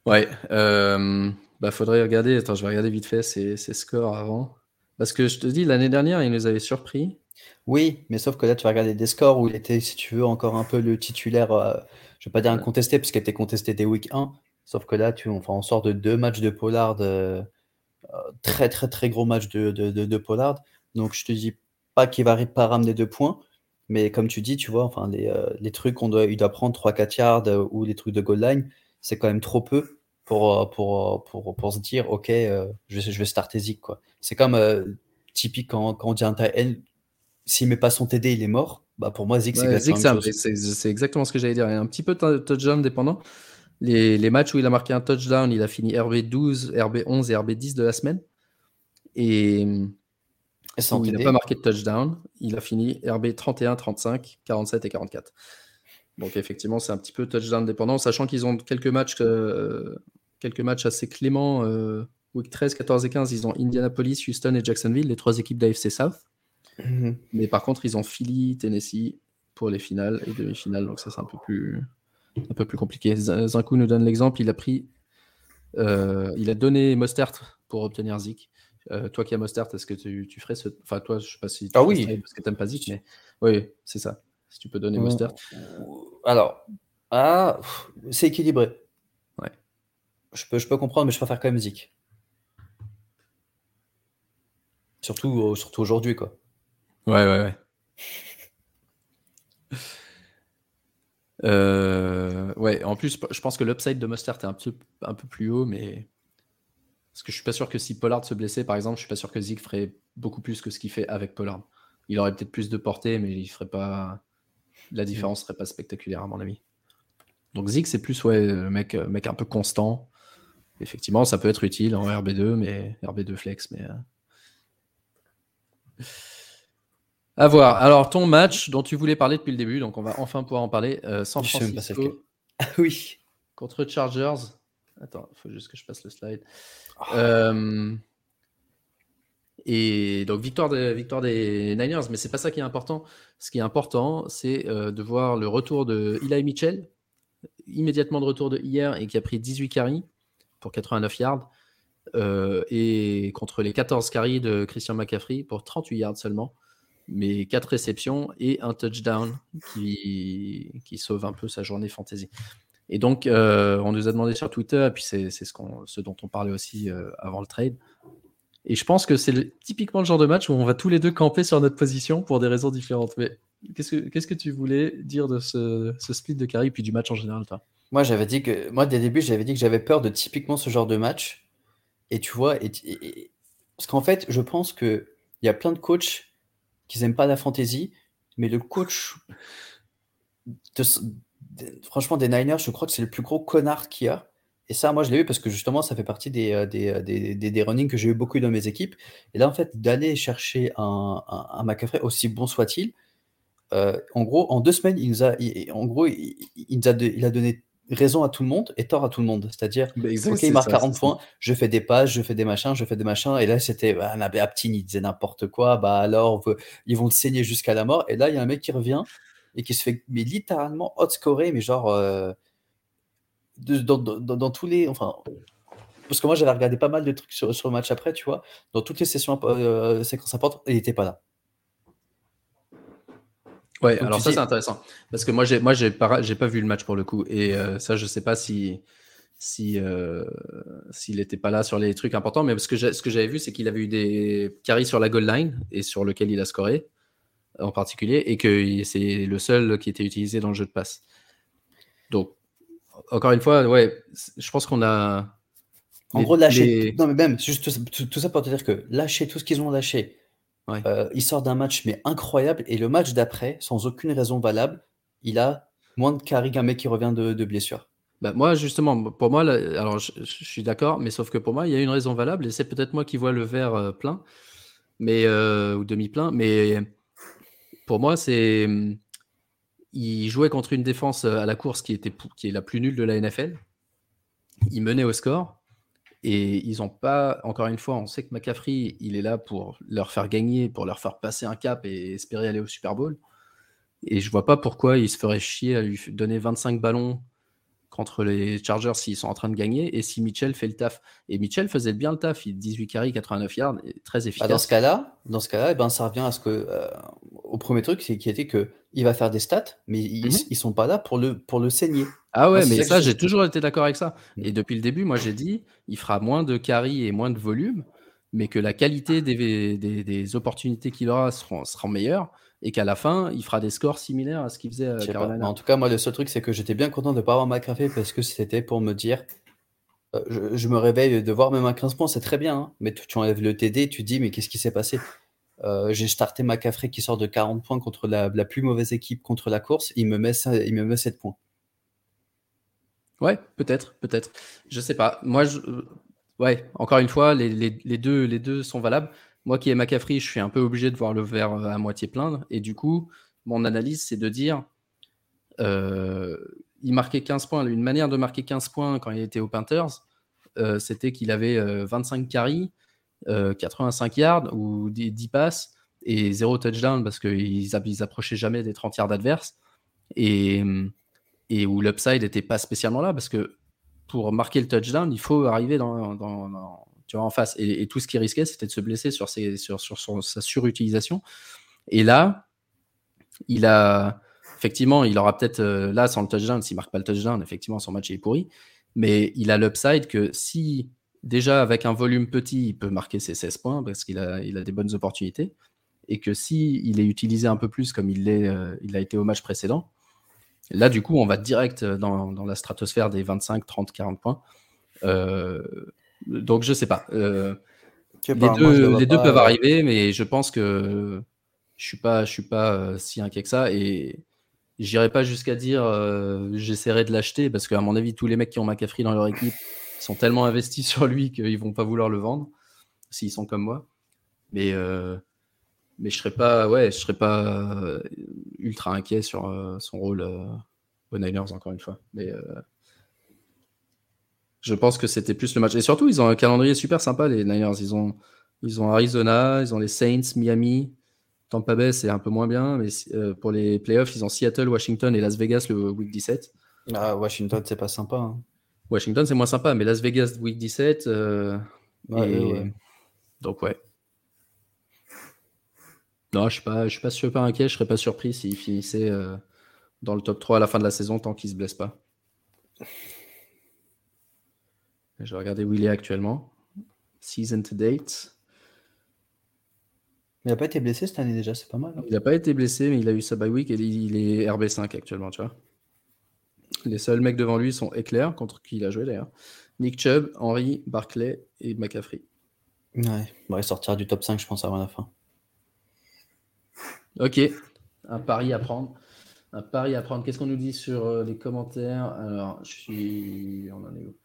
[0.06, 1.30] Ouais, euh,
[1.60, 2.36] bah faudrait regarder.
[2.36, 4.54] Attends, je vais regarder vite fait ses, scores avant.
[4.98, 7.18] Parce que je te dis, l'année dernière, il nous avait surpris.
[7.66, 10.16] Oui, mais sauf que là, tu vas regarder des scores où il était, si tu
[10.16, 11.74] veux, encore un peu le titulaire, euh,
[12.18, 14.32] je vais pas dire incontesté, parce qu'il était contesté dès week 1.
[14.64, 17.42] Sauf que là, tu, enfin, on sort de deux matchs de Pollard, euh,
[18.42, 20.56] très, très, très gros match de, de, de, Pollard.
[20.94, 21.56] Donc, je te dis
[21.94, 23.40] pas qu'il va pas ramener deux points.
[23.88, 26.74] Mais comme tu dis, tu vois, enfin, les, les trucs qu'on doit, il doit prendre
[26.74, 28.70] 3-4 yards ou les trucs de goal line,
[29.02, 32.66] c'est quand même trop peu pour, euh, pour, euh, pour, pour se dire, OK, euh,
[32.88, 33.80] je, vais, je vais starter Zik.
[33.80, 34.00] Quoi.
[34.20, 34.58] C'est comme
[35.34, 36.80] typique quand, quand on dit un TN,
[37.44, 38.86] s'il met pas son TD, il est mort.
[38.98, 39.80] Bah pour moi, Zik, c'est
[40.56, 41.68] C'est exactement ce que j'allais dire.
[41.68, 43.20] Il y a un petit peu de touchdown dépendant.
[43.80, 47.34] Les, les, matchs où il a marqué un touchdown, il a fini RB12, RB11 et
[47.34, 48.20] RB10 de la semaine.
[49.16, 54.38] Et, et où il n'a pas marqué de touchdown, il a fini RB 31, 35,
[54.44, 55.32] 47 et 44.
[56.18, 59.96] Donc effectivement, c'est un petit peu touchdown dépendant, sachant qu'ils ont quelques matchs, euh,
[60.40, 61.64] quelques matchs assez cléments.
[61.64, 62.04] Euh,
[62.34, 65.90] week 13, 14 et 15, ils ont Indianapolis, Houston et Jacksonville, les trois équipes d'AFC
[65.90, 66.24] South.
[66.78, 67.16] Mhm.
[67.32, 69.16] Mais par contre, ils ont Philly, Tennessee
[69.54, 70.86] pour les finales et demi-finales.
[70.86, 71.82] Donc ça, c'est un peu plus,
[72.36, 73.14] un peu plus compliqué.
[73.16, 74.40] Zinkou nous donne l'exemple.
[74.40, 74.88] Il a pris,
[75.78, 78.50] euh, il a donné Mostert pour obtenir Zik.
[79.12, 80.68] toi qui as Mostert, est-ce que tu, tu, ferais ce.
[80.82, 82.06] Enfin, toi, je sais pas si tu ah oui.
[82.18, 83.02] parce que tu n'aimes pas Zik, mais
[83.40, 84.22] oui, c'est ça.
[84.52, 85.32] Si tu peux donner Mostert.
[86.24, 86.66] Alors,
[87.10, 87.58] ah,
[88.10, 88.84] c'est équilibré.
[89.38, 89.50] Ouais.
[90.34, 91.94] Je peux, je peux comprendre, mais je préfère quand même Zik.
[95.00, 96.36] Surtout, euh, surtout aujourd'hui, quoi.
[97.06, 97.56] Ouais, ouais, ouais.
[101.44, 105.26] Euh, ouais, en plus, je pense que l'upside de Mustard est un peu, un peu
[105.26, 106.08] plus haut, mais.
[107.12, 109.08] Parce que je suis pas sûr que si Pollard se blessait, par exemple, je suis
[109.08, 111.66] pas sûr que Zeke ferait beaucoup plus que ce qu'il fait avec Pollard.
[112.06, 114.22] Il aurait peut-être plus de portée, mais il ferait pas
[114.90, 116.60] la différence serait pas spectaculaire à mon avis.
[117.54, 120.08] Donc Zig, c'est plus ouais, euh, mec, euh, mec un peu constant.
[120.80, 123.82] Effectivement, ça peut être utile en RB2, mais RB2 flex, mais.
[123.82, 126.04] Euh.
[127.36, 127.76] À voir.
[127.76, 130.62] Alors, ton match dont tu voulais parler depuis le début, donc on va enfin pouvoir
[130.62, 131.00] en parler.
[131.24, 132.24] San Francisco.
[132.58, 133.18] Ah oui.
[133.54, 134.34] Contre Chargers.
[135.00, 136.42] Attends, il faut juste que je passe le slide.
[137.00, 137.96] Oh.
[139.64, 143.04] Et donc victoire, des Niners, mais c'est pas ça qui est important.
[143.38, 146.88] Ce qui est important, c'est euh, de voir le retour de Eli Mitchell,
[147.66, 150.04] immédiatement de retour de hier et qui a pris 18 carries
[150.60, 151.50] pour 89 yards,
[152.16, 156.54] euh, et contre les 14 carries de Christian McCaffrey pour 38 yards seulement,
[157.06, 159.36] mais 4 réceptions et un touchdown
[159.72, 162.30] qui, sauve un peu sa journée fantasy.
[162.88, 165.44] Et donc, euh, on nous a demandé sur Twitter, et puis c'est ce,
[165.86, 167.76] ce dont on parlait aussi avant le trade,
[168.64, 170.98] et je pense que c'est typiquement le genre de match où on va tous les
[170.98, 173.12] deux camper sur notre position pour des raisons différentes.
[173.16, 173.38] Mais
[173.74, 177.44] qu'est-ce que, tu voulais dire de ce, split de carry puis du match en général,
[177.46, 177.64] toi?
[177.90, 180.56] Moi, j'avais dit que, moi, dès le début, j'avais dit que j'avais peur de typiquement
[180.56, 181.48] ce genre de match.
[182.10, 185.06] Et tu vois, parce qu'en fait, je pense qu'il
[185.42, 186.32] y a plein de coachs
[186.88, 187.92] qui n'aiment pas la fantasy,
[188.36, 189.16] mais le coach
[191.82, 194.30] franchement, des Niners, je crois que c'est le plus gros connard qu'il y a.
[194.72, 196.88] Et ça, moi, je l'ai eu parce que justement, ça fait partie des, euh, des,
[196.88, 198.96] euh, des, des, running que j'ai eu beaucoup dans mes équipes.
[199.34, 202.94] Et là, en fait, d'aller chercher un, un, aussi bon soit-il,
[203.74, 205.34] euh, en gros, en deux semaines, il nous a,
[205.74, 209.04] en gros, il, il, a il, a donné raison à tout le monde et tort
[209.04, 209.46] à tout le monde.
[209.50, 212.86] C'est-à-dire, ok, il marque 40 points, je fais des passes, je fais des machins, je
[212.86, 213.36] fais des machins.
[213.42, 215.76] Et là, c'était, bah, Aptin, il disait n'importe quoi.
[215.76, 216.42] Bah alors,
[216.86, 218.06] ils vont le saigner jusqu'à la mort.
[218.08, 219.02] Et là, il y a un mec qui revient
[219.54, 222.32] et qui se fait mais littéralement outscorer, mais genre euh,
[223.64, 224.88] dans, dans, tous les.
[224.88, 225.14] Enfin,
[226.08, 228.24] parce que moi j'avais regardé pas mal de trucs sur, sur, le match après, tu
[228.24, 228.42] vois,
[228.72, 231.20] dans toutes les sessions euh, séquences importantes, il n'était pas là.
[233.82, 236.60] Ouais, alors ça c'est intéressant parce que moi j'ai moi j'ai pas j'ai pas vu
[236.60, 238.80] le match pour le coup et euh, ça je sais pas si
[239.38, 240.24] si euh,
[240.92, 243.40] s'il n'était pas là sur les trucs importants mais parce que ce que j'avais vu
[243.40, 246.44] c'est qu'il avait eu des carries sur la goal line et sur lequel il a
[246.44, 246.86] scoré
[247.58, 251.02] en particulier, et que c'est le seul qui était utilisé dans le jeu de passe.
[252.10, 252.34] Donc,
[253.12, 254.02] encore une fois, ouais,
[254.36, 255.38] je pense qu'on a.
[256.14, 256.94] En gros, lâcher.
[256.98, 257.62] Non, mais même, juste
[258.10, 260.18] tout, ça pour te dire que lâcher tout ce qu'ils ont lâché,
[260.70, 264.84] euh, il sort d'un match mais incroyable, et le match d'après, sans aucune raison valable,
[265.22, 267.88] il a moins de carry qu'un mec qui revient de, blessure.
[268.20, 271.72] Bah moi, justement, pour moi, alors je, suis d'accord, mais sauf que pour moi, il
[271.72, 274.22] y a une raison valable, et c'est peut-être moi qui vois le verre euh, plein,
[274.98, 276.78] mais, euh, ou demi-plein, mais
[277.86, 278.68] pour moi, c'est.
[279.92, 282.14] Il jouait contre une défense à la course qui, était,
[282.44, 283.58] est la plus nulle de la NFL.
[284.70, 285.58] Il menait au score.
[286.24, 289.78] Et ils n'ont pas, encore une fois, on sait que McCaffrey, il est là pour
[289.88, 293.18] leur faire gagner, pour leur faire passer un cap et espérer aller au Super Bowl.
[294.04, 297.20] Et je vois pas pourquoi il se ferait chier à lui donner 25 ballons
[297.92, 301.02] contre les Chargers s'ils sont en train de gagner et si Mitchell fait le taf.
[301.28, 304.48] Et Mitchell faisait bien le taf, il 18 carries, 89 yards, très bah, efficace.
[304.48, 306.88] dans ce cas-là, dans ce cas-là, eh ben ça revient à ce que euh,
[307.44, 310.38] au premier truc, c'est qui était que il va faire des stats, mais ils, mhm.
[310.50, 312.06] ils, sont pas là pour le pour le saigner.
[312.32, 314.14] Ah ouais, mais ça, j'ai toujours été d'accord avec ça.
[314.38, 314.44] Mm.
[314.46, 317.38] Et depuis le début, moi j'ai dit, il fera moins de carries et moins de
[317.38, 317.84] volume,
[318.32, 322.30] mais que la qualité des, des, des opportunités qu'il aura seront, seront meilleures
[322.62, 325.48] et qu'à la fin, il fera des scores similaires à ce qu'il faisait à Carolina.
[325.48, 327.32] En tout cas, moi, le seul truc, c'est que j'étais bien content de ne pas
[327.32, 329.24] avoir McAfee parce que c'était pour me dire
[330.14, 332.92] euh, je, me réveille de voir même un 15 points, c'est très bien, hein, mais
[332.92, 335.00] tu, enlèves le TD, tu dis mais qu'est-ce qui s'est passé?
[335.64, 339.50] Euh, J'ai starté McAfee qui sort de 40 points contre la, plus mauvaise équipe contre
[339.50, 340.32] la course, il me met,
[340.66, 341.36] il me met 7 points.
[343.20, 344.32] Ouais, peut-être, peut-être.
[344.68, 345.20] Je sais pas.
[345.22, 345.60] Moi, je...
[346.38, 349.10] ouais, encore une fois, les, les, deux, les deux sont valables.
[349.44, 351.78] Moi qui ai McCaffrey, je suis un peu obligé de voir le verre euh, à
[351.78, 352.44] moitié plein.
[352.50, 353.10] Et du coup,
[353.44, 354.64] mon analyse, c'est de dire
[355.60, 356.36] euh,
[356.82, 357.66] il marquait 15 points.
[357.66, 360.06] Une manière de marquer 15 points quand il était aux Panthers,
[360.58, 362.70] euh, c'était qu'il avait 25 carries,
[363.26, 365.74] 85 yards ou 10, passes
[366.04, 369.54] et 0 touchdown parce qu'ils ils approchaient jamais des 30 yards adverses.
[370.16, 370.62] Et,
[371.66, 373.56] où l'upside n'était pas spécialement là parce que
[374.08, 376.16] pour marquer le touchdown, il faut arriver dans
[377.20, 377.54] en face.
[377.58, 381.22] Et, tout ce qui risquait, c'était de se blesser sur, sa surutilisation.
[381.88, 382.48] Et là,
[383.48, 384.20] il a.
[384.58, 385.60] Effectivement, il aura peut-être.
[385.60, 388.48] Euh, là, sans le touchdown, s'il marque pas le touchdown, effectivement, son match est pourri.
[388.94, 390.90] Mais il a l'upside que si,
[391.22, 394.56] déjà, avec un volume petit, il peut marquer ses 16 points parce qu'il a, il
[394.56, 395.54] a des bonnes opportunités.
[396.08, 399.16] Et que si il est utilisé un peu plus comme il, l'est, euh, a été
[399.16, 399.90] au match précédent,
[400.70, 404.42] là, du coup, on va direct dans, dans la stratosphère des 25, 30, 40 points.
[405.04, 405.62] Euh,
[406.26, 407.06] donc je sais pas.
[407.12, 407.54] Euh,
[408.28, 411.22] les deux, les deux peuvent arriver, mais je pense que
[411.76, 414.24] je suis pas, je suis pas euh, si inquiet que ça et
[414.78, 418.50] j'irai pas jusqu'à dire euh, j'essaierai de l'acheter parce qu'à mon avis tous les mecs
[418.50, 419.54] qui ont McCaffrey dans leur équipe
[420.00, 422.48] sont tellement investis sur lui qu'ils vont pas vouloir le vendre
[423.10, 423.86] s'ils sont comme moi.
[424.52, 424.72] Mais
[425.98, 428.00] mais je serais pas, ouais, je serais pas
[428.58, 429.42] ultra inquiet sur
[429.78, 430.22] son rôle
[431.10, 432.00] aux Niners encore une fois.
[432.14, 432.32] Mais
[434.62, 435.74] je pense que c'était plus le match.
[435.74, 437.80] Et surtout, ils ont un calendrier super sympa, les Niners.
[437.80, 438.16] Ils ont,
[438.62, 440.94] ils ont Arizona, ils ont les Saints, Miami.
[441.50, 442.78] Tampa Bay, c'est un peu moins bien.
[442.78, 446.52] Mais euh, pour les playoffs, ils ont Seattle, Washington et Las Vegas le week 17.
[446.94, 448.16] Ah, Washington, c'est pas sympa.
[448.16, 448.40] Hein.
[448.88, 451.08] Washington, c'est moins sympa, mais Las Vegas, week 17.
[451.08, 451.58] Euh,
[453.40, 453.76] donc, ouais.
[456.32, 457.68] Non, je ne suis, pas, super inquiet.
[457.68, 459.36] Je serais pas surpris s'ils finissaient euh,
[460.02, 461.98] dans le top 3 à la fin de la saison tant qu'ils se blessent pas.
[465.22, 466.52] Je vais regarder où il est actuellement.
[467.20, 468.36] Season to date.
[470.44, 471.94] Il n'a pas été blessé cette année déjà, c'est pas mal.
[471.96, 472.02] Hein.
[472.06, 474.46] il n'a pas été blessé, mais il a eu sa bye week et il est
[474.46, 475.56] RB5 actuellement, tu vois.
[476.84, 479.30] Les seuls mecs devant lui sont Eclair, contre qui il a joué d'ailleurs,
[479.78, 482.22] Nick Chubb, Henry, Barclay et McCaffrey.
[482.96, 485.08] Ouais, il va sortir du top 5, je pense, avant la fin.
[487.20, 487.40] Ok,
[488.08, 488.94] un pari à prendre.
[489.52, 490.24] Un pari à prendre.
[490.24, 492.06] Qu'est-ce qu'on nous dit sur euh, les commentaires?
[492.06, 493.68] Alors, je suis.
[493.70, 494.16] On en est où?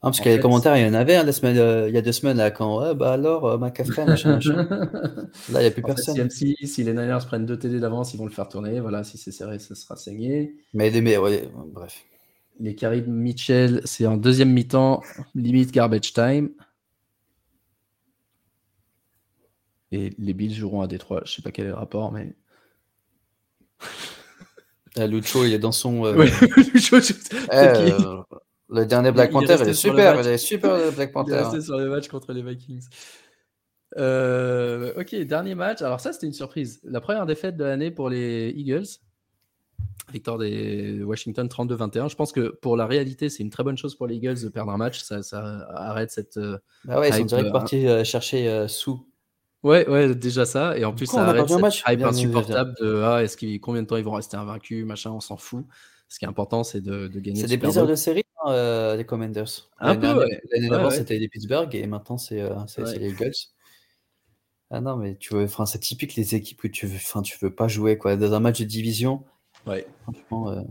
[0.00, 1.88] Non, parce qu'il y a les commentaires, il y en avait hein, la semaine, euh,
[1.88, 4.68] il y a deux semaines, là, quand, ouais, bah alors, euh, McCaffrey, machin, machin.
[5.50, 6.30] Là, il n'y a plus personne.
[6.30, 8.78] si, si, les Niners prennent deux TD d'avance, ils vont le faire tourner.
[8.78, 10.54] Voilà, si c'est serré, ça sera saigné.
[10.72, 12.04] Mais, mais ouais, bref.
[12.60, 15.02] Les Caribes Mitchell, c'est en deuxième mi-temps,
[15.34, 16.50] limite garbage time.
[19.90, 21.22] Et les Bills joueront à Détroit.
[21.24, 22.36] Je sais pas quel est le rapport, mais.
[24.96, 26.04] Ah, Lucho, il est dans son.
[26.04, 26.16] Euh...
[26.16, 26.30] Ouais,
[26.74, 26.98] Lucho,
[27.52, 27.68] eh,
[28.70, 31.32] le dernier Black Panther, il, est super, il est super le Black Panther.
[31.32, 32.86] Il est resté sur le match contre les Vikings.
[33.96, 35.80] Euh, ok, dernier match.
[35.80, 36.80] Alors ça, c'était une surprise.
[36.84, 38.86] La première défaite de l'année pour les Eagles.
[40.12, 42.10] Victoire des Washington 32-21.
[42.10, 44.48] Je pense que pour la réalité, c'est une très bonne chose pour les Eagles de
[44.48, 45.02] perdre un match.
[45.02, 46.38] Ça, ça arrête cette.
[46.88, 49.06] Ah ouais, ils sont direct euh, partis euh, chercher sous.
[49.62, 50.76] Ouais, ouais, déjà ça.
[50.78, 51.82] Et en plus, ça arrête cette match?
[51.88, 55.36] hype insupportable de ah, est-ce combien de temps ils vont rester invaincus, machin, on s'en
[55.36, 55.66] fout.
[56.08, 57.40] Ce qui est important, c'est de, de gagner.
[57.40, 59.68] C'est des plaisirs de série, hein, euh, les Commanders.
[59.78, 60.40] Un peu, ouais.
[60.50, 63.32] L'année d'avant, c'était les Pittsburgh et maintenant, c'est euh, les Eagles.
[64.70, 67.54] Ah non, mais tu vois, c'est typique les équipes que tu veux, enfin, tu veux
[67.54, 68.16] pas jouer quoi.
[68.16, 69.24] Dans un match de division,
[69.66, 69.86] ouais.
[70.02, 70.64] franchement.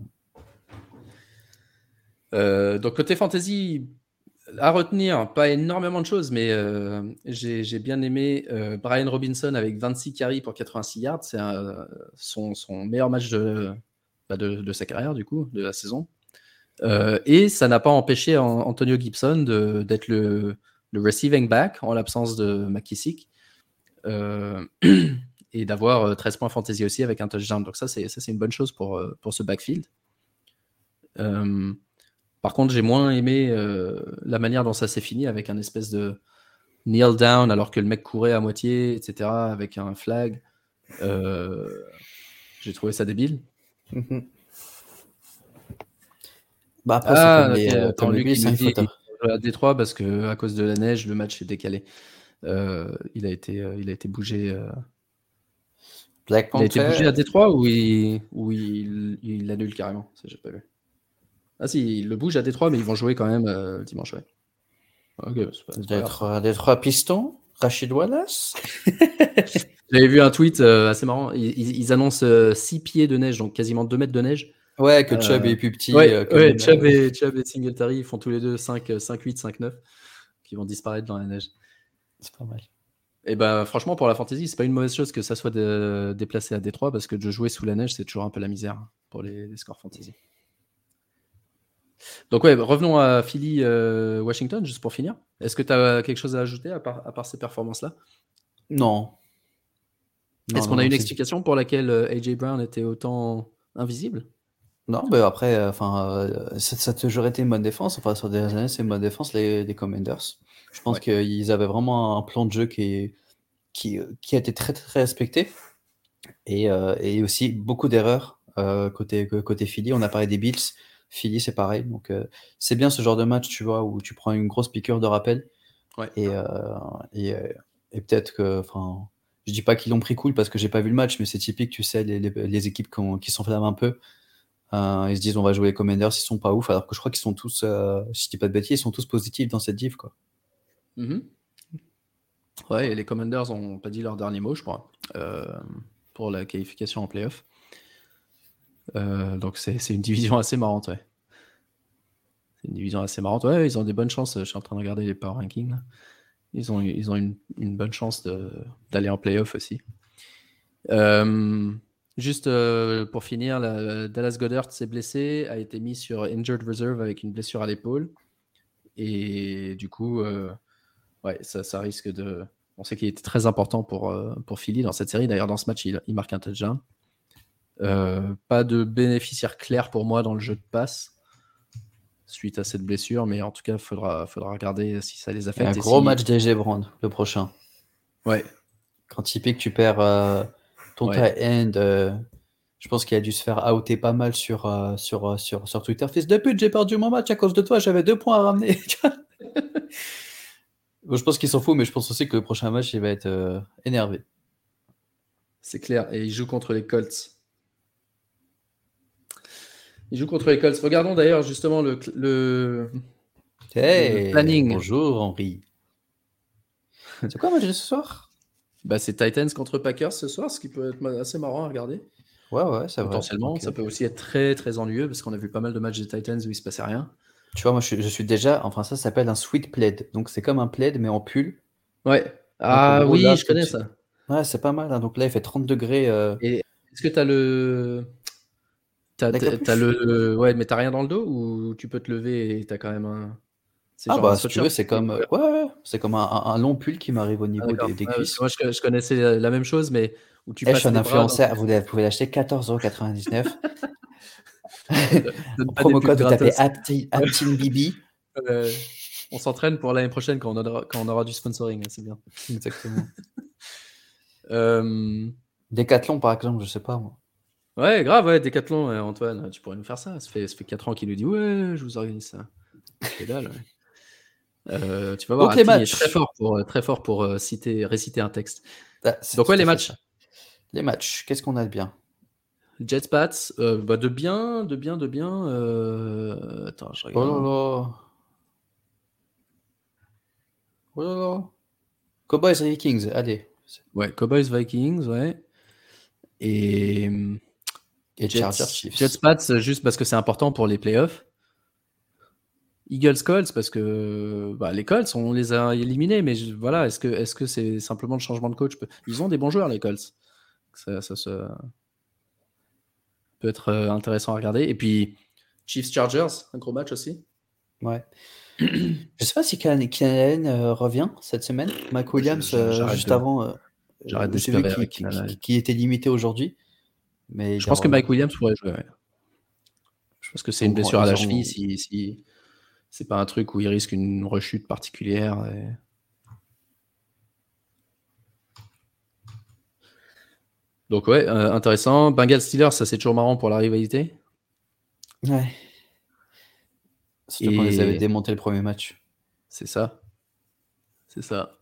[2.33, 2.77] Euh...
[2.77, 3.87] donc, côté fantasy,
[4.59, 9.77] à retenir, pas énormément de choses, mais euh, j'ai bien aimé euh, Brian Robinson avec
[9.77, 11.23] 26 carries pour 86 yards.
[11.23, 11.37] C'est
[12.15, 13.29] son, son, meilleur match
[14.29, 16.07] bah, de, sa carrière, du coup, de la saison.
[16.83, 20.57] Euh, et ça n'a pas empêché Antonio Gibson d'être le,
[20.91, 23.29] le, receiving back en l'absence de McKissick.
[25.53, 27.63] et d'avoir 13 points fantasy aussi avec un touchdown.
[27.63, 29.85] Donc ça, c'est une bonne chose pour, pour ce backfield.
[32.41, 35.89] Par contre, j'ai moins aimé euh, la manière dont ça s'est fini avec un espèce
[35.89, 36.21] de
[36.85, 40.41] kneel down alors que le mec courait à moitié, etc., avec un flag.
[41.01, 41.67] Euh,
[42.61, 43.41] j'ai trouvé ça débile.
[43.91, 44.27] Mhm.
[46.85, 48.87] Bah après, ah, c'est comme, les, comme
[49.29, 51.83] à Détroit parce que à cause de la neige, le match est décalé.
[52.43, 54.57] Euh, il a été, il a été bougé.
[56.27, 60.11] Black il a été bougé à Détroit ou il, ou il, il annule carrément.
[60.15, 60.63] Ça, j'ai pas vu.
[61.59, 64.13] Ah si, il le bouge à Détroit, mais ils vont jouer quand même euh, dimanche,
[64.13, 64.25] ouais.
[65.23, 68.53] Okay, Détroit, Détroit Piston Rachid Wallace
[69.91, 71.31] J'avais vu un tweet euh, assez marrant.
[71.31, 74.53] Ils, ils annoncent 6 euh, pieds de neige, donc quasiment 2 mètres de neige.
[74.79, 75.93] Ouais, que Chubb est plus petit.
[75.93, 79.37] Ouais, ouais Chubb, et, Chubb et Singletary ils font tous les deux 5, 5 8,
[79.39, 79.73] 5, 9
[80.43, 81.49] qui vont disparaître dans la neige.
[82.19, 82.61] C'est pas mal.
[83.25, 86.15] Et bah franchement pour la fantasy, c'est pas une mauvaise chose que ça soit de,
[86.17, 88.47] déplacé à Détroit parce que de jouer sous la neige, c'est toujours un peu la
[88.47, 88.79] misère
[89.09, 90.13] pour les, les scores fantasy.
[92.29, 95.15] Donc ouais, revenons à Philly euh, Washington juste pour finir.
[95.41, 97.95] Est-ce que tu as quelque chose à ajouter à part, à part ces performances-là?
[98.69, 99.09] Non.
[100.55, 104.25] Est-ce qu'on a une explication pour laquelle euh, AJ Brown était autant invisible?
[104.87, 107.97] Non, mais après, euh, enfin, ça, a toujours été une bonne défense.
[107.99, 110.39] Enfin, sur des années, c'est une bonne défense les, Commanders.
[110.71, 113.13] Je pense qu'ils avaient vraiment un plan de jeu qui,
[113.73, 115.49] qui, qui a été très très respecté
[116.45, 118.39] et, et aussi beaucoup d'erreurs
[118.93, 119.91] côté côté Philly.
[119.93, 120.73] On a parlé des Bills.
[121.09, 121.83] Philly, c'est pareil.
[121.83, 122.25] Donc, euh,
[122.59, 125.07] c'est bien ce genre de match, tu vois, où tu prends une grosse piqûre de
[125.07, 125.49] rappel.
[126.15, 126.43] Et, euh,
[127.13, 127.51] et, euh,
[127.91, 129.07] et peut-être que, enfin,
[129.47, 131.25] je dis pas qu'ils l'ont pris cool parce que j'ai pas vu le match, mais
[131.25, 132.89] c'est typique, tu sais, les, équipes
[133.21, 133.99] qui, s'enflamment un peu.
[134.73, 136.99] ils se disent, on va jouer les Commanders, ils sont pas ouf, alors que je
[136.99, 137.63] crois qu'ils sont tous,
[138.13, 140.13] si je dis pas de bêtises, ils sont tous positifs dans cette div, quoi.
[140.97, 141.21] Mm-hmm.
[142.69, 144.91] Ouais, et les Commanders ont pas dit leur dernier mot, je crois,
[146.13, 147.45] pour la qualification en playoff.
[148.95, 151.05] Euh, donc c'est une division assez marrante, ouais.
[152.61, 153.43] C'est une division assez marrante.
[153.43, 154.37] Ouais, ils ont des bonnes chances.
[154.37, 155.75] Je suis en train de regarder les power rankings.
[156.57, 158.27] Ils ont, ils ont une, une bonne chance
[158.91, 159.79] d'aller en playoff aussi.
[160.89, 161.71] Euh,
[162.17, 167.01] juste euh, pour finir, la, Dallas Goddard s'est blessé, a été mis sur injured reserve
[167.01, 168.09] avec une blessure à l'épaule.
[168.97, 170.23] Et du coup,
[171.23, 172.43] ouais, ça, ça, risque de.
[172.77, 174.13] On sait qu'il était très important pour,
[174.45, 175.27] pour Philly dans cette série.
[175.27, 176.79] D'ailleurs, dans ce match, il, il marque un touchdown.
[177.81, 181.13] Euh, pas de bénéficiaire clair pour moi dans le jeu de passe
[182.27, 185.47] suite à cette blessure, mais en tout cas, il faudra, faudra regarder si ça les
[185.47, 185.69] affecte.
[185.69, 187.49] Un gros match d'AG Brand, le prochain.
[188.25, 188.43] Ouais.
[189.07, 190.43] Quand typique, tu perds euh,
[190.97, 191.35] ton ouais.
[191.41, 192.11] end, euh,
[192.79, 196.05] je pense qu'il a dû se faire outer pas mal sur, sur, sur, sur Twitter.
[196.09, 198.41] Fils de pute, j'ai perdu mon match à cause de toi, j'avais deux points à
[198.41, 198.77] ramener.
[201.09, 203.09] je pense qu'il s'en fout, mais je pense aussi que le prochain match, il va
[203.09, 204.23] être énervé.
[205.61, 207.36] C'est clair, et il joue contre les Colts.
[210.11, 210.79] Il joue contre les Colts.
[210.79, 212.91] Regardons d'ailleurs justement le, le,
[214.31, 214.73] planning.
[214.73, 215.61] Bonjour Henri.
[217.21, 218.31] C'est quoi match de ce soir?
[218.85, 222.01] Bah, C'est Titans contre Packers ce soir, ce qui peut être assez marrant à regarder.
[222.51, 223.09] Ouais, ouais, c'est vrai.
[223.09, 225.79] Potentiellement, ça peut aussi être très très ennuyeux parce qu'on a vu pas mal de
[225.79, 227.11] matchs des Titans où il se passait rien.
[227.55, 228.61] Tu vois, moi, je, suis- je suis déjà.
[228.65, 230.07] Enfin, ça s'appelle un sweet plaid.
[230.13, 231.59] Donc, c'est comme un plaid, mais en pull.
[232.05, 232.33] Ouais.
[232.59, 233.89] Ah oui, là, je connais ça.
[234.29, 234.93] Ouais, c'est pas mal.
[234.93, 234.99] hein.
[234.99, 236.07] Donc là, il fait 30 degrés.
[236.09, 236.57] euh, Et
[236.93, 238.05] est-ce que tu as le.
[239.17, 239.31] T'as,
[239.75, 240.37] le.
[240.37, 242.91] Ouais, mais t'as rien dans le dos ou tu peux te lever et t'as quand
[242.91, 243.37] même un.
[243.95, 245.09] C'est Ah, bah, si tu veux, c'est comme.
[245.09, 248.39] Ouais, ouais, c'est comme un, long pull qui m'arrive au Ah, niveau des, cuisses.
[248.39, 250.13] moi, je, je connaissais la, même chose, mais
[250.45, 251.55] où tu Eh, je suis un dans- influenceur.
[251.55, 253.47] Vous pouvez l'acheter 14,99€.
[255.57, 256.59] donne pas Promo code, vous tapez gratos.
[256.59, 257.95] Apti- Aptin Bibi.
[258.51, 258.71] Euh,
[259.31, 262.19] on s'entraîne pour l'année prochaine quand on aura, quand on aura du sponsoring, c'est bien.
[262.51, 263.01] Exactement.
[264.51, 265.27] Euh,
[265.71, 267.17] Décathlon, par exemple, je sais pas moi.
[267.77, 270.19] Ouais, grave, ouais, Décathlon, euh, Antoine, tu pourrais nous faire ça.
[270.19, 272.47] Ça fait, ça fait 4 ans qu'il nous dit Ouais, je vous organise ça.
[273.19, 273.47] Ouais.
[274.69, 275.91] Euh, tu vas voir, Donc, les Ati est matchs.
[275.91, 278.63] très fort pour, euh, très fort pour euh, citer, réciter un texte.
[279.05, 279.87] Ah, Donc, ouais, les matchs.
[279.87, 279.95] ça.
[280.73, 281.93] Les matchs, qu'est-ce qu'on a de bien?
[282.79, 283.29] Jets Pats,
[283.59, 285.45] euh, bah, de bien, de bien, de bien.
[286.67, 287.43] Attends, je Oh regarde.
[287.43, 287.93] là là.
[290.95, 291.43] Oh là là.
[292.27, 293.49] Cowboys et Vikings, allez.
[293.95, 295.41] Ouais, Cowboys Vikings, ouais.
[296.39, 297.09] Et
[298.17, 298.97] Et Jets, Chargers Chiefs.
[298.97, 301.25] Jets Pats, juste parce que c'est important pour les playoffs.
[302.89, 306.99] Eagles Colts, parce que bah, les Colts, on les a éliminés, mais je- voilà, est-ce
[307.35, 308.73] que c'est simplement le changement de coach?
[309.07, 310.13] Ils ont des bons joueurs, les Colts.
[310.73, 310.99] Ça,
[313.39, 314.63] peut être euh, intéressant à regarder.
[314.63, 315.17] Et puis
[315.65, 317.23] Chiefs Chargers, un gros match aussi.
[317.81, 318.03] Ouais.
[318.59, 321.69] Je sais pas si Keenan euh, revient cette semaine.
[321.91, 323.51] Mike Williams, je- euh, juste de- avant, euh,
[324.05, 324.31] j'arrête
[324.89, 325.35] Keenan Allen.
[325.37, 326.55] qu'il était limité aujourd'hui.
[327.29, 327.87] Mais Je pense que.
[327.87, 328.71] Mike Williams pourrait jouer.
[328.71, 328.85] ouais.
[330.21, 332.23] Je pense que c'est une blessure à la cheville si, si
[332.89, 335.45] c'est pas un truc où il risque une rechute particulière.
[335.45, 335.71] et-
[340.89, 342.11] Donc ouais, euh, intéressant.
[342.11, 344.15] Bengals Steelers, ça c'est toujours marrant pour la rivalité.
[345.27, 345.53] Ouais.
[347.27, 349.01] Surtout qu'on les Et- avait démonté le premier match.
[349.49, 350.01] C'est ça.
[351.07, 351.57] C'est ça.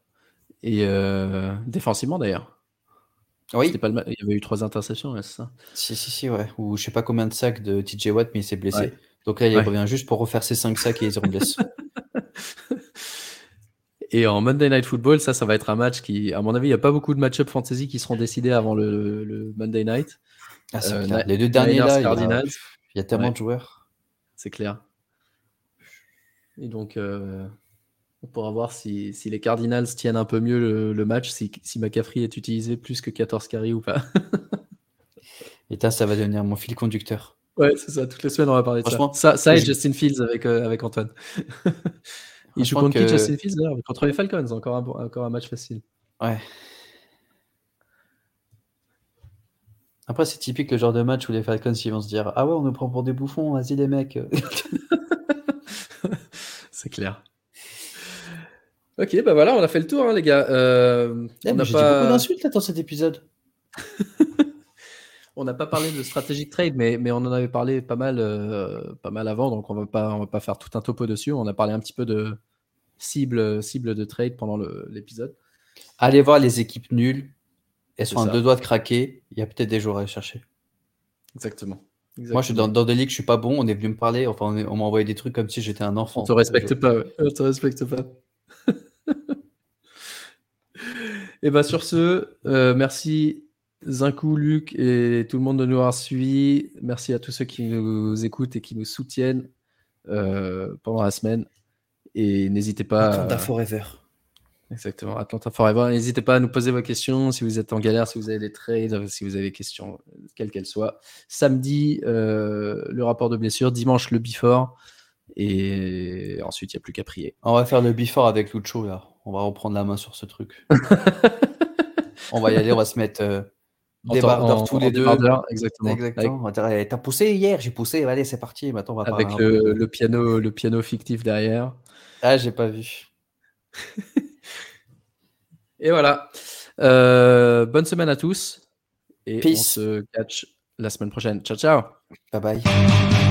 [0.61, 2.54] Et euh, défensivement d'ailleurs.
[3.53, 5.51] Oui, pas le Il y avait eu trois interceptions, ouais, c'est ça.
[5.73, 6.47] si, si, si, ouais.
[6.57, 8.79] Ou je sais pas combien de sacs de TJ Watt, mais il s'est blessé.
[8.79, 8.93] Ouais.
[9.25, 11.55] Donc là, il revient juste pour refaire ses 5 sacs et il se reblesse.
[14.11, 16.67] Et en Monday Night Football, ça, ça va être un match qui, à mon avis,
[16.67, 19.83] il n'y a pas beaucoup de match-up fantasy qui seront décidés avant le, le Monday
[19.83, 20.19] Night.
[20.73, 21.23] Ah, Euh, clair.
[21.27, 22.47] Les deux derniers là, il y a- Cardinals.
[22.93, 23.31] il y a tellement Ouais.
[23.31, 23.87] de joueurs.
[24.35, 24.81] C'est clair.
[26.57, 27.47] Et donc, euh,
[28.25, 31.51] on pourra voir si, si les Cardinals tiennent un peu mieux le, le match, si,
[31.61, 34.03] si McCaffrey est utilisé plus que 14 carries ou pas.
[35.69, 37.37] Et ça, ça va devenir mon fil conducteur.
[37.57, 38.05] Ouais, c'est ça.
[38.07, 38.95] Toutes les semaines, on va parler de ça.
[38.95, 41.09] Franchement, Ça, ça et je- Justin Fields avec, euh, avec Antoine.
[42.57, 45.49] Il joue contre qui Justin Fields d'ailleurs Contre les Falcons, encore un, encore un match
[45.49, 45.81] facile.
[46.21, 46.37] Ouais.
[50.07, 52.45] Après, c'est typique le genre de match où les Falcons ils vont se dire Ah
[52.45, 54.19] ouais, on nous prend pour des bouffons, vas-y les mecs.
[56.71, 57.23] C'est clair.
[58.97, 60.47] Ok, bah voilà, on a fait le tour, hein, les gars.
[60.49, 61.91] Euh, Eh, on J'ai pas...
[61.93, 63.23] dit beaucoup d'insultes là, dans cet épisode.
[65.37, 68.19] On n'a pas parlé de strategic trade, mais, mais on en avait parlé pas mal,
[68.19, 71.05] euh, pas mal avant, donc on va pas, on va pas faire tout un topo
[71.07, 71.33] dessus.
[71.33, 72.37] On a parlé un petit peu de
[72.97, 75.35] cible, cible de trade pendant le- l'épisode.
[75.97, 77.31] Allez voir les équipes nulles.
[77.97, 79.23] Elles C'est sont à deux doigts de craquer.
[79.31, 80.41] Il y a peut-être des joueurs à aller chercher.
[81.35, 81.83] Exactement.
[82.17, 83.57] Moi, je suis dans, dans des ligues, je suis pas bon.
[83.61, 84.27] On est venu me parler.
[84.27, 86.21] Enfin, on, est- on m'a envoyé des trucs comme si j'étais un enfant.
[86.21, 87.13] On te respecte pas, ouais.
[87.19, 88.05] On te respecte pas.
[91.41, 93.43] Et bah sur ce, euh, merci
[93.87, 96.71] Zinkou, Luc et tout le monde de nous avoir suivis.
[96.81, 99.49] Merci à tous ceux qui nous écoutent et qui nous soutiennent
[100.09, 101.45] euh, pendant la semaine.
[102.15, 103.09] Et n'hésitez pas.
[103.09, 103.83] Atlanta à- Forever.
[104.71, 105.89] Exactement, Atlanta Forever.
[105.91, 108.39] N'hésitez pas à nous poser vos questions si vous êtes en galère, si vous avez
[108.39, 109.99] des trades, si vous avez des questions,
[110.35, 110.99] quelles qu'elles soient.
[111.27, 113.71] Samedi, euh, le rapport de blessure.
[113.71, 114.75] Dimanche, le before.
[115.35, 117.35] Et ensuite, il n'y a plus qu'à prier.
[117.43, 119.03] On va faire le before avec Lucho là.
[119.25, 120.65] On va reprendre la main sur ce truc.
[122.31, 123.41] on va y aller, on va se mettre euh,
[124.03, 125.05] débardeurs tous les deux.
[125.49, 125.91] exactement.
[125.91, 126.35] Exactement.
[126.35, 128.03] On va dire, Eh, T'as poussé hier, j'ai poussé.
[128.03, 128.71] Allez, c'est parti.
[128.71, 131.73] Maintenant, on va Avec, avec le piano, le piano fictif derrière.
[132.21, 133.07] Ah, j'ai pas vu.
[135.79, 136.29] Et voilà.
[136.79, 138.61] Euh, bonne semaine à tous.
[139.25, 139.59] Et Peace.
[139.59, 140.45] on se catch
[140.77, 141.41] la semaine prochaine.
[141.41, 141.81] Ciao, ciao.
[142.31, 143.24] Bye bye.